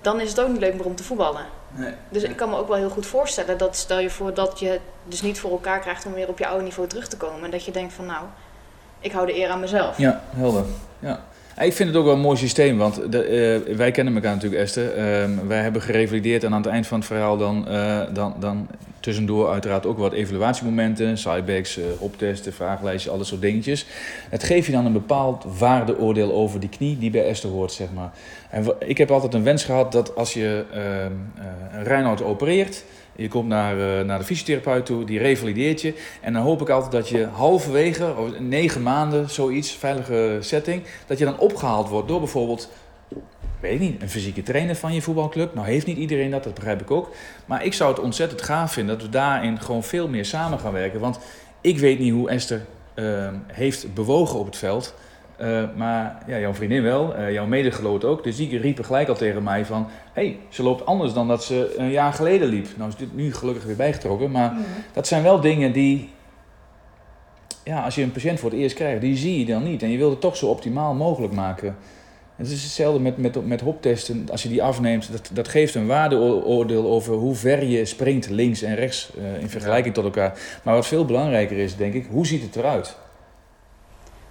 dan 0.00 0.20
is 0.20 0.28
het 0.28 0.40
ook 0.40 0.48
niet 0.48 0.60
leuk 0.60 0.74
meer 0.74 0.84
om 0.84 0.94
te 0.94 1.04
voetballen. 1.04 1.44
Nee. 1.70 1.92
Dus 2.08 2.22
ik 2.22 2.36
kan 2.36 2.50
me 2.50 2.56
ook 2.56 2.68
wel 2.68 2.76
heel 2.76 2.90
goed 2.90 3.06
voorstellen 3.06 3.58
dat 3.58 3.76
stel 3.76 3.98
je 3.98 4.10
voor 4.10 4.34
dat 4.34 4.58
je 4.58 4.80
dus 5.04 5.22
niet 5.22 5.40
voor 5.40 5.50
elkaar 5.50 5.80
krijgt 5.80 6.06
om 6.06 6.12
weer 6.12 6.28
op 6.28 6.38
je 6.38 6.46
oude 6.46 6.64
niveau 6.64 6.88
terug 6.88 7.08
te 7.08 7.16
komen. 7.16 7.44
En 7.44 7.50
dat 7.50 7.64
je 7.64 7.70
denkt 7.70 7.92
van 7.92 8.06
nou, 8.06 8.24
ik 9.00 9.12
hou 9.12 9.26
de 9.26 9.36
eer 9.36 9.50
aan 9.50 9.60
mezelf. 9.60 9.98
Ja, 9.98 10.22
helder. 10.34 10.64
Ja. 10.98 11.24
Ik 11.60 11.72
vind 11.72 11.88
het 11.88 11.98
ook 11.98 12.04
wel 12.04 12.14
een 12.14 12.20
mooi 12.20 12.36
systeem, 12.36 12.78
want 12.78 12.98
eh, 12.98 13.56
wij 13.76 13.90
kennen 13.90 14.14
elkaar 14.14 14.34
natuurlijk, 14.34 14.62
Esther. 14.62 14.94
Ehm, 14.94 15.46
wij 15.46 15.62
hebben 15.62 15.82
gerevalideerd 15.82 16.44
en 16.44 16.52
aan 16.52 16.62
het 16.62 16.70
eind 16.70 16.86
van 16.86 16.98
het 16.98 17.06
verhaal 17.06 17.36
dan, 17.36 17.68
eh, 17.68 18.00
dan, 18.12 18.34
dan 18.38 18.68
tussendoor 19.00 19.50
uiteraard 19.50 19.86
ook 19.86 19.98
wat 19.98 20.12
evaluatiemomenten, 20.12 21.18
sidebacks, 21.18 21.78
eh 21.78 21.84
optesten, 21.98 22.52
vragenlijstjes, 22.52 23.12
al 23.12 23.18
dat 23.18 23.26
soort 23.26 23.40
dingetjes. 23.40 23.86
Het 24.28 24.44
geeft 24.44 24.66
je 24.66 24.72
dan 24.72 24.86
een 24.86 24.92
bepaald 24.92 25.44
waardeoordeel 25.58 26.32
over 26.32 26.60
die 26.60 26.68
knie 26.68 26.98
die 26.98 27.10
bij 27.10 27.26
Esther 27.26 27.50
hoort, 27.50 27.72
zeg 27.72 27.88
maar. 27.94 28.10
En 28.50 28.66
ik 28.78 28.98
heb 28.98 29.10
altijd 29.10 29.34
een 29.34 29.42
wens 29.42 29.64
gehad 29.64 29.92
dat 29.92 30.16
als 30.16 30.32
je 30.32 30.64
ehm 30.72 30.82
eh, 30.82 31.78
een 31.78 31.84
Reinoud 31.84 32.22
opereert, 32.22 32.84
je 33.16 33.28
komt 33.28 33.48
naar, 33.48 33.98
eh, 33.98 34.04
naar 34.04 34.18
de 34.18 34.24
fysiotherapeut 34.24 34.86
toe, 34.86 35.04
die 35.04 35.18
revalideert 35.18 35.80
je. 35.80 35.94
En 36.20 36.32
dan 36.32 36.42
hoop 36.42 36.60
ik 36.60 36.68
altijd 36.68 36.92
dat 36.92 37.08
je 37.08 37.26
halverwege, 37.26 38.14
of 38.16 38.40
negen 38.40 38.82
maanden, 38.82 39.30
zoiets, 39.30 39.70
veilige 39.70 40.38
setting, 40.40 40.82
dat 41.06 41.18
je 41.18 41.24
dan 41.24 41.38
opgehaald 41.38 41.88
wordt 41.88 42.08
door 42.08 42.18
bijvoorbeeld, 42.18 42.70
weet 43.60 43.80
niet, 43.80 44.02
een 44.02 44.08
fysieke 44.08 44.42
trainer 44.42 44.76
van 44.76 44.94
je 44.94 45.02
voetbalclub. 45.02 45.54
Nou 45.54 45.66
heeft 45.66 45.86
niet 45.86 45.96
iedereen 45.96 46.30
dat, 46.30 46.44
dat 46.44 46.54
begrijp 46.54 46.80
ik 46.80 46.90
ook. 46.90 47.10
Maar 47.46 47.64
ik 47.64 47.72
zou 47.72 47.90
het 47.90 48.00
ontzettend 48.00 48.42
gaaf 48.42 48.72
vinden 48.72 48.98
dat 48.98 49.06
we 49.06 49.12
daarin 49.12 49.60
gewoon 49.60 49.84
veel 49.84 50.08
meer 50.08 50.24
samen 50.24 50.58
gaan 50.58 50.72
werken. 50.72 51.00
Want 51.00 51.18
ik 51.60 51.78
weet 51.78 51.98
niet 51.98 52.12
hoe 52.12 52.30
Esther 52.30 52.64
eh, 52.94 53.28
heeft 53.46 53.94
bewogen 53.94 54.38
op 54.38 54.46
het 54.46 54.56
veld. 54.56 54.94
Eh, 55.36 55.62
maar 55.76 56.22
ja, 56.26 56.38
jouw 56.38 56.54
vriendin 56.54 56.82
wel, 56.82 57.14
eh, 57.14 57.32
jouw 57.32 57.46
medegenoot 57.46 58.04
ook. 58.04 58.24
Dus 58.24 58.36
die 58.36 58.58
riepen 58.58 58.84
gelijk 58.84 59.08
al 59.08 59.14
tegen 59.14 59.42
mij 59.42 59.64
van... 59.64 59.86
hé, 60.12 60.22
hey, 60.22 60.38
ze 60.48 60.62
loopt 60.62 60.86
anders 60.86 61.12
dan 61.12 61.28
dat 61.28 61.44
ze 61.44 61.74
een 61.78 61.90
jaar 61.90 62.12
geleden 62.12 62.48
liep. 62.48 62.66
Nou 62.76 62.88
is 62.90 62.96
dit 62.96 63.16
nu 63.16 63.34
gelukkig 63.34 63.64
weer 63.64 63.76
bijgetrokken. 63.76 64.30
Maar 64.30 64.56
dat 64.92 65.06
zijn 65.06 65.22
wel 65.22 65.40
dingen 65.40 65.72
die... 65.72 66.10
Ja, 67.64 67.82
als 67.82 67.94
je 67.94 68.02
een 68.02 68.12
patiënt 68.12 68.40
voor 68.40 68.50
het 68.50 68.58
eerst 68.58 68.74
krijgt, 68.74 69.00
die 69.00 69.16
zie 69.16 69.38
je 69.38 69.46
dan 69.46 69.62
niet. 69.62 69.82
En 69.82 69.90
je 69.90 69.98
wilt 69.98 70.10
het 70.10 70.20
toch 70.20 70.36
zo 70.36 70.46
optimaal 70.46 70.94
mogelijk 70.94 71.32
maken. 71.32 71.76
Het 72.36 72.50
is 72.50 72.62
hetzelfde 72.62 73.00
met, 73.00 73.16
met, 73.16 73.46
met 73.46 73.60
hoptesten. 73.60 74.28
Als 74.30 74.42
je 74.42 74.48
die 74.48 74.62
afneemt, 74.62 75.12
dat, 75.12 75.30
dat 75.32 75.48
geeft 75.48 75.74
een 75.74 75.86
waardeoordeel 75.86 76.86
over 76.86 77.14
hoe 77.14 77.34
ver 77.34 77.64
je 77.64 77.84
springt 77.84 78.30
links 78.30 78.62
en 78.62 78.74
rechts 78.74 79.10
eh, 79.18 79.40
in 79.40 79.48
vergelijking 79.48 79.94
tot 79.94 80.04
elkaar. 80.04 80.38
Maar 80.62 80.74
wat 80.74 80.86
veel 80.86 81.04
belangrijker 81.04 81.58
is, 81.58 81.76
denk 81.76 81.94
ik, 81.94 82.06
hoe 82.10 82.26
ziet 82.26 82.42
het 82.42 82.56
eruit? 82.56 82.96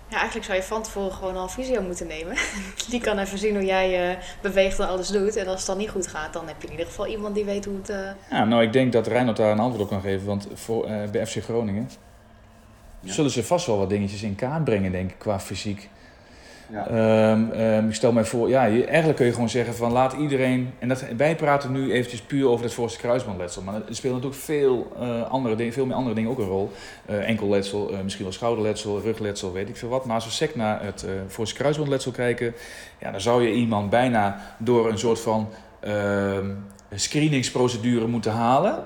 Ja, 0.10 0.16
eigenlijk 0.18 0.46
zou 0.46 0.58
je 0.58 0.64
van 0.64 0.84
tevoren 0.84 1.12
gewoon 1.12 1.36
al 1.36 1.44
een 1.44 1.50
visio 1.50 1.82
moeten 1.82 2.08
nemen. 2.08 2.36
Die 2.90 3.02
kan 3.02 3.18
even 3.20 3.38
zien 3.38 3.56
hoe 3.56 3.66
jij 3.66 4.12
eh, 4.12 4.18
beweegt 4.42 4.80
en 4.80 4.88
alles 4.88 5.08
doet. 5.08 5.36
En 5.36 5.48
als 5.48 5.58
het 5.58 5.66
dan 5.66 5.78
niet 5.78 5.90
goed 5.90 6.08
gaat, 6.08 6.34
dan 6.34 6.48
heb 6.48 6.56
je 6.62 6.66
in 6.66 6.72
ieder 6.72 6.86
geval 6.86 7.08
iemand 7.08 7.36
die 7.36 7.46
weet 7.46 7.66
hoe 7.66 7.76
het... 7.78 7.90
eh, 7.90 7.98
Ja, 8.30 8.46
nou, 8.46 8.64
ik 8.64 8.74
denk 8.74 8.92
dat 8.94 9.08
Reinhard 9.08 9.38
daar 9.38 9.52
een 9.52 9.60
antwoord 9.60 9.84
op 9.84 9.90
kan 9.90 10.02
geven. 10.02 10.26
Want 10.26 10.48
voor, 10.54 10.86
eh, 10.86 11.10
bij 11.10 11.28
FC 11.28 11.44
Groningen 11.44 11.90
zullen 13.04 13.32
ze 13.32 13.44
vast 13.44 13.66
wel 13.68 13.78
wat 13.78 13.90
dingetjes 13.90 14.22
in 14.22 14.36
kaart 14.36 14.64
brengen, 14.64 14.92
denk 14.92 15.10
ik, 15.12 15.20
qua 15.20 15.40
fysiek. 15.40 15.90
Ja. 16.72 16.88
Ehm, 16.88 17.52
ehm, 17.52 17.92
stel 17.92 18.12
mij 18.12 18.26
voor, 18.26 18.50
ja, 18.50 18.62
eigenlijk 18.68 19.16
kun 19.16 19.26
je 19.26 19.34
gewoon 19.34 19.50
zeggen 19.50 19.76
van 19.76 19.92
laat 19.92 20.14
iedereen... 20.14 20.74
En 20.80 20.88
dat, 20.88 21.06
wij 21.18 21.36
praten 21.36 21.72
nu 21.72 21.92
eventjes 21.92 22.22
puur 22.22 22.48
over 22.48 22.66
het 22.66 22.74
voorste 22.74 23.00
kruisbandletsel. 23.00 23.62
Maar 23.62 23.76
er 23.76 23.96
spelen 23.96 24.16
natuurlijk 24.16 24.42
veel, 24.42 24.92
eh, 25.00 25.30
andere 25.30 25.56
dingen, 25.56 25.74
veel 25.74 25.86
meer 25.86 25.96
andere 25.96 26.16
dingen 26.16 26.32
ook 26.32 26.40
een 26.40 26.46
rol. 26.46 26.72
Eh, 27.06 27.30
enkelletsel, 27.30 27.92
eh, 27.92 28.02
misschien 28.02 28.24
wel 28.24 28.34
schouderletsel, 28.34 29.02
rugletsel, 29.02 29.52
weet 29.52 29.70
ik 29.70 29.78
veel 29.78 29.90
wat. 29.90 30.06
Maar 30.06 30.16
als 30.16 30.26
we 30.26 30.32
sec 30.32 30.56
naar 30.56 30.84
het 30.84 31.06
voorste 31.28 31.56
kruisbandletsel 31.56 32.12
kijken... 32.12 32.54
Ja, 33.00 33.12
dan 33.12 33.22
zou 33.22 33.44
je 33.44 33.54
iemand 33.54 33.90
bijna 33.90 34.56
door 34.58 34.90
een 34.90 35.00
soort 35.00 35.20
van 35.20 35.50
ehm, 35.80 36.50
screeningsprocedure 36.96 38.08
moeten 38.08 38.32
halen 38.32 38.84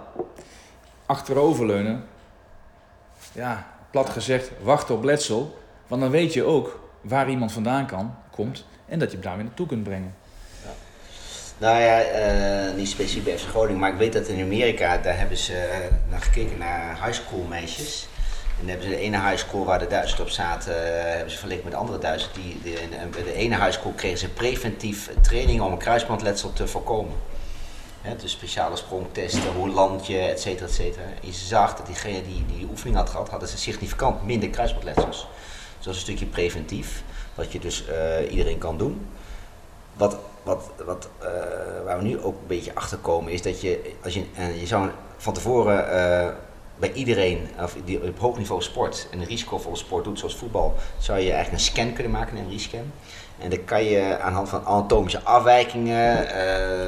achteroverleunen. 1.10 2.04
Ja, 3.32 3.68
plat 3.92 4.10
gezegd, 4.10 4.52
wachten 4.62 4.96
op 4.96 5.04
letsel. 5.04 5.58
Want 5.88 6.02
dan 6.02 6.12
weet 6.12 6.34
je 6.34 6.44
ook 6.44 6.80
waar 7.02 7.30
iemand 7.30 7.52
vandaan 7.52 7.86
kan, 7.86 8.16
komt 8.32 8.66
en 8.86 9.00
dat 9.00 9.10
je 9.10 9.18
hem 9.18 9.26
daar 9.26 9.36
weer 9.36 9.46
naartoe 9.46 9.68
kunt 9.68 9.84
brengen. 9.84 10.14
Nou 11.60 11.80
ja, 11.80 12.02
eh, 12.02 12.76
niet 12.76 12.90
specifiek 12.90 13.24
bij 13.24 13.38
FC 13.38 13.48
Groningen, 13.48 13.80
maar 13.80 13.92
ik 13.92 13.98
weet 13.98 14.14
dat 14.14 14.28
in 14.28 14.44
Amerika, 14.44 14.98
daar 14.98 15.18
hebben 15.18 15.38
ze 15.38 15.54
eh, 15.54 15.78
naar 16.10 16.22
gekeken 16.22 16.58
naar 16.58 17.06
high 17.06 17.22
school 17.22 17.46
meisjes. 17.50 18.08
En 18.60 18.66
dan 18.66 18.68
hebben 18.68 18.88
ze 18.88 18.96
de 18.96 19.02
ene 19.02 19.20
high 19.20 19.38
school 19.38 19.66
waar 19.66 19.80
de 19.80 19.88
Duitsers 19.88 20.20
op 20.20 20.30
zaten, 20.30 20.98
eh, 20.98 21.04
hebben 21.04 21.32
ze 21.32 21.38
vergeleken 21.38 21.64
met 21.64 21.74
de 21.74 21.80
andere 21.80 21.98
Duitsers. 22.00 22.34
Die, 22.34 22.60
bij 23.12 23.24
de 23.24 23.34
ene 23.34 23.56
high 23.56 23.72
school 23.72 23.92
kregen 23.92 24.18
ze 24.18 24.30
preventief 24.30 25.10
training 25.22 25.62
om 25.62 25.72
een 25.72 25.78
kruisbandletsel 25.78 26.54
te 26.54 26.68
voorkomen. 26.68 27.14
Hè, 28.02 28.16
dus 28.16 28.32
speciale 28.32 28.76
sprongtesten, 28.76 29.52
hoe 29.56 29.70
land 29.70 30.08
je, 30.08 30.20
et 30.20 30.42
cetera, 30.42 30.66
et 30.66 30.74
cetera. 30.74 31.04
En 31.04 31.28
je 31.28 31.34
zag 31.34 31.76
dat 31.76 31.86
diegene 31.86 32.22
die 32.24 32.46
die 32.46 32.68
oefening 32.70 32.98
had 32.98 33.10
gehad, 33.10 33.30
hadden 33.30 33.50
ze 33.50 33.58
significant 33.58 34.24
minder 34.26 34.50
kruisbandletsels. 34.50 35.28
Dus 35.80 35.88
dat 35.88 35.96
is 35.96 36.00
een 36.00 36.08
stukje 36.08 36.26
preventief, 36.26 37.04
wat 37.36 37.52
je 37.52 37.60
dus 37.60 37.88
eh, 37.88 38.32
iedereen 38.32 38.58
kan 38.58 38.78
doen. 38.78 39.08
Wat, 39.94 40.18
wat, 40.44 40.70
wat, 40.86 41.10
eh, 41.20 41.30
waar 41.86 41.98
we 41.98 42.04
nu 42.04 42.20
ook 42.20 42.36
een 42.42 42.48
beetje 42.48 42.76
achter 42.76 42.98
komen 42.98 43.32
is 43.32 43.42
dat 43.42 43.62
je, 43.62 43.94
als 44.04 44.14
je, 44.14 44.24
eh, 44.36 44.60
je 44.60 44.68
zou 44.68 44.90
van 45.18 45.34
tevoren 45.34 45.86
bij 46.76 46.94
iedereen 46.94 47.48
of 47.62 47.76
die 47.86 48.04
op 48.04 48.20
hoog 48.20 48.38
niveau 48.38 48.62
sport 48.62 49.08
en 49.12 49.20
een 49.20 49.26
risicovolle 49.26 49.76
sport 49.76 50.04
doet, 50.04 50.20
zoals 50.20 50.36
voetbal, 50.36 50.76
zou 50.98 51.20
je 51.20 51.32
eigenlijk 51.32 51.54
een 51.54 51.72
scan 51.72 51.94
kunnen 51.94 52.12
maken, 52.12 52.38
een 52.38 52.50
rescan. 52.50 52.92
En 53.38 53.50
dan 53.50 53.66
kan 53.66 53.84
je 53.84 54.20
aan 54.20 54.30
de 54.30 54.36
hand 54.36 54.50
van 54.50 54.66
anatomische 54.66 55.24
afwijkingen, 55.24 56.28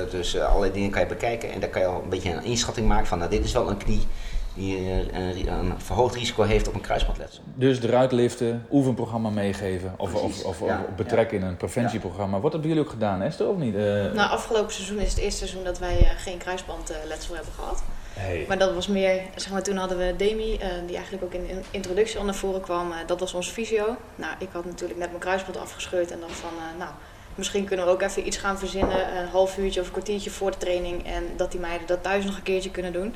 dus 0.10 0.40
allerlei 0.40 0.72
dingen 0.72 0.90
kan 0.90 1.02
je 1.02 1.08
bekijken. 1.08 1.52
En 1.52 1.60
dan 1.60 1.70
kan 1.70 1.82
je 1.82 1.88
al 1.88 2.02
een 2.04 2.10
beetje 2.10 2.32
een 2.32 2.44
inschatting 2.44 2.88
maken 2.88 3.08
van, 3.08 3.18
nou 3.18 3.30
dit 3.30 3.44
is 3.44 3.54
wel 3.54 3.70
een 3.70 3.78
knie 3.78 4.08
die 4.56 4.78
eh, 4.78 4.98
een, 4.98 5.48
een 5.48 5.74
verhoogd 5.78 6.16
risico 6.16 6.44
heeft 6.44 6.68
op 6.68 6.74
een 6.74 6.82
kruisbandletsel. 6.82 7.44
Dus 7.56 7.82
eruit 7.82 8.12
liften, 8.12 8.66
oefenprogramma 8.72 9.30
meegeven 9.30 9.94
of, 9.98 10.14
of, 10.14 10.22
Precies, 10.22 10.44
of, 10.44 10.62
of 10.62 10.68
ja, 10.68 10.86
betrekken 10.96 11.38
in 11.38 11.44
een 11.44 11.58
preventieprogramma. 11.58 12.40
Wordt 12.40 12.52
dat 12.52 12.62
bij 12.62 12.70
jullie 12.70 12.86
ook 12.86 12.92
gedaan, 12.92 13.22
Esther, 13.22 13.48
of 13.48 13.58
niet? 13.58 13.76
Eh, 13.76 13.82
Nou, 13.82 14.30
afgelopen 14.30 14.74
seizoen 14.74 15.00
is 15.00 15.10
het 15.10 15.18
eerste 15.18 15.38
seizoen 15.38 15.64
dat 15.64 15.80
wij 15.80 16.00
eh, 16.00 16.10
geen 16.18 16.38
kruisbandletsel 16.38 17.36
hebben 17.36 17.54
gehad. 17.54 17.84
hey. 18.14 18.46
Maar 18.48 18.58
dat 18.58 18.74
was 18.74 18.88
meer, 18.88 19.22
zeg 19.36 19.52
maar, 19.52 19.64
toen 19.64 19.78
hadden 19.78 19.98
we 19.98 20.14
Demi, 20.18 20.58
eh, 20.58 20.68
die 20.86 20.96
eigenlijk 20.96 21.24
ook 21.24 21.34
in 21.34 21.48
de 21.48 21.62
introductie 21.72 22.20
al 22.20 22.26
naar 22.26 22.36
voren 22.36 22.62
kwam. 22.62 22.94
dat 23.06 23.20
was 23.20 23.34
onze 23.34 23.52
fysio. 23.52 23.96
Nou, 24.16 24.34
ik 24.40 24.48
had 24.52 24.66
natuurlijk 24.66 25.00
net 25.00 25.10
mijn 25.10 25.22
kruisband 25.22 25.58
afgescheurd 25.58 26.12
en 26.12 26.20
dan 26.20 26.30
van, 26.30 26.50
eh, 26.50 26.80
nou, 26.80 26.92
misschien 27.36 27.66
kunnen 27.66 27.86
we 27.86 27.92
ook 27.92 28.02
even 28.02 28.28
iets 28.28 28.38
gaan 28.38 28.58
verzinnen. 28.58 29.18
Een 29.18 29.28
half 29.28 29.58
uurtje 29.58 29.80
of 29.80 29.86
een 29.86 29.92
kwartiertje 29.92 30.30
voor 30.30 30.52
de 30.52 30.58
training. 30.58 31.06
En 31.06 31.24
dat 31.36 31.52
die 31.52 31.60
meiden 31.60 31.88
dat 31.88 32.04
thuis 32.04 32.26
nog 32.26 32.36
een 32.36 32.44
keertje 32.44 32.72
kunnen 32.72 32.94
doen. 32.94 33.14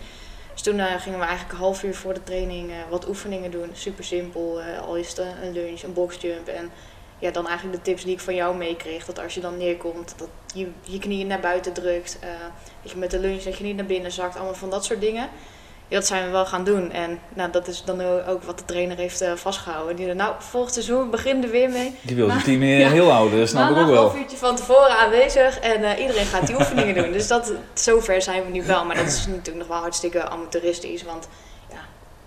Dus 0.55 0.63
toen 0.63 0.79
eh, 0.79 1.01
gingen 1.01 1.19
we 1.19 1.25
eigenlijk 1.25 1.53
een 1.53 1.63
half 1.63 1.83
uur 1.83 1.95
voor 1.95 2.13
de 2.13 2.23
training 2.23 2.69
eh, 2.69 2.75
wat 2.89 3.07
oefeningen 3.07 3.51
doen. 3.51 3.69
Super 3.73 4.03
simpel, 4.03 4.61
eh, 4.61 4.79
al 4.79 4.95
is 4.95 5.09
het 5.09 5.17
een 5.17 5.51
lunch, 5.51 5.81
een 5.81 5.93
boxjump. 5.93 6.47
En 6.47 6.71
ja, 7.19 7.31
dan 7.31 7.47
eigenlijk 7.47 7.77
de 7.77 7.83
tips 7.83 8.03
die 8.03 8.13
ik 8.13 8.19
van 8.19 8.35
jou 8.35 8.57
meekreeg. 8.57 9.05
Dat 9.05 9.19
als 9.19 9.33
je 9.33 9.41
dan 9.41 9.57
neerkomt, 9.57 10.13
dat 10.17 10.27
je 10.53 10.69
je 10.81 10.99
knieën 10.99 11.27
naar 11.27 11.39
buiten 11.39 11.73
drukt. 11.73 12.17
dat 12.81 12.91
je 12.91 12.97
met 12.97 13.11
de 13.11 13.19
lunch 13.19 13.43
dat 13.43 13.57
je 13.57 13.63
niet 13.63 13.75
naar 13.75 13.85
binnen 13.85 14.11
zakt. 14.11 14.35
Allemaal 14.35 14.53
van 14.53 14.69
dat 14.69 14.85
soort 14.85 15.01
dingen. 15.01 15.29
Ja, 15.87 15.95
dat 15.97 16.07
zijn 16.07 16.25
we 16.25 16.29
wel 16.31 16.45
gaan 16.45 16.63
doen. 16.63 16.91
En 16.91 17.19
nou, 17.33 17.51
dat 17.51 17.67
is 17.67 17.83
dan 17.83 18.01
ook 18.27 18.43
wat 18.43 18.57
de 18.57 18.65
trainer 18.65 18.97
heeft 18.97 19.21
eh, 19.21 19.33
vastgehouden. 19.33 19.95
Die 19.95 20.07
er 20.07 20.15
nou, 20.15 20.33
volgend 20.39 20.73
seizoen 20.73 21.09
begin 21.09 21.43
er 21.43 21.49
weer 21.49 21.69
mee. 21.69 21.95
Die 22.01 22.15
wil 22.15 22.29
het 22.29 22.43
team 22.43 22.63
ja. 22.63 22.89
heel 22.89 23.09
houden, 23.11 23.39
dat 23.39 23.49
snap 23.49 23.63
ik 23.63 23.69
ook 23.69 23.75
Maandag 23.75 23.89
een 23.95 23.99
wel. 24.01 24.09
half 24.09 24.19
uurtje 24.21 24.37
van 24.37 24.55
tevoren 24.55 24.97
aanwezig 24.97 25.59
en 25.59 25.83
eh, 25.83 26.01
iedereen 26.01 26.25
gaat 26.25 26.47
die 26.47 26.55
oefeningen 26.55 26.95
doen. 26.95 27.11
Dus 27.11 27.27
dat, 27.27 27.51
zover 27.73 28.21
zijn 28.21 28.43
we 28.45 28.51
nu 28.51 28.63
wel. 28.65 28.85
Maar 28.85 28.95
dat 28.95 29.05
is 29.07 29.25
natuurlijk 29.27 29.57
nog 29.57 29.67
wel 29.67 29.77
hartstikke 29.77 30.29
amateuristisch. 30.29 31.03
Want 31.03 31.27
ja, 31.71 31.77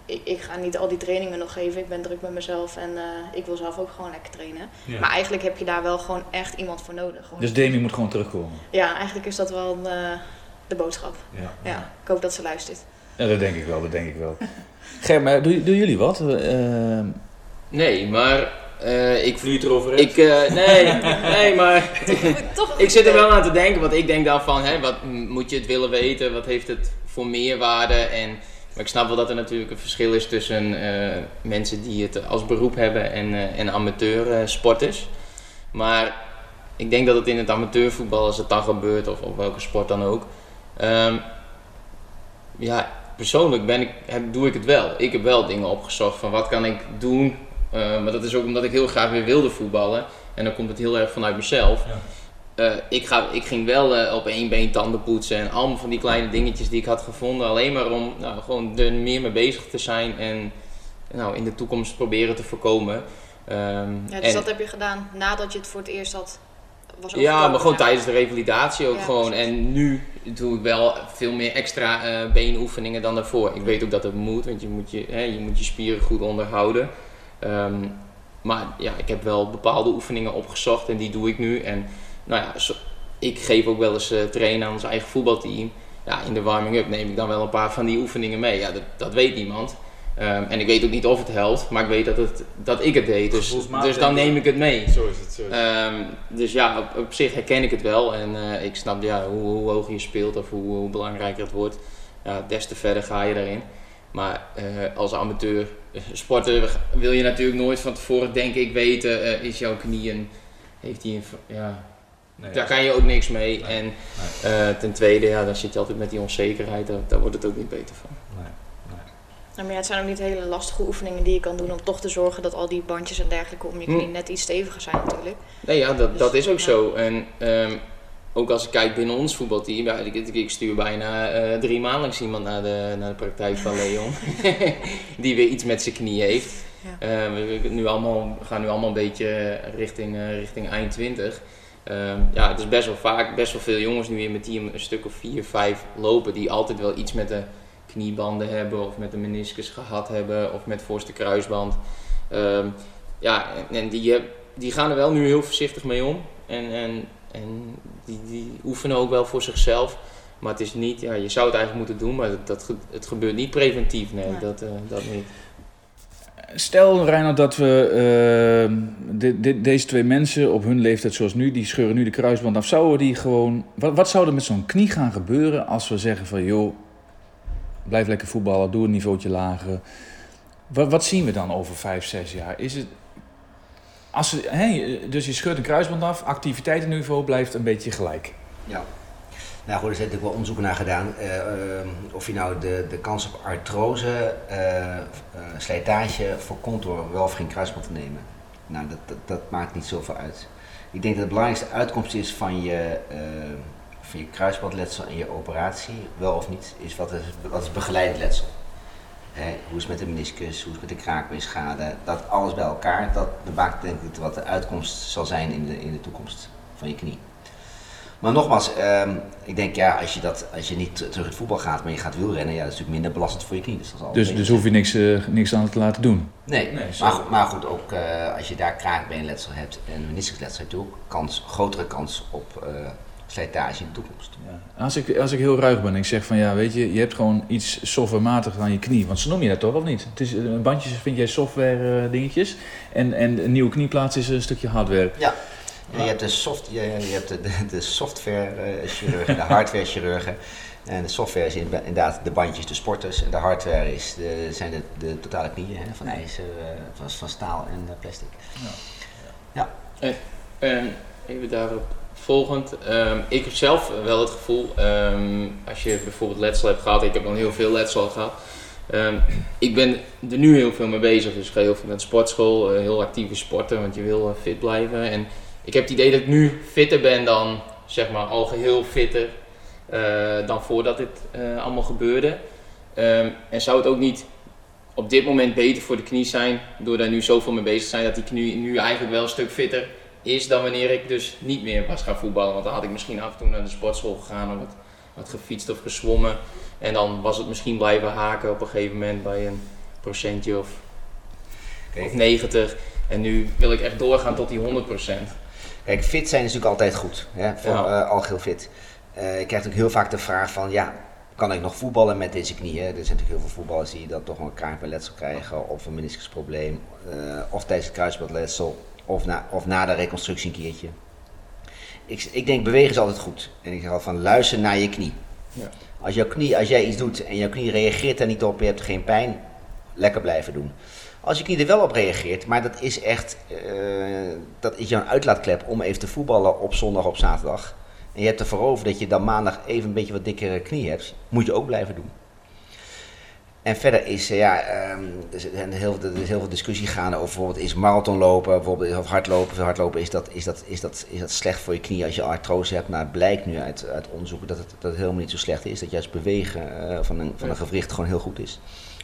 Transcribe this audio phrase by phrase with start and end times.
[0.07, 1.81] ik, ik ga niet al die trainingen nog geven.
[1.81, 4.69] Ik ben druk met mezelf en eh, ik wil zelf ook gewoon lekker trainen.
[4.85, 5.01] Ja.
[5.01, 7.25] Maar eigenlijk heb je daar wel gewoon echt iemand voor nodig.
[7.25, 8.59] Gewoon- Dus Demi moet gewoon terugkomen.
[8.71, 9.93] Ja, eigenlijk is dat wel eh,
[10.67, 11.15] de boodschap.
[11.31, 11.53] Ja.
[11.71, 12.79] Ja, ik hoop dat ze luistert.
[13.19, 14.37] Ja, dat denk ik wel, dat denk ik wel.
[15.01, 16.21] Ger, maar doen, doen jullie wat?
[16.21, 17.01] Eh,
[17.69, 19.39] Nee, maar eh, ik...
[19.39, 20.93] Het erover Ik, eh, nee,
[21.37, 22.03] nee, maar
[22.77, 25.51] ik zit er wel aan te denken, want ik denk dan van, hè, wat moet
[25.51, 28.39] je het willen weten, wat heeft het voor meerwaarde en...
[28.79, 32.27] Maar ik snap wel dat er natuurlijk een verschil is tussen eh, mensen die het
[32.27, 35.09] als beroep hebben en, eh, en amateur eh, sporters.
[35.73, 36.17] Maar
[36.77, 39.89] ik denk dat het in het amateurvoetbal, als het dan gebeurt, of op welke sport
[39.89, 40.27] dan ook,
[40.77, 41.17] ehm,
[42.59, 44.91] ja, persoonlijk ben ik, heb, doe ik het wel.
[44.97, 47.37] Ik heb wel dingen opgezocht van wat kan ik doen.
[47.71, 50.05] Eh, maar dat is ook omdat ik heel graag weer wilde voetballen.
[50.35, 51.85] En dan komt het heel erg vanuit mezelf.
[52.55, 55.91] Eh, ik, ga, ik ging wel eh, op één been tanden poetsen en allemaal van
[55.91, 57.47] die kleine dingetjes die ik had gevonden.
[57.47, 60.53] Alleen maar om nou, gewoon er meer mee bezig te zijn en
[61.15, 63.03] nou, in de toekomst proberen te voorkomen.
[63.45, 63.59] Ehm,
[64.09, 66.39] Ja, dus en- dat heb je gedaan nadat je het voor het eerst had.
[67.01, 67.79] Was ja, maar gewoon ja.
[67.79, 69.27] tijdens de revalidatie ook Ja, gewoon.
[69.31, 69.47] precies.
[69.47, 73.51] En nu doe ik wel veel meer extra eh, beenoefeningen dan daarvoor.
[73.55, 76.01] Ik weet ook dat het moet, want je moet je, hè, je, moet je spieren
[76.03, 76.91] goed onderhouden.
[77.39, 77.85] Ehm,
[78.43, 81.61] maar ja, ik heb wel bepaalde oefeningen opgezocht en die doe ik nu.
[81.61, 81.87] En
[82.25, 82.75] nou ja, zo-
[83.19, 85.73] ik geef ook wel eens eh, trainen aan ons eigen voetbalteam.
[86.07, 88.59] Ja, in de warming-up neem ik dan wel een paar van die oefeningen mee.
[88.59, 89.77] Ja, dat, dat weet niemand.
[90.19, 92.85] Ehm, en ik weet ook niet of het helpt, maar ik weet dat, het, dat
[92.85, 93.31] ik het deed.
[93.31, 94.91] Dus, dus dan neem ik het mee.
[94.91, 95.53] Zo is het, zo is het.
[95.53, 95.95] Ehm,
[96.29, 99.43] dus ja, op, op zich herken ik het wel en eh, ik snap ja, hoe,
[99.43, 101.79] hoe hoger je speelt of hoe, hoe belangrijker het wordt,
[102.25, 103.63] ja, des te verder ga je daarin.
[104.11, 104.65] Maar eh,
[104.97, 109.59] als amateur eh, sporter wil je natuurlijk nooit van tevoren denken, ik weet, eh, is
[109.59, 110.29] jouw knie een,
[110.81, 111.87] heeft die een, ja,
[112.35, 113.61] Nee, daar kan je ook niks mee.
[113.61, 113.69] Nee.
[113.69, 117.45] En ten tweede, ja, dan zit je altijd met die onzekerheid, daar, daar wordt het
[117.45, 118.11] ook niet beter van.
[119.59, 121.83] Ja, maar ja, het zijn ook niet hele lastige oefeningen die je kan doen om
[121.83, 124.11] toch te zorgen dat al die bandjes en dergelijke om je knie Hm.
[124.11, 125.37] net iets steviger zijn natuurlijk.
[125.61, 126.65] Nee, ja, dat, Dus, dat is ook ja.
[126.65, 126.93] zo.
[126.93, 127.77] En ehm,
[128.33, 132.21] ook als ik kijk binnen ons voetbalteam, ja, ik, ik, stuur bijna eh, drie maandelijks
[132.21, 134.13] iemand naar de, naar de praktijk van Leon.
[135.25, 136.65] die weer iets met zijn knie heeft.
[136.81, 137.07] Ja.
[137.07, 140.91] Eh, we, we nu allemaal, we gaan nu allemaal een beetje richting, eh, richting eind
[140.91, 141.41] 20.
[141.85, 144.71] Ehm, ja, het is best wel vaak, best wel veel jongens nu in mijn team,
[144.73, 147.43] een stuk of vier, vijf lopen, die altijd wel iets met de
[147.93, 151.75] kniebanden hebben, of met de meniscus gehad hebben, of met voorste kruisband.
[152.29, 152.67] Ehm,
[153.19, 156.21] ja, en, en die, heb- die gaan er wel nu heel voorzichtig mee om.
[156.47, 157.75] En, en, en
[158.05, 159.99] die, die oefenen ook wel voor zichzelf.
[160.39, 163.35] Maar het is niet, ja, je zou het eigenlijk moeten doen, maar dat, het gebeurt
[163.35, 164.13] niet preventief.
[164.13, 164.41] Nee, Nee.
[164.41, 165.25] Dat, eh, dat niet.
[166.55, 167.89] Stel, Reinhard, dat we
[169.19, 172.67] ehm, deze twee mensen op hun leeftijd zoals nu, die scheuren nu de kruisband af.
[172.67, 176.27] Zouden die gewoon, wat, wat zou er met zo'n knie gaan gebeuren als we zeggen
[176.27, 176.75] van, joh,
[177.89, 179.81] blijf lekker voetballen, doe een niveautje lager.
[180.67, 182.61] Wat, zien we dan over vijf, zes jaar?
[182.61, 182.87] Is het,
[184.11, 188.35] als hè, dus je scheurt een kruisband af, activiteitenniveau blijft een beetje gelijk.
[188.65, 188.85] Ja.
[189.65, 191.15] Nou goed, er zijn natuurlijk wel onderzoeken naar gedaan.
[191.19, 191.37] eh,
[191.81, 195.03] eh, of je nou de, de kans op artrose, eh, eh,
[195.57, 198.21] slijtage voorkomt door wel of geen kruisband te nemen.
[198.67, 200.49] Nou, dat, dat, dat maakt niet zoveel uit.
[200.91, 202.99] Ik denk dat de belangrijkste uitkomst is van je,
[204.11, 208.19] van je kruisbandletsel en je operatie, wel of niet, is wat is, wat is begeleid
[208.19, 208.47] letsel.
[209.33, 212.55] Hè, hoe is het met de meniscus, hoe is het met de kraakbeenschade, dat alles
[212.55, 216.01] bij elkaar, dat bepaalt denk ik wat de uitkomst zal zijn in de, in de
[216.01, 217.19] toekomst van je knie.
[218.19, 219.11] Maar nogmaals, ehm,
[219.45, 221.93] ik denk ja, als je, dat, als je niet terug in het voetbal gaat, maar
[221.93, 223.79] je gaat wielrennen, ja, dat is natuurlijk minder belastend voor je knie.
[223.79, 226.31] Dus, dat zal Dus, dus hoef je niks, eh, niks aan te laten doen.
[226.45, 230.71] Nee, maar, goed- maar goed, ook eh, als je daar kraakbeenletsel hebt en meniscusletsel, heb
[230.71, 232.69] je ook kans, grotere kans op eh,
[233.33, 234.31] slijtage in de toekomst.
[234.47, 234.85] Ja.
[234.85, 236.99] Als, ik, als ik heel ruig ben en ik zeg van ja, weet je, je
[237.01, 239.07] hebt gewoon iets softwarematig aan je knie.
[239.07, 240.07] Want zo noem je dat toch, of niet?
[240.11, 242.57] Het is, eh, bandjes vind jij software eh, dingetjes.
[242.93, 245.11] En, en een nieuwe knieplaats is een stukje hardware.
[245.19, 245.35] Ja.
[245.93, 249.41] Ja, je hebt de, soft, je, je hebt de, de, de software eh, chirurgen, de
[249.55, 250.37] hardware chirurgen.
[250.87, 253.25] En de software is in- inderdaad de bandjes, de sporters.
[253.25, 257.11] En de hardware is de, zijn de, de totale knieën hè, van ijzer, eh, van,
[257.11, 258.29] van staal en eh, plastic.
[260.59, 260.95] En
[261.27, 261.95] even daarop
[262.29, 262.79] volgend.
[262.79, 267.15] ehm, ik heb zelf wel het gevoel, ehm, als je bijvoorbeeld letsel hebt gehad, ik
[267.15, 268.33] heb dan heel veel letsel al gehad.
[268.91, 269.15] ehm,
[269.59, 270.01] ik ben
[270.31, 272.81] er nu heel veel mee bezig, dus ik ga heel veel naar de sportschool, eh,
[272.81, 275.03] heel actieve sporten, want je wil eh, fit blijven.
[275.03, 275.27] En
[275.65, 279.29] ik heb het idee dat ik nu fitter ben dan, zeg maar, al geheel fitter
[279.87, 281.21] eh, dan voordat dit
[281.63, 282.37] allemaal gebeurde.
[283.51, 284.25] En zou het ook niet
[284.95, 287.89] op dit moment beter voor de knie zijn, door daar nu zoveel mee bezig te
[287.89, 289.87] zijn, dat die knie nu eigenlijk wel een stuk fitter
[290.23, 292.53] is dan wanneer ik dus niet meer was gaan voetballen.
[292.53, 294.75] Want dan had ik misschien af en toe naar de sportschool gegaan of wat,
[295.15, 296.37] wat gefietst of gezwommen.
[296.79, 299.63] En dan was het misschien blijven haken op een gegeven moment bij een
[300.01, 300.69] procentje of,
[301.95, 302.07] Kijk.
[302.07, 302.77] of 90.
[303.09, 305.29] En nu wil ik echt doorgaan tot die 100 procent.
[305.85, 307.27] Kijk, fit zijn is natuurlijk altijd goed.
[307.33, 307.57] Hè?
[307.57, 308.03] Voor Ja.
[308.03, 308.71] eh, algeheel fit.
[309.15, 310.95] Eh, ik krijg ook heel vaak de vraag van, ja,
[311.35, 312.81] kan ik nog voetballen met deze knie?
[312.81, 312.87] Hè?
[312.87, 316.81] Er zijn natuurlijk heel veel voetballers die dan toch een kraakbeenletsel krijgen, of een meniscusprobleem,
[317.11, 320.89] eh of tijdens het kruisbandletsel, of na, of na de reconstructie een keertje.
[322.07, 323.51] Ik, ik denk, bewegen is altijd goed.
[323.63, 325.13] En ik zeg al van, luister naar je knie.
[325.53, 325.71] Ja.
[326.01, 326.57] Als, jouw knie.
[326.57, 329.41] als jij iets doet en jouw knie reageert daar niet op, je hebt geen pijn,
[329.95, 330.73] lekker blijven doen.
[331.21, 333.57] Als je knie er wel op reageert, maar dat is echt, eh,
[334.61, 337.77] dat is jouw uitlaatklep om even te voetballen op zondag, op zaterdag.
[338.15, 340.91] En je hebt ervoor over dat je dan maandag even een beetje wat dikkere knie
[340.91, 342.11] hebt, moet je ook blijven doen.
[343.69, 345.03] En verder is, eh, ja, ehm,
[345.33, 349.07] er, zijn heel, er is heel veel discussie gaande over bijvoorbeeld is marathonlopen, bijvoorbeeld of
[349.07, 349.63] hardlopen.
[349.63, 352.23] Hardlopen is dat, is, dat, is, dat, is dat slecht voor je knie als je
[352.23, 352.89] artrose hebt.
[352.89, 355.67] Nou, het blijkt nu uit, uit onderzoeken dat het, dat het helemaal niet zo slecht
[355.67, 355.81] is.
[355.81, 358.61] Dat juist bewegen eh, van, een, van een gewricht gewoon heel goed is.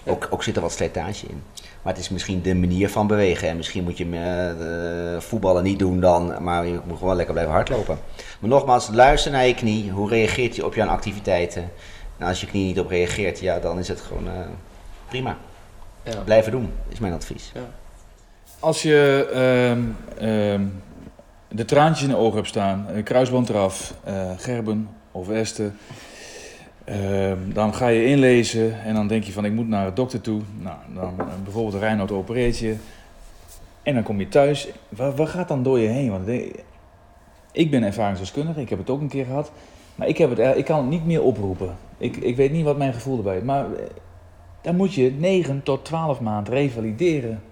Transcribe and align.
Ook, 0.07 0.29
ook 0.31 0.43
zit 0.43 0.57
er 0.57 0.63
wat 0.63 0.73
slijtage 0.73 1.27
in. 1.27 1.43
Maar 1.83 1.93
het 1.93 2.03
is 2.03 2.09
misschien 2.09 2.43
de 2.43 2.55
manier 2.55 2.89
van 2.89 3.07
bewegen. 3.07 3.49
En 3.49 3.57
misschien 3.57 3.85
moet 3.85 3.99
je 3.99 4.07
eh, 4.11 5.21
voetballen 5.21 5.63
niet 5.63 5.79
doen 5.79 6.01
dan, 6.01 6.43
maar 6.43 6.67
je 6.67 6.81
moet 6.87 6.99
gewoon 6.99 7.17
lekker 7.17 7.35
blijven 7.35 7.55
hardlopen. 7.55 7.99
Maar 8.41 8.51
nogmaals, 8.51 8.89
luister 8.93 9.31
naar 9.31 9.47
je 9.47 9.55
knie. 9.55 9.91
Hoe 9.91 10.09
reageert 10.09 10.57
hij 10.57 10.65
op 10.65 10.75
jouw 10.75 10.89
activiteiten? 10.89 11.71
Nou, 12.17 12.31
als 12.31 12.41
je 12.41 12.47
knie 12.47 12.65
niet 12.67 12.79
op 12.81 12.89
reageert, 12.89 13.39
ja, 13.39 13.59
dan 13.59 13.79
is 13.79 13.89
het 13.89 14.01
gewoon 14.01 14.27
eh, 14.27 14.33
prima. 15.09 15.37
Ja. 16.03 16.21
Blijven 16.21 16.53
doen, 16.53 16.73
is 16.89 16.99
mijn 16.99 17.13
advies. 17.13 17.53
Als 18.61 18.83
je 18.83 19.29
ehm, 19.33 19.83
ehm, 20.29 20.65
de 21.49 21.65
traantjes 21.65 22.03
in 22.03 22.09
de 22.11 22.17
ogen 22.17 22.35
hebt 22.37 22.49
staan, 22.49 22.87
eh, 22.89 23.03
kruisband 23.05 23.49
eraf, 23.49 23.95
eh, 24.05 24.31
gerben 24.37 24.89
of 25.13 25.27
westen, 25.27 25.77
ehm, 26.85 27.39
dan 27.53 27.75
ga 27.75 27.89
je 27.89 28.07
inlezen 28.07 28.83
en 28.83 28.95
dan 28.95 29.07
denk 29.09 29.25
je 29.25 29.33
van 29.33 29.45
ik 29.45 29.53
moet 29.53 29.69
naar 29.69 29.87
de 29.87 29.93
dokter 29.93 30.21
toe. 30.21 30.41
Nou, 30.59 30.77
dan 30.95 31.17
bijvoorbeeld 31.45 31.83
Reinoud 31.83 32.11
opereert 32.13 32.59
je 32.59 32.77
en 33.83 33.95
dan 33.95 34.03
kom 34.03 34.19
je 34.21 34.29
thuis. 34.29 34.69
Wat, 34.89 35.17
wat 35.17 35.29
gaat 35.29 35.49
dan 35.49 35.63
door 35.63 35.79
je 35.79 35.89
heen? 35.89 36.11
Want 36.11 36.29
ik- 36.29 36.65
ik 37.53 37.71
ben 37.71 37.83
ervaringsdeskundige, 37.83 38.61
ik 38.61 38.69
heb 38.69 38.79
het 38.79 38.91
ook 38.91 39.01
een 39.01 39.09
keer 39.09 39.25
gehad, 39.25 39.51
maar 39.95 40.09
ik, 40.09 40.19
heb 40.19 40.31
het, 40.31 40.39
er- 40.39 40.57
ik 40.57 40.65
kan 40.65 40.77
het 40.79 40.89
niet 40.89 41.07
meer 41.07 41.23
oproepen. 41.23 41.77
Ik, 41.99 42.17
ik 42.17 42.37
weet 42.37 42.53
niet 42.53 42.65
wat 42.65 42.77
mijn 42.77 42.93
gevoel 42.95 43.17
erbij 43.17 43.37
is, 43.37 43.43
maar 43.43 43.65
eh, 43.65 43.71
dan 44.61 44.77
moet 44.77 44.95
je 44.95 45.11
9 45.11 45.63
tot 45.63 45.85
12 45.85 46.21
maanden 46.21 46.53
revalideren. 46.55 47.43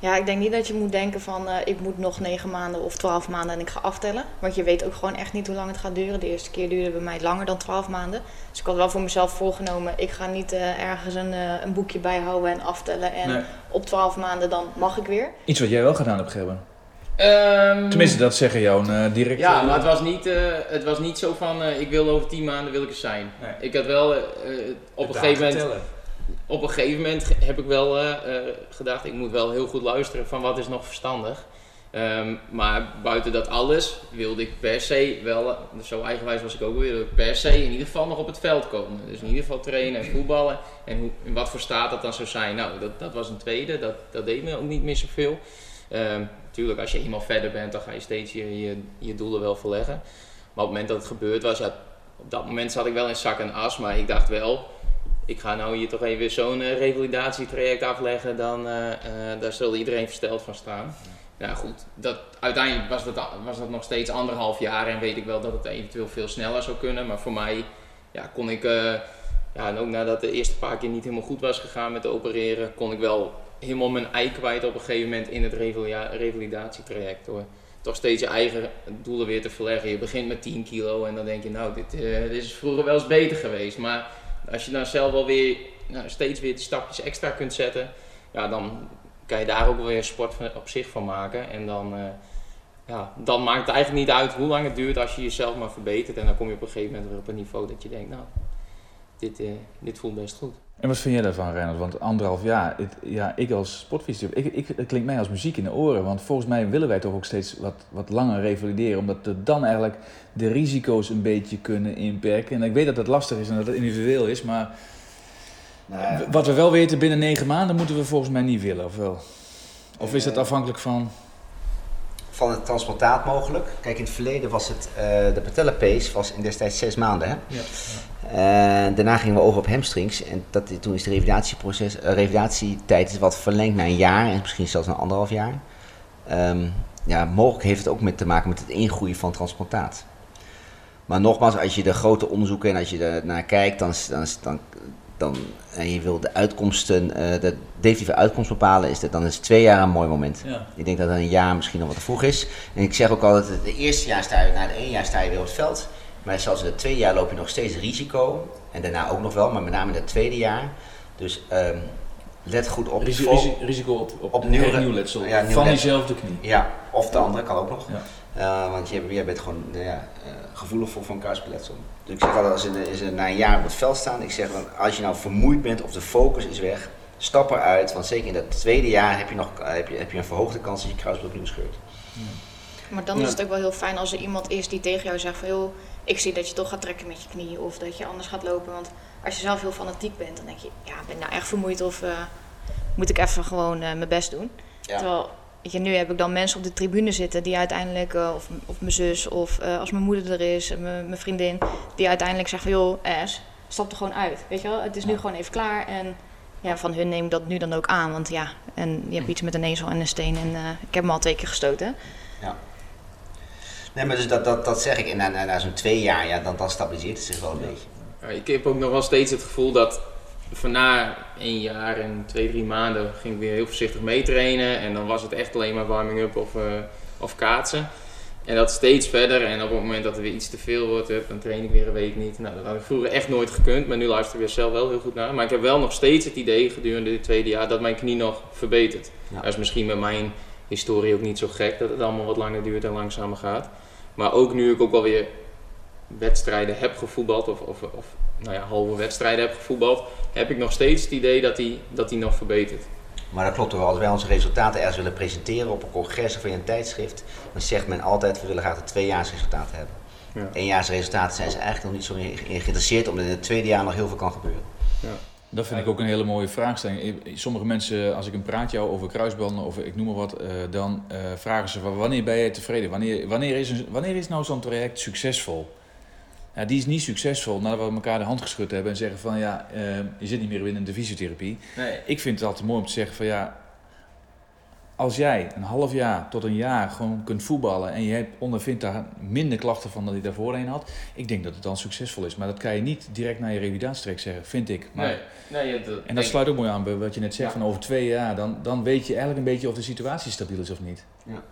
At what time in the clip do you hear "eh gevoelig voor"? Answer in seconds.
170.24-171.02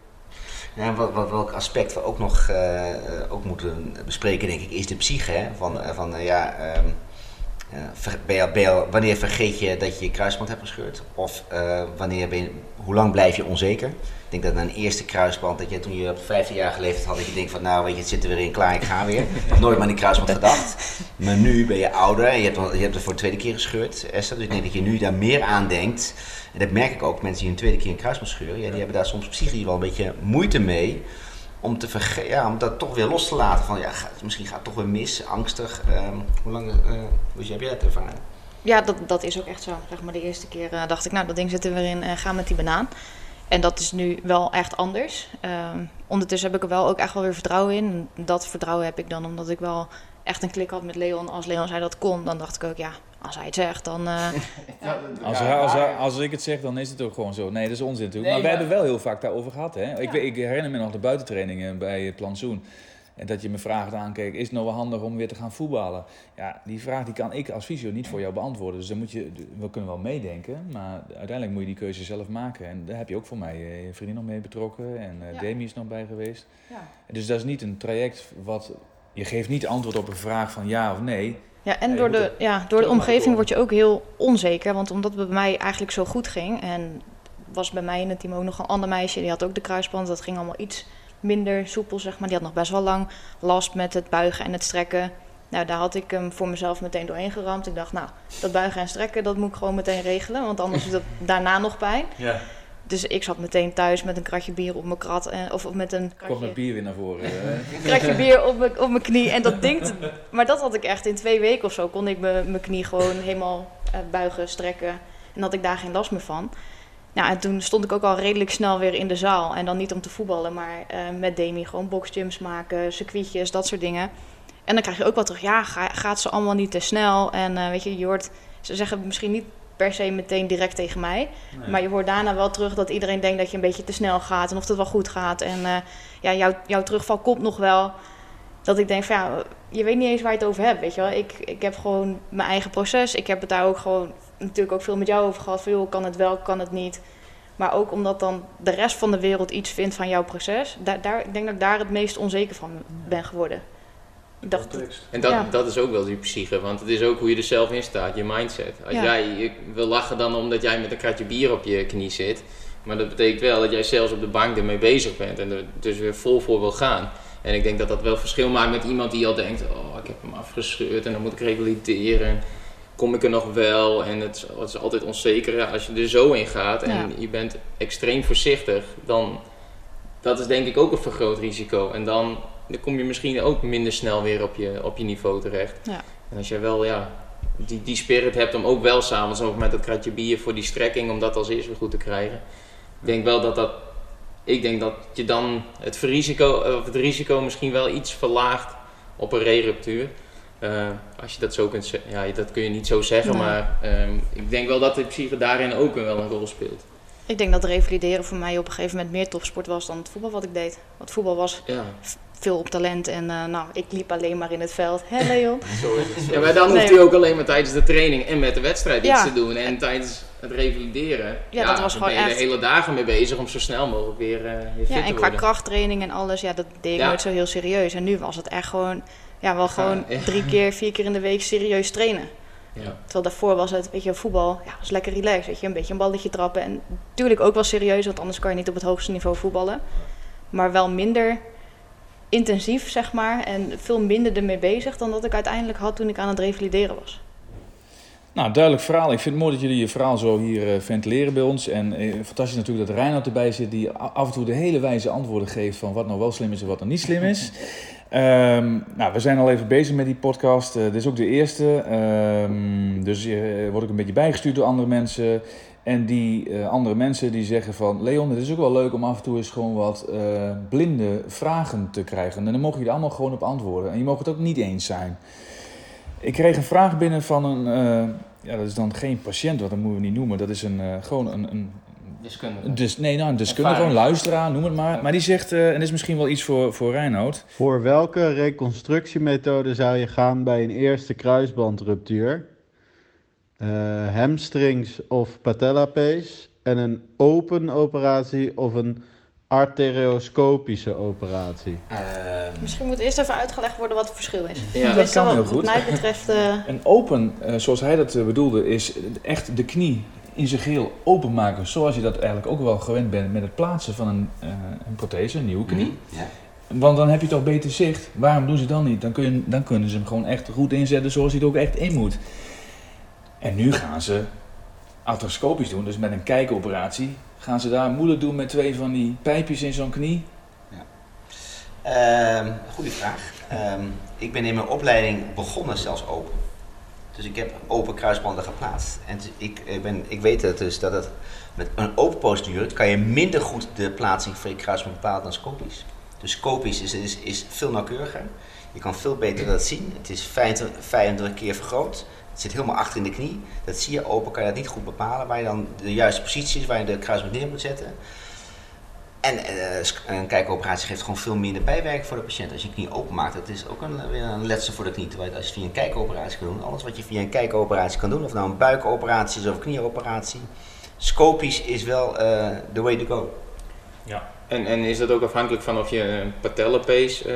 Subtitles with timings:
[0.77, 4.71] en wat, wat, welk aspect we ook nog eh, eh, ook moeten bespreken, denk ik,
[4.71, 5.31] is de psyche.
[5.33, 5.55] Hè?
[5.57, 6.93] Van, eh, van ja, ehm, eh,
[7.93, 11.03] ver- ben je, ben je- wanneer vergeet je dat je je kruisband hebt gescheurd?
[11.15, 13.89] Of eh, wanneer ben je, hoe lang blijf je onzeker?
[13.89, 17.05] Ik denk dat na een eerste kruisband, dat je toen je op 15 jaar geleefd
[17.05, 18.83] had, dat je denkt van nou weet je, het zit er weer in, klaar, ik
[18.85, 19.21] ga weer.
[19.21, 20.75] Ik heb nooit meer aan die kruisband gedacht.
[21.17, 23.53] Maar nu ben je ouder en je hebt, je hebt er voor de tweede keer
[23.55, 24.37] gescheurd, Esther.
[24.37, 26.15] Dus ik denk dat je nu daar meer aan denkt.
[26.53, 28.77] En dat merk ik ook, mensen die een tweede keer een kruisband scheuren, ja, die
[28.79, 31.03] hebben daar soms psychisch wel een beetje moeite mee.
[31.61, 33.65] Om, te ja, om dat toch weer los te laten.
[33.65, 33.91] Van ja,
[34.23, 35.83] misschien gaat het toch weer mis, angstig.
[35.89, 37.03] Ehm, hoe lang eh,
[37.35, 38.19] hoe heb jij het ervaren?
[38.63, 39.73] Ja, dat, dat is ook echt zo.
[39.89, 42.03] Zeg maar, de eerste keer eh, dacht ik, nou, dat ding zit er weer in,
[42.03, 42.89] en ga met die banaan.
[43.49, 45.29] En dat is nu wel echt anders.
[45.41, 48.09] Ehm, ondertussen heb ik er wel ook echt wel weer vertrouwen in.
[48.15, 49.89] Dat vertrouwen heb ik dan omdat ik wel
[50.27, 51.29] echt een klik had met Leon.
[51.29, 52.91] Als Leon zei dat kon, dan dacht ik ook, ja,
[53.23, 54.07] als hij het zegt, dan...
[54.09, 54.29] eh,
[55.23, 57.51] Als, als, als ik het zeg, dan is het ook gewoon zo.
[57.51, 58.33] Nee, dat is onzin natuurlijk.
[58.33, 59.75] maar we hebben wel heel vaak daarover gehad.
[59.75, 60.01] Hè?
[60.01, 62.65] Ik, ik herinner me nog de buitentrainingen bij het plantsoen.
[63.15, 65.53] En dat je me vraagt aankeek, is het nou wel handig om weer te gaan
[65.53, 66.05] voetballen?
[66.37, 68.81] Ja, die vraag die kan ik als fysio niet voor jou beantwoorden.
[68.81, 72.29] Dus dan moet je, we kunnen wel meedenken, maar uiteindelijk moet je die keuze zelf
[72.29, 72.67] maken.
[72.67, 75.33] En daar heb je ook voor mij eh, je vriendin nog mee betrokken en eh
[75.35, 75.41] Ja.
[75.41, 76.47] Demi is nog bij geweest.
[76.71, 76.89] Ja.
[77.13, 78.73] Dus dat is niet een traject wat...
[79.17, 81.39] Je geeft niet antwoord op een vraag van ja of nee.
[81.63, 84.75] Ja, en door de, ja, door de omgeving word je ook heel onzeker.
[84.75, 86.63] Want omdat het bij mij eigenlijk zo goed ging...
[86.63, 87.03] en
[87.53, 89.21] was bij mij in het team ook nog een ander meisje...
[89.21, 90.07] die had ook de kruisband.
[90.07, 90.87] Dat ging allemaal iets
[91.21, 92.29] minder soepel, zeg maar.
[92.29, 93.09] Die had nog best wel lang
[93.39, 95.13] last met het buigen en het strekken.
[95.49, 97.67] Nou, daar had ik hem voor mezelf meteen doorheen geramd.
[97.67, 98.09] Ik dacht, nou,
[98.41, 99.25] dat buigen en strekken...
[99.25, 100.43] dat moet ik gewoon meteen regelen.
[100.43, 102.05] Want anders is dat daarna nog pijn.
[102.17, 102.41] Ja.
[102.87, 105.27] Dus ik zat meteen thuis met een kratje bier op mijn krat.
[105.27, 107.25] En, of met een Komt met kratje, bier weer naar voren.
[107.25, 109.31] een kratje bier op mijn, op mijn knie.
[109.31, 109.93] En dat ding...
[110.31, 111.89] Maar dat had ik echt in twee weken of zo.
[111.89, 114.99] Kon ik mijn mijn knie gewoon helemaal eh, buigen, strekken.
[115.35, 116.51] En had ik daar geen last meer van.
[117.13, 119.55] Nou, en toen stond ik ook al redelijk snel weer in de zaal.
[119.55, 123.67] En dan niet om te voetballen, maar eh, met Demi gewoon boxjumps maken, circuitjes, dat
[123.67, 124.11] soort dingen.
[124.65, 127.31] En dan krijg je ook wel terug, ja, ga- gaat ze allemaal niet te snel?
[127.33, 128.31] En eh, weet je, je hoort,
[128.61, 129.45] ze zeggen misschien niet
[129.77, 131.29] per se meteen direct tegen mij.
[131.69, 134.21] Maar je hoort daarna wel terug dat iedereen denkt dat je een beetje te snel
[134.21, 134.51] gaat.
[134.51, 135.41] En of het wel goed gaat.
[135.41, 135.77] En eh,
[136.21, 137.93] ja, jouw, jouw terugval komt nog wel.
[138.63, 140.95] Dat ik denk van ja, je weet niet eens waar je het over hebt, weet
[140.95, 141.11] je wel.
[141.11, 143.15] Ik, ik heb gewoon mijn eigen proces.
[143.15, 145.63] Ik heb het daar ook gewoon natuurlijk ook veel met jou over gehad.
[145.63, 147.01] Van joh, kan het wel, kan het niet.
[147.57, 150.77] Maar ook omdat dan de rest van de wereld iets vindt van jouw proces.
[150.81, 152.71] Daar, daar, ik denk dat ik daar het meest onzeker van
[153.09, 153.63] ben geworden.
[154.47, 154.77] Ik dacht,
[155.11, 155.47] En dat, Ja.
[155.51, 157.83] dat is ook wel die psyche, want het is ook hoe je er zelf in
[157.83, 158.75] staat, je mindset.
[158.85, 159.03] Als Ja.
[159.03, 162.43] jij je wil lachen dan omdat jij met een kratje bier op je knie zit,
[162.83, 165.65] maar dat betekent wel dat jij zelfs op de bank ermee bezig bent en er
[165.81, 167.11] dus weer vol voor wil gaan.
[167.43, 170.07] En ik denk dat dat wel verschil maakt met iemand die al denkt, oh ik
[170.07, 172.27] heb hem afgescheurd en dan moet ik revalideren.
[172.27, 172.43] En
[172.97, 174.05] kom ik er nog wel?
[174.05, 175.57] En het is, het is altijd onzeker.
[175.57, 177.09] Ja, als je er zo in gaat en Ja.
[177.19, 179.41] je bent extreem voorzichtig, dan
[180.21, 181.91] dat is denk ik ook een vergroot risico.
[181.91, 182.39] En dan,
[182.69, 185.75] dan kom je misschien ook minder snel weer op je, op je niveau terecht.
[185.83, 186.05] Ja.
[186.31, 187.11] En als jij wel ja,
[187.57, 190.65] die, die spirit hebt om ook wel s'avonds nog met dat kratje bier voor die
[190.65, 192.43] strekking, om dat als eerste weer goed te krijgen.
[193.01, 193.71] Ik denk wel dat dat,
[194.45, 198.75] ik denk dat je dan het risico, of het risico misschien wel iets verlaagt
[199.17, 200.11] op een re-ruptuur.
[200.59, 200.89] Eh,
[201.23, 203.43] als je dat zo kunt zeggen, ja, dat kun je niet zo zeggen, Nee.
[203.43, 206.85] maar ehm, ik denk wel dat de psyche daarin ook wel een rol speelt.
[207.27, 210.09] Ik denk dat revalideren voor mij op een gegeven moment meer topsport was dan het
[210.09, 210.79] voetbal wat ik deed.
[210.97, 211.85] Want voetbal was Ja,
[212.41, 215.03] veel op talent en eh, nou, ik liep alleen maar in het veld.
[215.07, 215.61] Hé Leon?
[215.83, 216.35] zo is het.
[216.35, 216.79] Ja, maar dan Nee.
[216.79, 219.25] hoeft hij ook alleen maar tijdens de training en met de wedstrijd iets Ja.
[219.25, 219.57] te doen.
[219.57, 223.05] En tijdens het revalideren, Ja, dat was gewoon ben je echt- de hele dagen mee
[223.05, 226.11] bezig om zo snel mogelijk weer, eh weer fit Ja, te en qua krachttraining en
[226.11, 227.07] alles, ja, dat deed ik Ja.
[227.07, 227.95] nooit zo heel serieus.
[227.95, 229.03] En nu was het echt gewoon,
[229.39, 230.19] ja, wel gewoon ja.
[230.25, 232.29] drie keer, vier keer in de week serieus trainen.
[232.73, 232.97] Ja.
[233.05, 235.93] Terwijl daarvoor was het, weet je, voetbal, ja, was lekker relaxed, weet je, een beetje
[235.93, 236.63] een balletje trappen.
[236.63, 236.81] En
[237.11, 239.81] natuurlijk ook wel serieus, want anders kan je niet op het hoogste niveau voetballen.
[240.51, 241.39] Maar wel minder
[242.29, 246.19] intensief, zeg maar, en veel minder ermee bezig dan dat ik uiteindelijk had toen ik
[246.19, 247.21] aan het revalideren was.
[248.37, 249.13] Nou, duidelijk verhaal.
[249.13, 251.69] Ik vind het mooi dat jullie je verhaal zo hier eh, ventileren bij ons.
[251.69, 255.11] En eh, fantastisch natuurlijk dat Reinoud erbij zit, die af en toe de hele wijze
[255.11, 257.53] antwoorden geeft van wat nou wel slim is en wat nou niet slim is.
[258.09, 260.77] Ehm, nou, we zijn al even bezig met die podcast.
[260.77, 261.77] Eh, dit is ook de eerste.
[261.79, 265.43] Ehm, dus je word ik een beetje bijgestuurd door andere mensen.
[265.87, 268.03] En die eh, andere mensen die zeggen van...
[268.03, 270.21] Leon, het is ook wel leuk om af en toe eens gewoon wat eh,
[270.69, 272.47] blinde vragen te krijgen.
[272.47, 273.93] En dan mogen jullie allemaal gewoon op antwoorden.
[273.93, 275.19] En je mag het ook niet eens zijn.
[276.21, 277.67] Ik kreeg een vraag binnen van een...
[277.67, 278.09] eh,
[278.41, 280.39] ja, dat is dan geen patiënt, want dat moeten we niet noemen.
[280.39, 281.71] Dat is een, eh, gewoon een, een
[282.23, 282.73] Deskundige.
[282.73, 285.03] Dus, nee, nou, een deskundige, gewoon luisteraar, noem het maar.
[285.03, 287.45] Maar die zegt, eh, en dit is misschien wel iets voor, voor Reinoud.
[287.47, 292.47] Voor welke reconstructiemethode zou je gaan bij een eerste kruisbandruptuur?
[293.57, 293.69] Eh,
[294.15, 296.49] hamstrings of patellapees?
[296.63, 299.03] En een open operatie of een
[299.49, 301.79] arterioscopische operatie?
[301.89, 302.01] Ehm,
[302.61, 304.59] Misschien moet eerst even uitgelegd worden wat het verschil is.
[304.59, 305.65] Ja, dat Tenminste, kan wat- heel wat goed.
[305.65, 308.93] mij betreft, eh, Een open, eh, zoals hij dat bedoelde, is
[309.23, 310.05] echt de knie
[310.35, 311.67] in zijn geheel openmaken.
[311.67, 314.49] Zoals je dat eigenlijk ook wel gewend bent met het plaatsen van een, eh,
[314.87, 315.93] een prothese, een nieuwe knie.
[316.09, 316.27] ja.
[316.69, 318.09] Want dan heb je toch beter zicht.
[318.13, 319.01] Waarom doen ze dan niet?
[319.01, 321.57] Dan, kun je, dan kunnen ze hem gewoon echt goed inzetten zoals hij het ook
[321.57, 322.19] echt in moet.
[323.39, 324.25] En nu gaan ze
[325.03, 327.17] arthroscopisch doen, dus met een kijkoperatie.
[327.39, 330.25] Gaan ze daar moeilijk doen met twee van die pijpjes in zo'n knie?
[331.83, 333.33] Ehm, goeie vraag.
[333.49, 333.81] Ehm,
[334.19, 336.35] ik ben in mijn opleiding begonnen zelfs open.
[337.17, 338.99] Dus ik heb open kruisbanden geplaatst.
[339.07, 341.11] En t- ik, ben, ik weet het dus dat het
[341.55, 345.33] met een open procedure kan je minder goed de plaatsing van je kruisband bepalen dan
[345.33, 345.85] scopisch.
[346.21, 348.23] Dus scopisch is, is, is veel nauwkeuriger.
[348.73, 349.93] Je kan veel beter dat zien.
[349.99, 352.07] Het is 25, 25 keer vergroot.
[352.37, 353.41] Het zit helemaal achter in de knie.
[353.65, 355.27] Dat zie je open, kan je dat niet goed bepalen.
[355.27, 357.95] Waar je dan de juiste positie is, waar je de kruisband neer moet zetten.
[359.21, 362.53] En eh, een kijkoperatie geeft gewoon veel minder bijwerking voor de patiënt.
[362.53, 365.09] Als je knie open maakt, dat is ook een, weer een letsel voor de knie.
[365.09, 368.11] Terwijl als je via een kijkoperatie kan doen, alles wat je via een kijkoperatie kan
[368.11, 370.41] doen, of nou een buikoperatie is of een knieoperatie,
[370.97, 373.35] scopisch is wel eh the way to go.
[374.47, 377.35] En, en is dat ook afhankelijk van of je een patellapees eh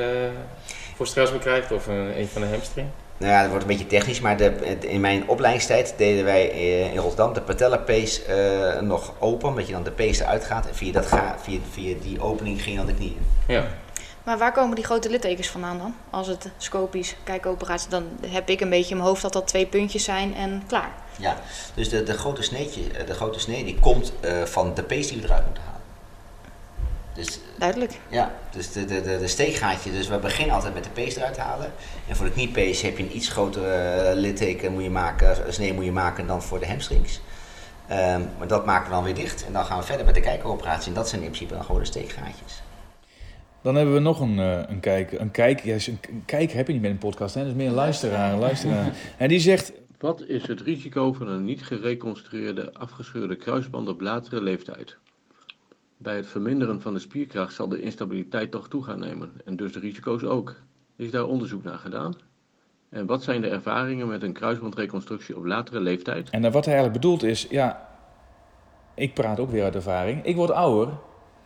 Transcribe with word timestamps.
voor 0.95 1.07
stress 1.07 1.31
krijgt 1.39 1.71
of 1.71 1.87
een, 1.87 2.19
een 2.19 2.27
van 2.27 2.41
de 2.41 2.47
hamstring? 2.47 2.87
Nou 3.21 3.33
ja, 3.33 3.41
dat 3.41 3.49
wordt 3.49 3.63
een 3.63 3.71
beetje 3.71 3.87
technisch, 3.87 4.19
maar 4.19 4.37
de, 4.37 4.77
in 4.79 5.01
mijn 5.01 5.27
opleidingstijd 5.27 5.93
deden 5.97 6.23
wij 6.23 6.51
eh, 6.51 6.93
in 6.93 6.97
Rotterdam 6.97 7.33
de 7.33 7.41
patellapees 7.41 8.25
eh 8.25 8.79
nog 8.79 9.13
open, 9.19 9.49
omdat 9.49 9.67
je 9.67 9.73
dan 9.73 9.83
de 9.83 9.91
pees 9.91 10.19
eruit 10.19 10.45
gaat. 10.45 10.67
En 10.67 10.75
via, 10.75 10.91
dat 10.91 11.05
ga, 11.05 11.35
via, 11.41 11.59
via 11.71 11.95
die 12.01 12.21
opening 12.21 12.61
ging 12.61 12.71
je 12.71 12.77
dan 12.77 12.85
de 12.85 12.93
knieën. 12.93 13.25
Ja. 13.47 13.63
Maar 14.23 14.37
waar 14.37 14.51
komen 14.51 14.75
die 14.75 14.85
grote 14.85 15.09
littekens 15.09 15.47
vandaan 15.47 15.77
dan? 15.77 15.95
Als 16.09 16.27
het 16.27 16.49
scopisch 16.57 17.15
kijkoperatie, 17.23 17.89
dan 17.89 18.07
heb 18.27 18.49
ik 18.49 18.61
een 18.61 18.69
beetje 18.69 18.89
in 18.89 18.97
mijn 18.97 19.07
hoofd 19.07 19.21
dat 19.21 19.33
dat 19.33 19.47
twee 19.47 19.65
puntjes 19.65 20.03
zijn 20.03 20.35
en 20.35 20.63
klaar. 20.67 20.91
Ja, 21.17 21.37
dus 21.73 21.89
de, 21.89 22.03
de, 22.03 22.13
grote 22.13 22.41
sneetje, 22.41 22.81
eh, 22.91 23.07
de 23.07 23.13
grote 23.13 23.39
snee 23.39 23.63
die 23.63 23.79
komt 23.79 24.13
eh, 24.19 24.43
van 24.43 24.73
de 24.73 24.83
pees 24.83 25.07
die 25.07 25.21
we 25.21 25.23
eruit 25.23 25.45
moeten 25.45 25.63
halen. 25.63 25.70
Dus 27.13 27.39
Duidelijk. 27.57 27.99
Ja, 28.09 28.31
dus 28.51 28.71
de, 28.71 28.85
de, 28.85 29.01
de, 29.01 29.17
de 29.17 29.27
steekgaatje. 29.27 29.91
Dus 29.91 30.07
we 30.07 30.17
beginnen 30.17 30.55
altijd 30.55 30.73
met 30.73 30.83
de 30.83 30.89
pees 30.89 31.15
eruit 31.15 31.37
halen. 31.37 31.71
En 32.07 32.15
voor 32.15 32.25
de 32.25 32.31
kniepees 32.31 32.81
heb 32.81 32.97
je 32.97 33.03
een 33.03 33.15
iets 33.15 33.29
grotere 33.29 33.71
eh, 33.71 34.15
litteken 34.15 34.71
moet 34.73 34.83
je 34.83 34.89
maken, 34.89 35.45
een 35.45 35.53
snee 35.53 35.73
moet 35.73 35.85
je 35.85 35.91
maken 35.91 36.27
dan 36.27 36.41
voor 36.41 36.59
de 36.59 36.67
hamstrings. 36.67 37.21
Ehm, 37.87 38.21
maar 38.37 38.47
dat 38.47 38.65
maken 38.65 38.89
we 38.89 38.95
dan 38.95 39.03
weer 39.03 39.15
dicht. 39.15 39.45
En 39.45 39.53
dan 39.53 39.65
gaan 39.65 39.79
we 39.79 39.85
verder 39.85 40.05
met 40.05 40.15
de 40.15 40.21
kijkoperatie. 40.21 40.87
En 40.87 40.93
dat 40.93 41.09
zijn 41.09 41.21
in 41.21 41.27
principe 41.27 41.53
dan 41.53 41.63
gewoon 41.63 41.81
de 41.81 41.87
steekgaatjes. 41.87 42.61
Dan 43.61 43.75
hebben 43.75 43.93
we 43.93 43.99
nog 43.99 44.19
een, 44.19 44.39
eh, 44.39 44.59
een 44.67 44.79
kijk. 44.79 45.11
Een 45.11 45.31
kijk, 45.31 45.63
ja, 45.63 45.73
een, 45.73 45.99
een 46.09 46.23
kijk 46.25 46.51
heb 46.51 46.67
je 46.67 46.73
niet 46.73 46.81
met 46.81 46.91
een 46.91 46.97
podcast, 46.97 47.33
hè? 47.33 47.41
dat 47.41 47.49
is 47.49 47.55
meer 47.55 47.67
een 47.67 47.73
luisteraar. 47.73 48.33
Een 48.33 48.39
luisteraar. 48.39 48.95
En 49.17 49.27
die 49.27 49.39
zegt, 49.39 49.71
Wat 49.99 50.21
is 50.21 50.47
het 50.47 50.61
risico 50.61 51.13
van 51.13 51.27
een 51.27 51.45
niet 51.45 51.63
gereconstrueerde 51.63 52.73
afgescheurde 52.73 53.35
kruisband 53.35 53.87
op 53.87 54.01
latere 54.01 54.41
leeftijd? 54.41 54.97
Bij 56.01 56.15
het 56.15 56.27
verminderen 56.27 56.81
van 56.81 56.93
de 56.93 56.99
spierkracht 56.99 57.53
zal 57.53 57.67
de 57.67 57.81
instabiliteit 57.81 58.51
toch 58.51 58.67
toe 58.67 58.83
gaan 58.83 58.99
nemen 58.99 59.31
en 59.45 59.55
dus 59.55 59.73
de 59.73 59.79
risico's 59.79 60.23
ook. 60.23 60.55
Is 60.95 61.11
daar 61.11 61.25
onderzoek 61.25 61.63
naar 61.63 61.77
gedaan? 61.77 62.15
En 62.89 63.05
wat 63.05 63.23
zijn 63.23 63.41
de 63.41 63.47
ervaringen 63.47 64.07
met 64.07 64.23
een 64.23 64.33
kruisbandreconstructie 64.33 65.37
op 65.37 65.45
latere 65.45 65.79
leeftijd? 65.79 66.29
en 66.29 66.41
wat 66.41 66.65
hij 66.65 66.73
eigenlijk 66.73 66.93
bedoelt 67.01 67.23
is, 67.23 67.47
ja, 67.49 67.87
ik 68.93 69.13
praat 69.13 69.39
ook 69.39 69.49
weer 69.51 69.63
uit 69.63 69.75
ervaring. 69.75 70.25
Ik 70.25 70.35
word 70.35 70.51
ouder, 70.51 70.93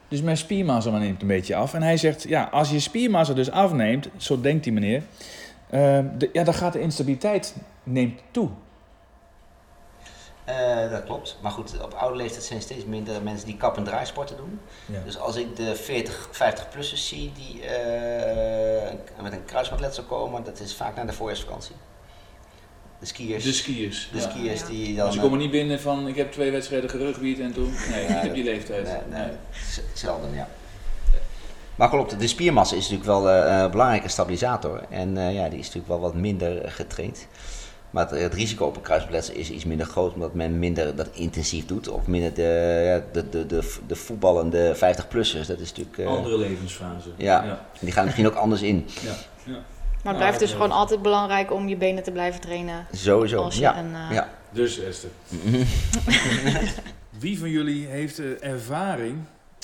dus 0.07 0.21
mijn 0.21 0.37
spiermassa 0.37 0.97
neemt 0.97 1.21
een 1.21 1.27
beetje 1.27 1.55
af. 1.55 1.73
En 1.73 1.81
hij 1.81 1.97
zegt, 1.97 2.23
ja, 2.23 2.43
als 2.43 2.71
je 2.71 2.79
spiermassa 2.79 3.33
dus 3.33 3.51
afneemt, 3.51 4.09
zo 4.17 4.41
denkt 4.41 4.63
die 4.63 4.73
meneer, 4.73 5.03
eh, 5.69 5.99
de, 6.17 6.29
ja, 6.33 6.43
dan 6.43 6.53
gaat 6.53 6.73
de 6.73 6.79
instabiliteit 6.79 7.55
neemt 7.83 8.21
toe. 8.31 8.49
Eh, 10.45 10.89
dat 10.91 11.03
klopt. 11.03 11.37
Maar 11.41 11.51
goed, 11.51 11.81
op 11.83 11.93
oude 11.93 12.15
leeftijd 12.17 12.43
zijn 12.43 12.61
steeds 12.61 12.85
minder 12.85 13.21
mensen 13.21 13.45
die 13.47 13.57
kap- 13.57 13.77
en 13.77 13.83
draaisporten 13.83 14.37
doen. 14.37 14.59
Ja. 14.85 14.99
Dus 15.05 15.17
als 15.17 15.35
ik 15.35 15.55
de 15.55 15.75
40, 15.75 16.29
50-plussers 16.31 17.07
zie 17.07 17.31
die 17.35 17.61
eh, 17.65 18.93
met 19.21 19.31
een 19.33 19.45
kruisbandletsel 19.45 20.03
komen, 20.03 20.43
dat 20.43 20.59
is 20.59 20.75
vaak 20.75 20.95
na 20.95 21.05
de 21.05 21.13
voorjaarsvakantie. 21.13 21.75
De 22.99 23.05
skiers. 23.05 23.43
De 23.43 23.53
skiers. 23.53 24.09
De 24.11 24.17
ja. 24.17 24.29
skiers 24.29 24.59
Ja. 24.59 24.67
die 24.67 24.95
dan... 24.95 25.13
Ze 25.13 25.19
komen 25.19 25.39
niet 25.39 25.51
binnen 25.51 25.79
van, 25.81 26.07
ik 26.07 26.15
heb 26.15 26.31
twee 26.31 26.51
wedstrijden 26.51 26.89
gerugbied 26.89 27.39
en 27.39 27.53
toen, 27.53 27.73
nee, 27.91 28.03
ik 28.03 28.09
heb 28.09 28.33
die 28.33 28.43
leeftijd. 28.43 28.83
Nee, 29.09 29.19
nee, 29.21 29.31
zelden, 29.93 30.33
ja. 30.33 30.47
Maar 31.75 31.89
klopt, 31.89 32.19
de 32.19 32.27
spiermassa 32.27 32.75
is 32.75 32.81
natuurlijk 32.89 33.09
wel 33.09 33.29
eh, 33.29 33.61
een 33.61 33.71
belangrijke 33.71 34.07
stabilisator. 34.07 34.83
En 34.89 35.17
eh, 35.17 35.33
ja, 35.33 35.49
die 35.49 35.59
is 35.59 35.65
natuurlijk 35.65 35.87
wel 35.87 35.99
wat 35.99 36.13
minder 36.13 36.61
eh, 36.61 36.71
getraind. 36.71 37.27
Maar 37.95 38.09
het, 38.09 38.19
het 38.19 38.33
risico 38.33 38.65
op 38.65 38.75
een 38.75 38.81
kruisbandletsel 38.81 39.35
is 39.35 39.49
iets 39.49 39.65
minder 39.65 39.85
groot, 39.85 40.13
omdat 40.13 40.33
men 40.33 40.59
minder 40.59 40.95
dat 40.95 41.09
intensief 41.13 41.65
doet. 41.65 41.87
Of 41.87 42.07
minder 42.07 42.33
de, 42.33 42.81
ja, 42.85 43.11
de, 43.21 43.29
de, 43.29 43.45
de, 43.45 43.75
de 43.87 43.95
voetballende 43.95 44.75
50-plussers. 44.75 45.47
Dat 45.47 45.59
is 45.59 45.69
natuurlijk... 45.73 45.97
eh, 45.97 46.07
Andere 46.07 46.37
levensfase. 46.37 47.09
Ja, 47.17 47.43
Ja. 47.43 47.65
die 47.79 47.91
gaan 47.91 48.03
misschien 48.05 48.27
ook 48.27 48.33
anders 48.35 48.61
in. 48.61 48.85
Ja. 49.01 49.13
ja. 49.43 49.59
Maar 50.03 50.13
het 50.13 50.17
blijft 50.17 50.39
dus 50.39 50.51
gewoon 50.51 50.71
altijd 50.71 51.01
belangrijk 51.01 51.51
om 51.51 51.67
je 51.67 51.75
benen 51.75 52.03
te 52.03 52.11
blijven 52.11 52.41
trainen. 52.41 52.85
Sowieso, 52.91 53.43
Als 53.43 53.55
je 53.55 53.61
ja. 53.61 53.77
een, 53.79 53.95
eh, 53.95 54.11
ja. 54.15 54.29
Dus 54.51 54.79
Esther. 54.79 55.09
Wie 57.19 57.39
van 57.39 57.49
jullie 57.49 57.87
heeft 57.87 58.19
eh, 58.19 58.25
ervaring 58.51 59.17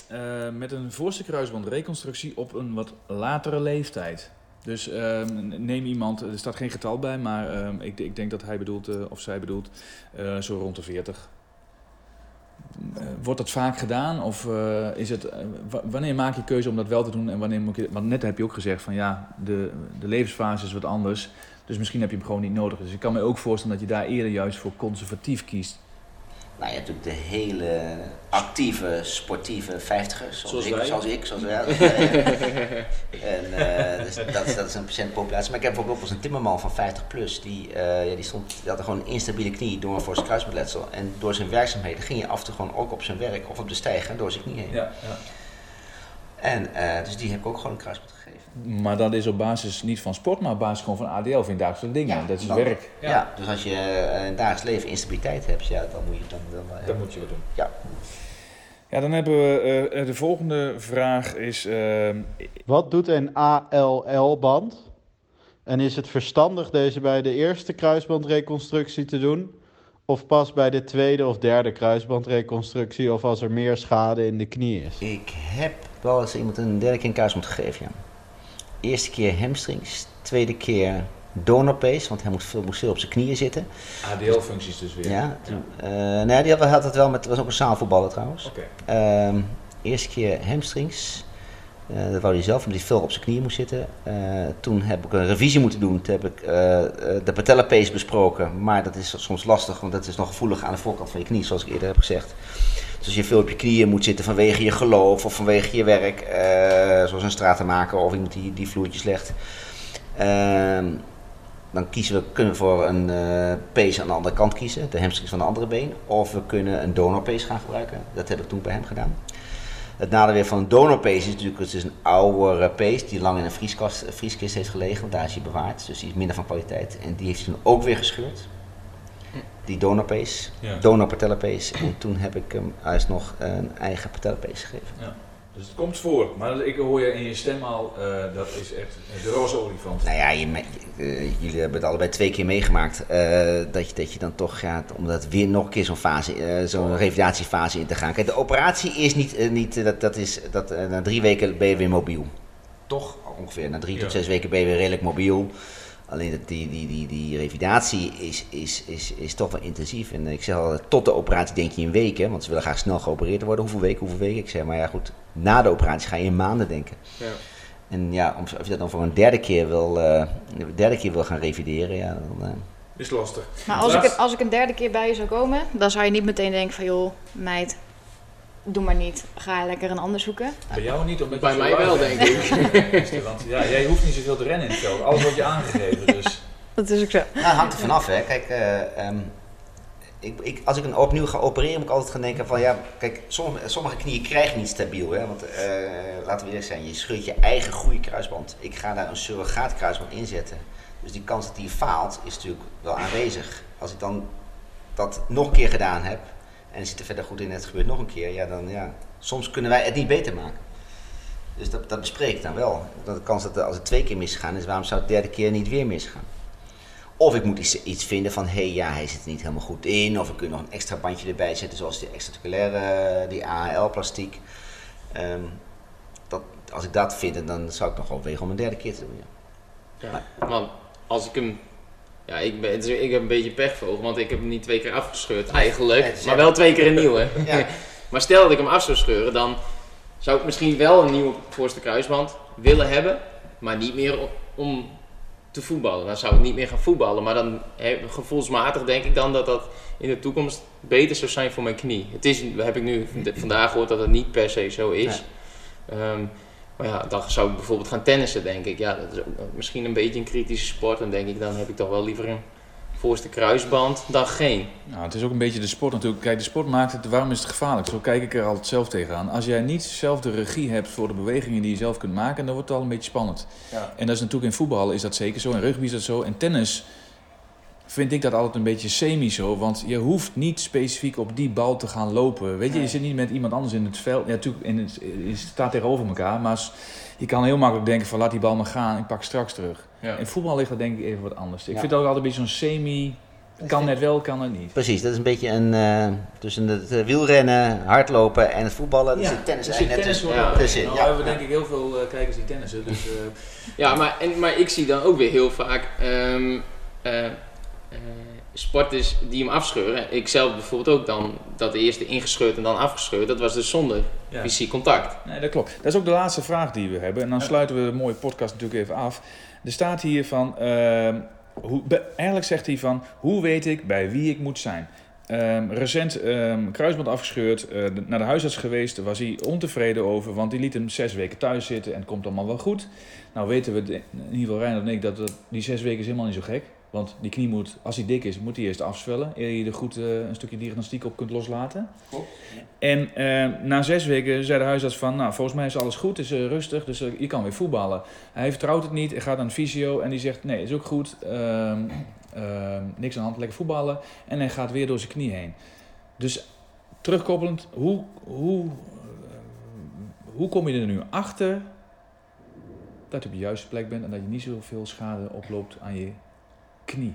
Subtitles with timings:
[0.08, 4.32] eh, met een voorste kruisbandreconstructie op een wat latere leeftijd?
[4.64, 8.44] Dus ehm, neem iemand, er staat geen getal bij, maar ehm, ik, ik denk dat
[8.44, 9.70] hij bedoelt, eh, of zij bedoelt,
[10.16, 11.30] eh, zo rond de 40.
[12.96, 14.24] Eh, wordt dat vaak gedaan?
[14.24, 14.48] Of
[14.96, 15.30] is het,
[15.70, 17.88] wa- wanneer maak je keuze om dat wel te doen en wanneer moet je.
[17.92, 21.30] Want net heb je ook gezegd van ja, de, de levensfase is wat anders.
[21.66, 22.80] Dus misschien heb je hem gewoon niet nodig.
[22.80, 25.80] Dus ik kan me ook voorstellen dat je daar eerder juist voor conservatief kiest.
[26.62, 27.82] Nou, je hebt natuurlijk de hele
[28.30, 30.40] actieve, sportieve vijftigers.
[30.40, 30.86] Zoals, Zoals ik, wij.
[30.86, 31.26] zoals ik.
[31.26, 31.64] Zoals wij.
[33.36, 33.54] en,
[33.98, 35.50] eh, dus dat, is- dat is een patiëntpopulatie.
[35.50, 37.42] Maar ik heb bijvoorbeeld eens een timmerman van 50 plus.
[37.42, 40.88] Die, eh, ja, die, stond, die had gewoon een instabiele knie door een forse kruisbandletsel.
[40.92, 43.60] En door zijn werkzaamheden ging hij af en toe gewoon ook op zijn werk of
[43.60, 44.72] op de stijger door zijn knie heen.
[44.72, 45.18] Ja, ja.
[46.36, 48.21] En eh, dus die heb ik ook gewoon een kruisband gegeven.
[48.64, 51.50] Maar dat is op basis niet van sport, maar op basis gewoon van ADL of
[51.50, 52.28] in dagelijkse dingen.
[52.28, 52.90] dat is dan- werk.
[53.00, 53.34] Ja.
[53.38, 56.40] dus als je eh, in het dagelijks leven instabiliteit hebt, ja, dan moet je dan
[56.52, 56.78] wel...
[56.80, 57.38] eh, Dat moet je wel doen.
[57.54, 57.70] Ja.
[58.90, 59.60] Ja, dan hebben we
[59.92, 61.66] eh, eh, de volgende vraag is...
[61.66, 62.18] ehm,
[62.66, 64.90] Wat doet een ALL-band?
[65.64, 69.52] En is het verstandig deze bij de eerste kruisbandreconstructie te doen?
[70.06, 74.46] Of pas bij de tweede of derde kruisbandreconstructie of als er meer schade in de
[74.46, 74.98] knie is?
[75.00, 77.92] Ik heb wel eens iemand een derde keer een kruisband gegeven, ja.
[78.82, 81.04] Eerste keer hamstrings, tweede keer
[81.34, 83.68] donorpace, want hij moest veel, moest veel op zijn knieën zitten.
[84.14, 85.10] ADL-functies dus weer.
[85.10, 85.90] Ja, toen, eh,
[86.22, 88.46] nee, die had, het wel met, was ook een zaalvoetballer trouwens.
[88.46, 88.62] Oké.
[88.86, 89.42] Ehm,
[89.82, 91.24] eerste keer hamstrings,
[91.88, 93.88] eh, dat wou hij zelf, omdat hij veel op zijn knieën moest zitten.
[94.04, 94.14] Eh,
[94.60, 96.48] toen heb ik een revisie moeten doen, toen heb ik eh,
[97.24, 100.78] de patellapace besproken, maar dat is soms lastig, want dat is nog gevoelig aan de
[100.78, 102.34] voorkant van je knie, zoals ik eerder heb gezegd.
[103.02, 105.84] Dus als je veel op je knieën moet zitten vanwege je geloof of vanwege je
[105.84, 109.34] werk, eh, zoals een stratenmaker of iemand die, die vloertjes legt.
[110.18, 110.86] Ehm,
[111.72, 115.00] dan kiezen we, kunnen we voor een eh pace aan de andere kant kiezen, de
[115.00, 115.94] hamstrings van de andere been.
[116.08, 118.02] Of we kunnen een donorpace gaan gebruiken.
[118.14, 119.16] Dat heb ik toen bij hem gedaan.
[119.98, 123.38] Het nadeel weer van een donorpace is natuurlijk, het is een oude pace die lang
[123.38, 125.88] in een vrieskast, vrieskist heeft gelegen, want daar is hij bewaard.
[125.88, 126.98] Dus die is minder van kwaliteit.
[127.06, 128.48] En die heeft hij toen ook weer gescheurd.
[129.66, 130.78] Die donorpace, Ja.
[130.80, 131.74] donor patellapace.
[131.78, 134.96] En toen heb ik hem alsnog een eigen patellapace gegeven.
[135.00, 135.16] Ja.
[135.56, 136.28] Dus het komt voor.
[136.38, 140.04] Maar ik hoor je in je stem al, eh, dat is echt de roze olifant.
[140.04, 140.48] Nou ja, je,
[140.98, 143.06] eh, jullie hebben het allebei twee keer meegemaakt.
[143.08, 143.18] eh,
[143.72, 146.64] dat, je, dat je dan toch gaat, om dat weer nog een keer zo'n fase,
[146.68, 148.14] zo'n revalidatiefase in te gaan.
[148.14, 151.76] Kijk, de operatie is niet, niet dat, dat is, dat, na drie weken ben je
[151.76, 152.26] weer mobiel.
[152.88, 154.02] Toch ongeveer, na drie Ja.
[154.02, 155.52] tot zes weken ben je weer redelijk mobiel.
[156.12, 160.12] Alleen dat die, die, die, die revalidatie is, is, is, is toch wel intensief.
[160.12, 162.78] En ik zeg al, tot de operatie denk je in weken, want ze willen graag
[162.78, 163.64] snel geopereerd worden.
[163.64, 164.38] Hoeveel weken, hoeveel weken?
[164.38, 166.96] Ik zeg, maar ja goed, na de operatie ga je in maanden denken.
[167.18, 167.26] Ja.
[167.90, 170.28] En ja, om, of je dat dan voor een derde keer wil, eh,
[170.76, 172.56] derde keer wil gaan revideren, ja, dan, eh,
[172.98, 173.48] Is lastig.
[173.68, 176.12] Maar als ik, als ik een derde keer bij je zou komen, dan zou je
[176.12, 177.78] niet meteen denken van joh, meid,
[178.64, 179.24] doe maar niet.
[179.36, 180.54] Ga lekker een ander zoeken.
[180.74, 182.20] Bij jou niet, omdat Bij je mij wel, denk
[183.24, 185.02] Want ja, jij hoeft niet zoveel te rennen in het veld.
[185.02, 186.42] Alles wordt je aangegeven, dus...
[186.74, 187.22] Dat is ook zo.
[187.34, 188.22] nou, het hangt er vanaf, hè.
[188.22, 189.18] Kijk, eh, ehm,
[190.20, 192.80] ik, ik, als ik een opnieuw ga opereren, moet ik altijd gaan denken van, ja,
[192.98, 195.28] kijk, sommige, sommige knieën krijg je niet stabiel, hè.
[195.28, 195.72] Want, eh,
[196.26, 198.56] laten we eerlijk zijn, je scheurt je eigen goede kruisband.
[198.60, 200.58] Ik ga daar een surrogaat kruisband inzetten.
[201.00, 203.64] Dus die kans dat die faalt, is natuurlijk wel aanwezig.
[203.78, 204.28] Als ik dan
[204.94, 206.20] dat nog een keer gedaan heb,
[206.72, 208.94] en zit er verder goed in en het gebeurt nog een keer, ja, dan ja,
[209.20, 210.60] soms kunnen wij het niet beter maken.
[211.58, 212.86] Dus dat, dat bespreek ik dan wel.
[213.04, 215.52] Dat de kans dat als het twee keer misgaan is, waarom zou het derde keer
[215.52, 216.24] niet weer misgaan?
[217.18, 219.62] Of ik moet iets, iets vinden van, hé hey, ja, hij zit er niet helemaal
[219.62, 220.20] goed in.
[220.20, 224.40] Of we kunnen nog een extra bandje erbij zetten, zoals die extraticulaire, die AHL-plastiek.
[225.12, 225.42] Ehm,
[226.28, 226.42] dat,
[226.72, 229.24] als ik dat vind, dan zou ik nog overwegen om een derde keer te doen.
[229.98, 230.24] Ja.
[230.40, 230.70] Ja, want
[231.08, 231.60] als ik hem.
[232.32, 234.94] Ja, ik, ben, ik heb een beetje pechvogel, want ik heb hem niet twee keer
[234.94, 236.16] afgescheurd eigenlijk.
[236.26, 237.28] Maar wel twee keer een nieuwe.
[237.46, 237.66] Ja.
[238.12, 239.56] maar stel dat ik hem af zou scheuren, dan
[240.18, 243.20] zou ik misschien wel een nieuwe voorste kruisband willen hebben,
[243.60, 244.18] maar niet meer
[244.56, 244.90] om,
[245.52, 246.06] te voetballen.
[246.06, 247.62] Dan zou ik niet meer gaan voetballen, maar dan
[248.10, 249.68] gevoelsmatig denk ik dan dat dat
[249.98, 252.08] in de toekomst beter zou zijn voor mijn knie.
[252.12, 255.24] Het is, heb ik nu vandaag gehoord dat het niet per se zo is.
[255.90, 256.26] Ehm,
[256.82, 258.78] maar ja, dan zou ik bijvoorbeeld gaan tennissen, denk ik.
[258.78, 261.00] Ja, dat is ook misschien een beetje een kritische sport.
[261.00, 262.40] Dan denk ik, dan heb ik toch wel liever een
[262.98, 264.68] voorste kruisband dan geen.
[264.86, 266.22] Nou, het is ook een beetje de sport natuurlijk.
[266.22, 267.88] Kijk, de sport maakt het, waarom is het gevaarlijk?
[267.88, 269.30] Zo kijk ik er altijd zelf tegenaan.
[269.30, 272.46] Als jij niet zelf de regie hebt voor de bewegingen die je zelf kunt maken,
[272.46, 273.48] dan wordt het al een beetje spannend.
[273.72, 273.94] Ja.
[273.96, 276.22] En dat is natuurlijk in voetbal is dat zeker zo, in rugby is dat zo.
[276.22, 276.84] En tennis
[277.92, 281.50] vind ik dat altijd een beetje semi zo, want je hoeft niet specifiek op die
[281.50, 282.58] bal te gaan lopen.
[282.58, 284.26] Weet je, je zit niet met iemand anders in het veld.
[284.28, 286.62] Ja, natuurlijk, in het, je staat tegenover elkaar, maar
[287.18, 289.88] je kan heel makkelijk denken van laat die bal maar gaan, ik pak straks terug.
[290.00, 290.16] Ja.
[290.18, 291.68] In voetbal ligt dat denk ik even wat anders.
[291.68, 291.80] Ik Ja.
[291.80, 293.16] vind het ook altijd een beetje zo'n semi,
[293.68, 294.74] kan net wel, kan het niet.
[294.74, 296.08] Precies, dat is een beetje een, eh,
[296.40, 299.18] tussen het eh, wielrennen, hardlopen en het voetballen.
[299.18, 300.36] Dus tennis er eigenlijk zit net tennis tussen.
[300.44, 300.88] wel tussenin.
[300.88, 301.32] Nou, Ja, we hebben ja.
[301.32, 303.06] denk ik heel veel eh, kijkers die tennissen, dus...
[303.08, 303.12] eh,
[303.78, 306.60] Ja, maar, en, maar ik zie dan ook weer heel vaak ehm,
[307.92, 308.04] eh, eh,
[308.54, 310.14] sporters die hem afscheuren.
[310.16, 313.28] Ik zelf bijvoorbeeld ook dan dat eerste ingescheurd en dan afgescheurd.
[313.28, 314.42] Dat was dus zonder Ja.
[314.42, 315.26] fysiek contact.
[315.26, 315.76] Nee, dat klopt.
[315.78, 317.24] Dat is ook de laatste vraag die we hebben.
[317.24, 319.22] En dan sluiten we de mooie podcast natuurlijk even af.
[319.64, 320.58] Er staat hier van...
[320.58, 321.20] ehm,
[321.54, 321.82] hoe,
[322.16, 323.04] eigenlijk zegt hij van...
[323.20, 324.88] Hoe weet ik bij wie ik moet zijn?
[325.28, 327.68] Ehm, recent ehm, kruisband afgescheurd.
[327.68, 328.96] eh, de- naar de huisarts geweest.
[328.96, 330.34] Daar was hij ontevreden over.
[330.34, 331.92] Want die liet hem zes weken thuis zitten.
[331.94, 332.88] En het komt allemaal wel goed.
[333.34, 335.02] Nou weten we, de- in ieder geval Reinhard en ik...
[335.02, 336.64] Dat, dat die zes weken is helemaal niet zo gek.
[336.92, 339.32] Want die knie moet, als hij dik is, moet hij eerst afzwellen.
[339.36, 341.90] Eer je er goed eh, een stukje diagnostiek op kunt loslaten.
[342.80, 346.20] En eh, na zes weken zei de huisarts van, nou, volgens mij is alles goed,
[346.20, 348.02] is eh, rustig, dus je kan weer voetballen.
[348.34, 350.86] Hij vertrouwt het niet, hij gaat naar een fysio en die zegt, nee, is ook
[350.86, 351.90] goed, ehm,
[352.34, 354.00] ehm, niks aan de hand, lekker voetballen.
[354.28, 355.54] En hij gaat weer door zijn knie heen.
[356.18, 356.46] Dus
[357.02, 358.68] terugkoppelend, hoe, hoe,
[360.36, 361.62] hoe kom je er nu achter
[363.10, 365.96] dat je op de juiste plek bent en dat je niet zoveel schade oploopt aan
[365.96, 366.12] je
[366.86, 367.14] knie?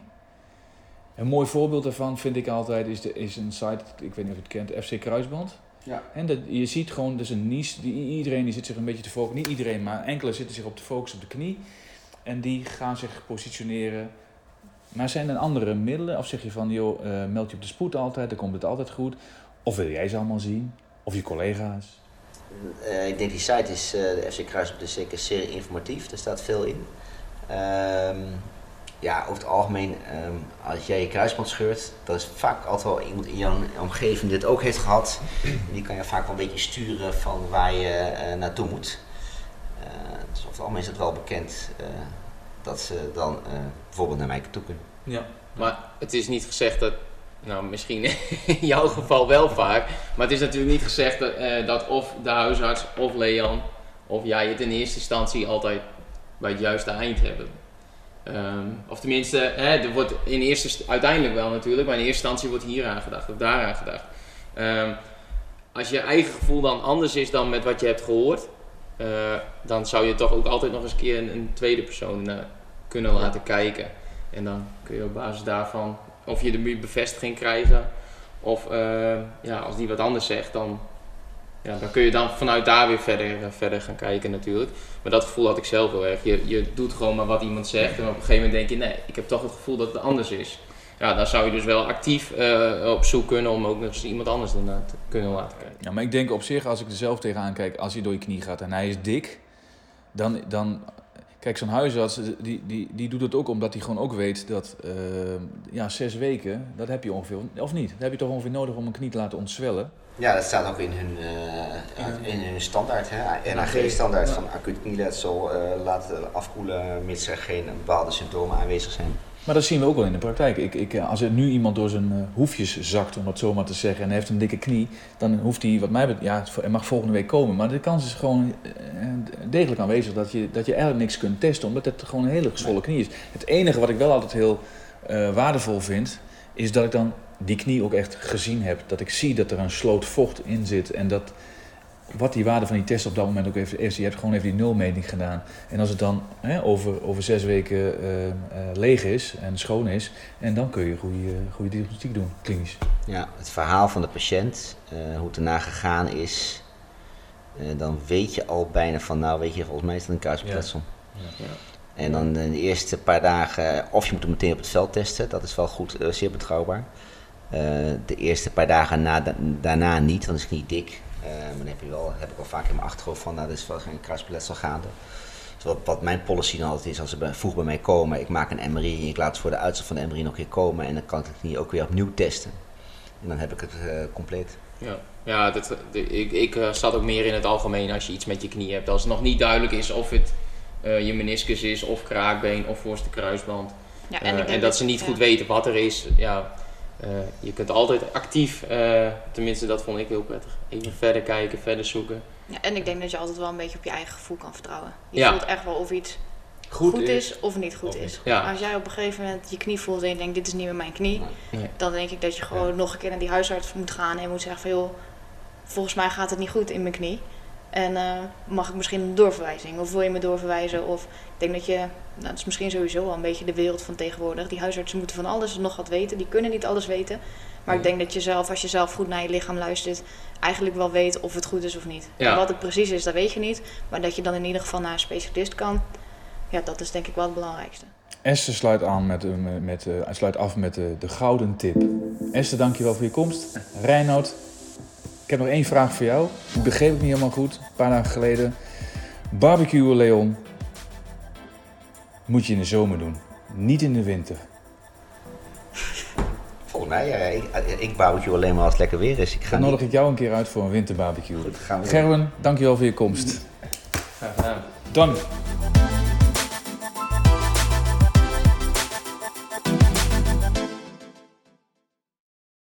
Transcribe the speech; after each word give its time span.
Een 1.14 1.26
mooi 1.26 1.46
voorbeeld 1.46 1.82
daarvan 1.82 2.18
vind 2.18 2.36
ik 2.36 2.48
altijd 2.48 2.86
is, 2.86 3.00
de, 3.00 3.12
is 3.12 3.36
een 3.36 3.52
site, 3.52 3.84
ik 4.00 4.14
weet 4.14 4.24
niet 4.24 4.36
of 4.36 4.50
je 4.50 4.58
het 4.58 4.68
kent, 4.72 4.84
FC 4.84 5.00
Kruisband. 5.00 5.58
Ja. 5.82 6.02
En 6.14 6.26
dat, 6.26 6.38
je 6.46 6.66
ziet 6.66 6.92
gewoon, 6.92 7.12
dat 7.12 7.20
is 7.20 7.30
een 7.30 7.48
niche, 7.48 7.80
die, 7.80 8.16
iedereen 8.16 8.44
die 8.44 8.52
zit 8.52 8.66
zich 8.66 8.76
een 8.76 8.84
beetje 8.84 9.02
te 9.02 9.10
focussen, 9.10 9.36
niet 9.36 9.46
iedereen, 9.46 9.82
maar 9.82 10.04
enkele 10.04 10.32
zitten 10.32 10.54
zich 10.54 10.64
op 10.64 10.76
te 10.76 10.82
focussen 10.82 11.22
op 11.22 11.30
de 11.30 11.36
knie. 11.36 11.58
En 12.22 12.40
die 12.40 12.64
gaan 12.64 12.96
zich 12.96 13.22
positioneren. 13.26 14.10
Maar 14.88 15.08
zijn 15.08 15.28
er 15.28 15.36
andere 15.36 15.74
middelen? 15.74 16.18
Of 16.18 16.26
zeg 16.26 16.42
je 16.42 16.50
van, 16.50 16.70
joh, 16.70 17.06
eh, 17.06 17.28
meld 17.28 17.50
je 17.50 17.56
op 17.56 17.62
de 17.62 17.68
spoed 17.68 17.94
altijd, 17.94 18.28
dan 18.28 18.38
komt 18.38 18.54
het 18.54 18.64
altijd 18.64 18.90
goed. 18.90 19.16
Of 19.62 19.76
wil 19.76 19.90
jij 19.90 20.08
ze 20.08 20.16
allemaal 20.16 20.40
zien? 20.40 20.74
Of 21.02 21.14
je 21.14 21.22
collega's? 21.22 21.86
Eh, 22.84 23.08
ik 23.08 23.18
denk 23.18 23.30
die 23.30 23.40
site 23.40 23.72
is, 23.72 23.94
eh, 23.94 24.00
de 24.00 24.26
FC 24.30 24.46
Kruisband 24.46 24.82
is 24.82 24.92
zeker 24.92 25.18
zeer 25.18 25.50
informatief. 25.50 26.10
Er 26.10 26.18
staat 26.18 26.42
veel 26.42 26.64
in. 26.64 26.86
Ehm, 27.46 28.20
ja, 28.98 29.20
over 29.20 29.34
het 29.34 29.44
algemeen, 29.44 29.96
ehm, 30.10 30.32
als 30.64 30.86
jij 30.86 31.00
je 31.00 31.08
kruisband 31.08 31.48
scheurt, 31.48 31.92
dan 32.04 32.16
is 32.16 32.28
vaak 32.34 32.64
altijd 32.64 32.84
wel 32.84 33.00
iemand 33.00 33.26
in 33.26 33.36
jouw 33.36 33.56
omgeving 33.78 34.20
die 34.20 34.38
het 34.38 34.44
ook 34.44 34.62
heeft 34.62 34.78
gehad. 34.78 35.20
Die 35.72 35.82
kan 35.82 35.96
je 35.96 36.04
vaak 36.04 36.22
wel 36.22 36.30
een 36.30 36.46
beetje 36.46 36.58
sturen 36.58 37.14
van 37.14 37.48
waar 37.48 37.72
je 37.72 37.88
eh, 37.88 38.34
naartoe 38.34 38.68
moet. 38.68 38.98
Eh, 39.80 39.88
dus 40.30 40.38
over 40.38 40.50
het 40.50 40.60
algemeen 40.60 40.80
is 40.80 40.86
het 40.86 40.96
wel 40.96 41.12
bekend 41.12 41.70
eh, 41.76 41.86
dat 42.62 42.80
ze 42.80 43.10
dan 43.14 43.38
bijvoorbeeld 43.88 44.18
naar 44.18 44.26
mij 44.28 44.42
toe 44.50 44.62
kunnen. 44.62 44.84
Ja. 45.02 45.26
Maar 45.52 45.78
het 45.98 46.12
is 46.14 46.28
niet 46.28 46.44
gezegd 46.44 46.80
dat, 46.80 46.92
nou 47.40 47.64
misschien 47.64 48.04
in 48.60 48.66
jouw 48.66 48.88
geval 48.88 49.28
wel 49.28 49.48
vaak, 49.48 49.88
maar 50.14 50.26
het 50.26 50.34
is 50.34 50.40
natuurlijk 50.40 50.72
niet 50.72 50.82
gezegd 50.82 51.18
dat, 51.18 51.32
dat 51.66 51.88
of 51.88 52.14
de 52.22 52.30
huisarts 52.30 52.84
of 52.98 53.14
Leon 53.14 53.60
of 54.06 54.24
jij 54.24 54.48
het 54.48 54.60
in 54.60 54.70
eerste 54.70 54.98
instantie 54.98 55.46
altijd 55.46 55.80
bij 56.38 56.50
het 56.50 56.60
juiste 56.60 56.90
eind 56.90 57.20
hebben. 57.20 57.48
Ehm, 58.26 58.66
of 58.88 59.00
tenminste, 59.00 59.38
hè, 59.38 59.76
er 59.76 59.92
wordt 59.92 60.14
in 60.24 60.40
eerste, 60.40 60.68
st- 60.68 60.88
uiteindelijk 60.88 61.34
wel 61.34 61.50
natuurlijk, 61.50 61.88
maar 61.88 61.98
in 61.98 62.04
eerste 62.04 62.22
instantie 62.22 62.48
wordt 62.48 62.64
hier 62.64 62.86
aan 62.86 63.02
gedacht 63.02 63.30
of 63.30 63.36
daar 63.36 63.66
aan 63.66 63.74
gedacht. 63.74 64.04
Ehm, 64.54 64.92
als 65.72 65.88
je 65.90 65.98
eigen 65.98 66.32
gevoel 66.32 66.60
dan 66.60 66.82
anders 66.82 67.16
is 67.16 67.30
dan 67.30 67.48
met 67.48 67.64
wat 67.64 67.80
je 67.80 67.86
hebt 67.86 68.02
gehoord, 68.02 68.48
eh, 68.96 69.06
dan 69.62 69.86
zou 69.86 70.06
je 70.06 70.14
toch 70.14 70.32
ook 70.32 70.46
altijd 70.46 70.72
nog 70.72 70.82
eens 70.82 70.92
een 70.92 70.98
keer 70.98 71.18
een, 71.18 71.30
een 71.30 71.50
tweede 71.52 71.82
persoon 71.82 72.28
eh, 72.28 72.36
kunnen 72.88 73.12
laten 73.12 73.42
kijken. 73.42 73.90
En 74.30 74.44
dan 74.44 74.66
kun 74.82 74.96
je 74.96 75.04
op 75.04 75.14
basis 75.14 75.42
daarvan, 75.42 75.98
of 76.24 76.42
je 76.42 76.50
de 76.50 76.76
bevestiging 76.76 77.36
krijgen, 77.36 77.90
of 78.40 78.70
eh, 78.70 79.16
ja, 79.42 79.58
als 79.58 79.76
die 79.76 79.88
wat 79.88 80.00
anders 80.00 80.26
zegt, 80.26 80.52
dan, 80.52 80.80
dan 81.66 81.90
kun 81.90 82.02
je 82.02 82.10
dan 82.10 82.30
vanuit 82.30 82.64
daar 82.64 82.88
weer 82.88 82.98
verder, 82.98 83.42
eh, 83.42 83.48
verder 83.50 83.80
gaan 83.80 83.96
kijken 83.96 84.30
natuurlijk. 84.30 84.70
Maar 85.02 85.12
dat 85.12 85.24
gevoel 85.24 85.46
had 85.46 85.58
ik 85.58 85.64
zelf 85.64 85.90
heel 85.90 86.06
erg. 86.06 86.24
Je, 86.24 86.42
je 86.44 86.64
doet 86.74 86.92
gewoon 86.92 87.16
maar 87.16 87.26
wat 87.26 87.42
iemand 87.42 87.66
zegt 87.66 87.98
en 87.98 88.08
op 88.08 88.08
een 88.08 88.14
gegeven 88.14 88.34
moment 88.34 88.52
denk 88.52 88.68
je, 88.68 88.76
nee, 88.76 88.94
ik 89.06 89.16
heb 89.16 89.28
toch 89.28 89.42
het 89.42 89.52
gevoel 89.52 89.76
dat 89.76 89.92
het 89.92 90.02
anders 90.02 90.30
is. 90.30 90.58
Ja, 90.98 91.14
dan 91.14 91.26
zou 91.26 91.44
je 91.44 91.50
dus 91.50 91.64
wel 91.64 91.86
actief 91.86 92.32
eh, 92.32 92.92
op 92.92 93.04
zoek 93.04 93.28
kunnen 93.28 93.52
om 93.52 93.66
ook 93.66 93.80
nog 93.80 93.88
eens 93.88 94.04
iemand 94.04 94.28
anders 94.28 94.54
ernaar 94.54 94.84
te 94.86 94.94
kunnen 95.08 95.30
laten 95.30 95.58
kijken. 95.58 95.76
Ja, 95.80 95.90
maar 95.90 96.02
ik 96.02 96.12
denk 96.12 96.30
op 96.32 96.42
zich, 96.42 96.66
als 96.66 96.80
ik 96.80 96.86
er 96.86 96.96
zelf 96.96 97.20
tegenaan 97.20 97.52
kijk, 97.52 97.76
als 97.76 97.92
hij 97.92 98.02
door 98.02 98.12
je 98.12 98.18
knie 98.18 98.40
gaat 98.40 98.60
en 98.60 98.72
hij 98.72 98.88
is 98.88 98.96
dik, 99.02 99.40
dan. 100.12 100.40
dan 100.48 100.82
kijk, 101.38 101.58
zo'n 101.58 101.68
huisarts, 101.68 102.20
die, 102.38 102.62
die, 102.66 102.88
die 102.92 103.08
doet 103.08 103.20
het 103.20 103.34
ook 103.34 103.48
omdat 103.48 103.72
hij 103.72 103.82
gewoon 103.82 104.02
ook 104.02 104.12
weet 104.12 104.48
dat. 104.48 104.76
eh, 104.84 104.90
ja, 105.70 105.88
zes 105.88 106.14
weken, 106.14 106.72
dat 106.76 106.88
heb 106.88 107.04
je 107.04 107.12
ongeveer. 107.12 107.36
Of 107.58 107.72
niet? 107.72 107.90
Dat 107.90 107.98
heb 107.98 108.10
je 108.12 108.18
toch 108.18 108.28
ongeveer 108.28 108.50
nodig 108.50 108.74
om 108.74 108.86
een 108.86 108.92
knie 108.92 109.10
te 109.10 109.18
laten 109.18 109.38
ontzwellen. 109.38 109.90
Ja, 110.16 110.34
dat 110.34 110.44
staat 110.44 110.68
ook 110.68 110.78
in 110.78 110.92
hun, 110.92 111.18
eh, 111.18 112.32
in 112.32 112.40
hun 112.40 112.60
standaard, 112.60 113.08
hè? 113.10 113.54
NAG-standaard 113.54 114.30
van 114.30 114.44
acuut 114.54 114.76
knieletsel 114.82 115.52
eh 115.52 115.84
laten 115.84 116.34
afkoelen 116.34 117.04
mits 117.04 117.28
er 117.28 117.36
geen 117.36 117.64
bepaalde 117.64 118.10
symptomen 118.10 118.56
aanwezig 118.56 118.92
zijn. 118.92 119.16
Maar 119.46 119.54
dat 119.54 119.64
zien 119.64 119.80
we 119.80 119.86
ook 119.86 119.96
wel 119.96 120.04
in 120.04 120.12
de 120.12 120.18
praktijk. 120.18 120.56
Ik, 120.56 120.74
ik, 120.74 120.98
als 120.98 121.20
er 121.20 121.30
nu 121.30 121.48
iemand 121.48 121.76
door 121.76 121.88
zijn 121.88 122.12
eh, 122.12 122.18
hoefjes 122.34 122.80
zakt, 122.80 123.16
om 123.16 123.26
het 123.26 123.38
zo 123.38 123.54
maar 123.54 123.64
te 123.64 123.74
zeggen, 123.74 124.02
en 124.02 124.06
hij 124.08 124.18
heeft 124.18 124.28
een 124.28 124.38
dikke 124.38 124.56
knie, 124.56 124.88
dan 125.18 125.38
hoeft 125.42 125.62
hij, 125.62 125.78
wat 125.80 125.90
mij 125.90 126.06
betreft, 126.06 126.54
ja, 126.56 126.60
hij 126.60 126.70
mag 126.70 126.86
volgende 126.86 127.12
week 127.12 127.26
komen. 127.26 127.56
Maar 127.56 127.68
de 127.68 127.80
kans 127.80 128.04
is 128.04 128.14
gewoon 128.14 128.54
eh, 128.62 128.72
degelijk 129.50 129.80
aanwezig 129.80 130.12
dat 130.14 130.32
je, 130.32 130.48
dat 130.52 130.66
je 130.66 130.72
eigenlijk 130.72 131.02
niks 131.02 131.18
kunt 131.18 131.40
testen, 131.40 131.68
omdat 131.68 131.84
het 131.84 132.02
gewoon 132.06 132.24
een 132.24 132.30
hele 132.30 132.50
gezwollen 132.50 132.82
knie 132.82 132.98
is. 132.98 133.08
Het 133.32 133.46
enige 133.46 133.80
wat 133.80 133.88
ik 133.88 133.98
wel 133.98 134.12
altijd 134.12 134.32
heel 134.32 134.60
eh, 135.06 135.34
waardevol 135.34 135.80
vind, 135.80 136.18
is 136.52 136.72
dat 136.72 136.84
ik 136.84 136.92
dan 136.92 137.12
die 137.38 137.56
knie 137.56 137.82
ook 137.82 137.92
echt 137.92 138.14
gezien 138.14 138.62
heb. 138.62 138.82
Dat 138.86 139.00
ik 139.00 139.10
zie 139.10 139.34
dat 139.34 139.50
er 139.50 139.58
een 139.58 139.70
sloot 139.70 140.04
vocht 140.04 140.46
in 140.46 140.66
zit 140.66 140.90
en 140.90 141.08
dat 141.08 141.32
wat 142.16 142.32
die 142.32 142.44
waarde 142.44 142.66
van 142.66 142.76
die 142.76 142.84
test 142.84 143.06
op 143.06 143.14
dat 143.14 143.26
moment 143.26 143.46
ook 143.46 143.54
heeft, 143.54 143.78
is, 143.78 143.96
je 143.96 144.02
hebt 144.02 144.14
gewoon 144.14 144.34
even 144.34 144.46
die 144.46 144.54
nulmeting 144.54 145.08
gedaan. 145.08 145.42
En 145.68 145.80
als 145.80 145.88
het 145.88 145.98
dan 145.98 146.22
hè, 146.40 146.62
over, 146.62 147.02
over 147.02 147.22
zes 147.22 147.44
weken 147.44 148.00
eh, 148.02 148.26
eh, 148.28 148.34
leeg 148.72 149.04
is 149.04 149.34
en 149.40 149.58
schoon 149.58 149.88
is, 149.88 150.12
en 150.38 150.54
dan 150.54 150.70
kun 150.70 150.84
je 150.84 150.96
goede, 150.96 151.34
goede 151.50 151.70
diagnostiek 151.70 152.14
doen, 152.14 152.32
klinisch. 152.42 152.78
Ja, 153.06 153.28
het 153.36 153.48
verhaal 153.48 153.88
van 153.88 154.02
de 154.02 154.08
patiënt, 154.08 154.76
eh, 154.88 155.18
hoe 155.18 155.26
het 155.26 155.36
erna 155.36 155.58
gegaan 155.58 156.08
is, 156.08 156.62
eh, 157.58 157.66
dan 157.76 157.98
weet 158.06 158.34
je 158.34 158.46
al 158.46 158.68
bijna 158.72 159.00
van, 159.00 159.18
nou 159.18 159.40
weet 159.40 159.54
je, 159.54 159.64
volgens 159.64 159.86
mij 159.86 159.96
is 159.96 160.02
het 160.02 160.10
een 160.10 160.18
kruisbekletsel. 160.18 160.82
Ja. 161.12 161.44
En 161.94 162.12
dan 162.12 162.32
de 162.32 162.60
eerste 162.60 162.98
paar 162.98 163.20
dagen, 163.20 163.88
of 163.90 164.06
je 164.06 164.12
moet 164.12 164.22
hem 164.22 164.30
meteen 164.30 164.52
op 164.52 164.58
het 164.58 164.68
veld 164.68 164.92
testen, 164.92 165.28
dat 165.28 165.42
is 165.42 165.54
wel 165.54 165.68
goed, 165.68 165.94
eh, 165.94 166.08
zeer 166.08 166.30
betrouwbaar. 166.30 166.84
Eh, 167.50 167.60
de 168.06 168.14
eerste 168.16 168.50
paar 168.50 168.66
dagen 168.66 169.02
na, 169.02 169.22
daarna 169.60 169.98
niet, 169.98 170.26
dan 170.26 170.34
is 170.34 170.42
het 170.42 170.50
niet 170.50 170.68
dik. 170.68 171.00
Eh, 171.22 171.28
maar 171.30 171.56
dan 171.58 171.66
heb, 171.66 171.80
je 171.82 171.88
wel, 171.90 172.12
heb 172.18 172.30
ik 172.30 172.36
wel 172.36 172.44
vaak 172.46 172.68
in 172.68 172.74
mijn 172.74 172.86
achterhoofd 172.86 173.22
van, 173.22 173.34
nou, 173.34 173.48
dat 173.48 173.56
is 173.58 173.66
wel 173.66 173.78
geen 173.78 174.00
kruisbekletsel 174.00 174.54
gaande. 174.54 174.86
Dus 175.56 175.64
wat, 175.64 175.76
wat 175.84 176.02
mijn 176.02 176.22
policy 176.22 176.58
dan 176.58 176.68
altijd 176.70 176.86
is, 176.86 177.00
als 177.00 177.10
ze 177.10 177.16
bij- 177.16 177.34
vroeg 177.34 177.54
bij 177.54 177.64
mij 177.64 177.78
komen, 177.78 178.20
ik 178.20 178.28
maak 178.28 178.50
een 178.50 178.72
MRI 178.72 179.00
en 179.02 179.08
ik 179.08 179.16
laat 179.16 179.36
ze 179.36 179.42
voor 179.42 179.50
de 179.50 179.56
uitslag 179.56 179.86
van 179.86 179.96
de 179.96 180.06
MRI 180.06 180.22
nog 180.22 180.30
een 180.32 180.36
keer 180.38 180.46
komen 180.46 180.86
en 180.86 180.94
dan 180.94 181.06
kan 181.06 181.20
ik 181.20 181.26
het 181.26 181.34
niet 181.40 181.56
ook 181.56 181.70
weer 181.70 181.82
opnieuw 181.82 182.14
testen. 182.14 182.50
En 183.22 183.28
dan 183.28 183.38
heb 183.38 183.52
ik 183.52 183.60
het 183.60 183.70
eh, 183.88 183.96
compleet. 184.12 184.56
Ja, 184.78 184.96
ja 185.22 185.50
dat, 185.50 185.76
de- 185.90 186.00
ik, 186.06 186.32
ik 186.32 186.68
zat 186.72 186.94
ook 186.94 187.02
meer 187.02 187.26
in 187.26 187.34
het 187.34 187.44
algemeen 187.44 187.90
als 187.90 188.06
je 188.06 188.12
iets 188.12 188.24
met 188.24 188.42
je 188.42 188.48
knie 188.48 188.72
hebt. 188.72 188.88
Als 188.88 189.02
het 189.02 189.10
nog 189.10 189.22
niet 189.22 189.38
duidelijk 189.38 189.72
is 189.72 189.90
of 189.90 190.10
het 190.10 190.32
eh, 190.80 191.06
je 191.06 191.14
meniscus 191.14 191.62
is, 191.62 191.82
of 191.82 192.02
kraakbeen, 192.02 192.66
of 192.66 192.78
voorste 192.80 193.10
kruisband. 193.10 193.70
Ja, 194.08 194.20
en 194.22 194.38
en, 194.38 194.46
dat 194.52 194.60
dat- 194.60 194.76
ze 194.76 194.84
niet 194.84 195.00
ja. 195.00 195.06
goed 195.06 195.18
weten 195.18 195.46
wat 195.46 195.66
er 195.66 195.76
is. 195.76 196.06
Ja, 196.16 196.52
eh, 197.00 197.08
je 197.40 197.52
kunt 197.52 197.70
altijd 197.70 198.12
actief, 198.12 198.62
eh, 198.62 199.08
tenminste 199.32 199.66
dat 199.66 199.82
vond 199.82 199.98
ik 199.98 200.08
heel 200.08 200.22
prettig, 200.22 200.56
even 200.68 200.92
verder 200.92 201.22
kijken, 201.22 201.58
verder 201.58 201.84
zoeken. 201.84 202.22
Ja, 202.46 202.58
en 202.60 202.76
ik 202.76 202.84
denk 202.84 203.00
dat 203.00 203.10
je 203.10 203.16
altijd 203.16 203.38
wel 203.38 203.48
een 203.48 203.56
beetje 203.56 203.78
op 203.78 203.84
je 203.84 203.90
eigen 203.90 204.12
gevoel 204.14 204.36
kan 204.36 204.52
vertrouwen. 204.52 204.92
Je 205.10 205.18
Ja. 205.20 205.30
voelt 205.30 205.44
echt 205.44 205.64
wel 205.64 205.74
of 205.74 205.90
iets 205.90 206.18
Goed, 206.68 206.92
goed, 206.94 207.02
is. 207.08 207.30
is. 207.30 207.40
of 207.40 207.56
niet 207.56 207.76
goed 207.76 207.88
Of 207.88 207.94
is. 207.94 208.00
niet. 208.12 208.20
Ja. 208.24 208.50
Als 208.50 208.60
jij 208.60 208.74
op 208.74 208.84
een 208.84 208.90
gegeven 208.90 209.24
moment 209.24 209.50
je 209.50 209.56
knie 209.56 209.80
voelt 209.80 210.02
en 210.02 210.08
je 210.08 210.16
denkt 210.16 210.34
dit 210.34 210.46
is 210.46 210.52
niet 210.52 210.64
meer 210.64 210.74
mijn 210.74 210.92
knie, 210.92 211.22
Nee. 211.50 211.70
dan 211.76 211.92
denk 211.92 212.10
ik 212.10 212.20
dat 212.20 212.36
je 212.36 212.42
gewoon 212.44 212.76
nog 212.76 212.92
een 212.92 212.98
keer 212.98 213.10
naar 213.10 213.18
die 213.18 213.28
huisarts 213.28 213.72
moet 213.72 213.90
gaan 213.90 214.18
en 214.18 214.30
moet 214.30 214.42
zeggen 214.42 214.60
van 214.60 214.70
joh, 214.70 214.90
volgens 215.64 215.94
mij 215.94 216.10
gaat 216.10 216.30
het 216.30 216.38
niet 216.38 216.50
goed 216.50 216.70
in 216.70 216.82
mijn 216.82 216.94
knie. 216.94 217.20
En 217.76 217.96
eh, 217.96 218.18
mag 218.44 218.68
ik 218.68 218.74
misschien 218.74 219.00
een 219.00 219.14
doorverwijzing? 219.14 219.78
Of 219.78 219.92
wil 219.92 220.00
je 220.00 220.10
me 220.10 220.18
doorverwijzen? 220.18 220.86
Of 220.86 221.02
ik 221.02 221.08
denk 221.36 221.52
dat 221.52 221.66
je, 221.66 221.76
nou, 221.76 221.90
dat 222.18 222.32
is 222.32 222.44
misschien 222.44 222.70
sowieso 222.70 223.04
wel 223.04 223.14
een 223.14 223.20
beetje 223.20 223.44
de 223.44 223.54
wereld 223.54 223.82
van 223.82 223.94
tegenwoordig. 223.94 224.48
Die 224.48 224.58
huisartsen 224.58 224.98
moeten 224.98 225.16
van 225.16 225.26
alles 225.26 225.58
nog 225.58 225.76
wat 225.76 225.88
weten. 225.88 226.18
Die 226.18 226.28
kunnen 226.28 226.50
niet 226.50 226.66
alles 226.66 226.86
weten. 226.86 227.20
Maar 227.64 227.74
ik 227.74 227.82
denk 227.82 227.98
dat 227.98 228.12
je 228.12 228.20
zelf, 228.20 228.50
als 228.50 228.60
je 228.60 228.68
zelf 228.68 228.94
goed 228.94 229.08
naar 229.08 229.22
je 229.22 229.28
lichaam 229.28 229.56
luistert, 229.56 230.02
eigenlijk 230.40 230.76
wel 230.76 230.90
weet 230.90 231.20
of 231.20 231.34
het 231.34 231.46
goed 231.46 231.64
is 231.64 231.76
of 231.76 231.86
niet. 231.86 232.08
Ja. 232.16 232.30
En 232.30 232.36
wat 232.36 232.48
het 232.48 232.58
precies 232.58 232.90
is, 232.90 233.02
dat 233.02 233.14
weet 233.14 233.32
je 233.32 233.40
niet. 233.40 233.62
Maar 233.88 234.00
dat 234.00 234.16
je 234.16 234.22
dan 234.22 234.34
in 234.34 234.44
ieder 234.44 234.60
geval 234.60 234.80
naar 234.80 234.92
een 234.92 234.98
specialist 234.98 235.54
kan, 235.54 235.82
ja, 236.48 236.60
dat 236.64 236.80
is 236.80 236.90
denk 236.90 237.06
ik 237.06 237.14
wel 237.14 237.24
het 237.24 237.34
belangrijkste. 237.34 237.84
Esther 238.22 238.54
sluit, 238.54 238.82
aan 238.82 239.06
met, 239.06 239.24
eh, 239.24 239.30
met, 239.30 239.62
met, 239.62 239.86
eh, 239.86 240.12
sluit 240.12 240.36
af 240.36 240.56
met 240.56 240.74
de, 240.74 240.94
de 240.98 241.08
gouden 241.08 241.56
tip. 241.56 241.76
Esther, 242.32 242.58
dankjewel 242.58 242.94
voor 242.94 243.04
je 243.04 243.10
komst. 243.10 243.60
Reinoud, 243.82 244.34
ik 245.26 245.32
heb 245.32 245.40
nog 245.40 245.48
één 245.48 245.64
vraag 245.64 245.92
voor 245.92 246.06
jou. 246.06 246.28
Die 246.52 246.62
begreep 246.62 246.94
ik 246.94 247.00
niet 247.00 247.08
helemaal 247.08 247.30
goed, 247.30 247.54
een 247.54 247.76
paar 247.76 247.90
dagen 247.90 248.10
geleden. 248.10 248.54
Barbecue 249.30 249.94
Leon 249.94 250.36
moet 252.24 252.46
je 252.46 252.52
in 252.52 252.58
de 252.58 252.64
zomer 252.64 252.98
doen, 252.98 253.16
niet 253.54 253.82
in 253.82 253.92
de 253.92 254.02
winter. 254.02 254.36
Volgens 256.64 256.92
mij, 256.92 257.08
ja, 257.08 257.16
ik, 257.16 257.44
ik 257.78 257.96
barbecue 257.96 258.34
alleen 258.34 258.54
maar 258.54 258.62
als 258.64 258.72
het 258.72 258.80
lekker 258.80 258.98
weer 258.98 259.18
is. 259.18 259.34
Ik 259.34 259.44
ga 259.44 259.50
Dan 259.50 259.60
niet... 259.60 259.70
nodig 259.70 259.86
ik 259.86 259.92
jou 259.92 260.08
een 260.08 260.14
keer 260.14 260.32
uit 260.32 260.48
voor 260.48 260.62
een 260.62 260.70
winterbarbecue. 260.70 261.42
Goed, 261.42 261.56
gaan 261.56 261.80
we 261.80 261.82
doen. 261.82 262.00
Gerben, 262.00 262.30
dankjewel 262.40 262.76
voor 262.76 262.84
je 262.86 262.94
komst. 262.94 263.40
Graag 264.18 264.34
gedaan. 264.34 264.62
Dan 264.92 265.16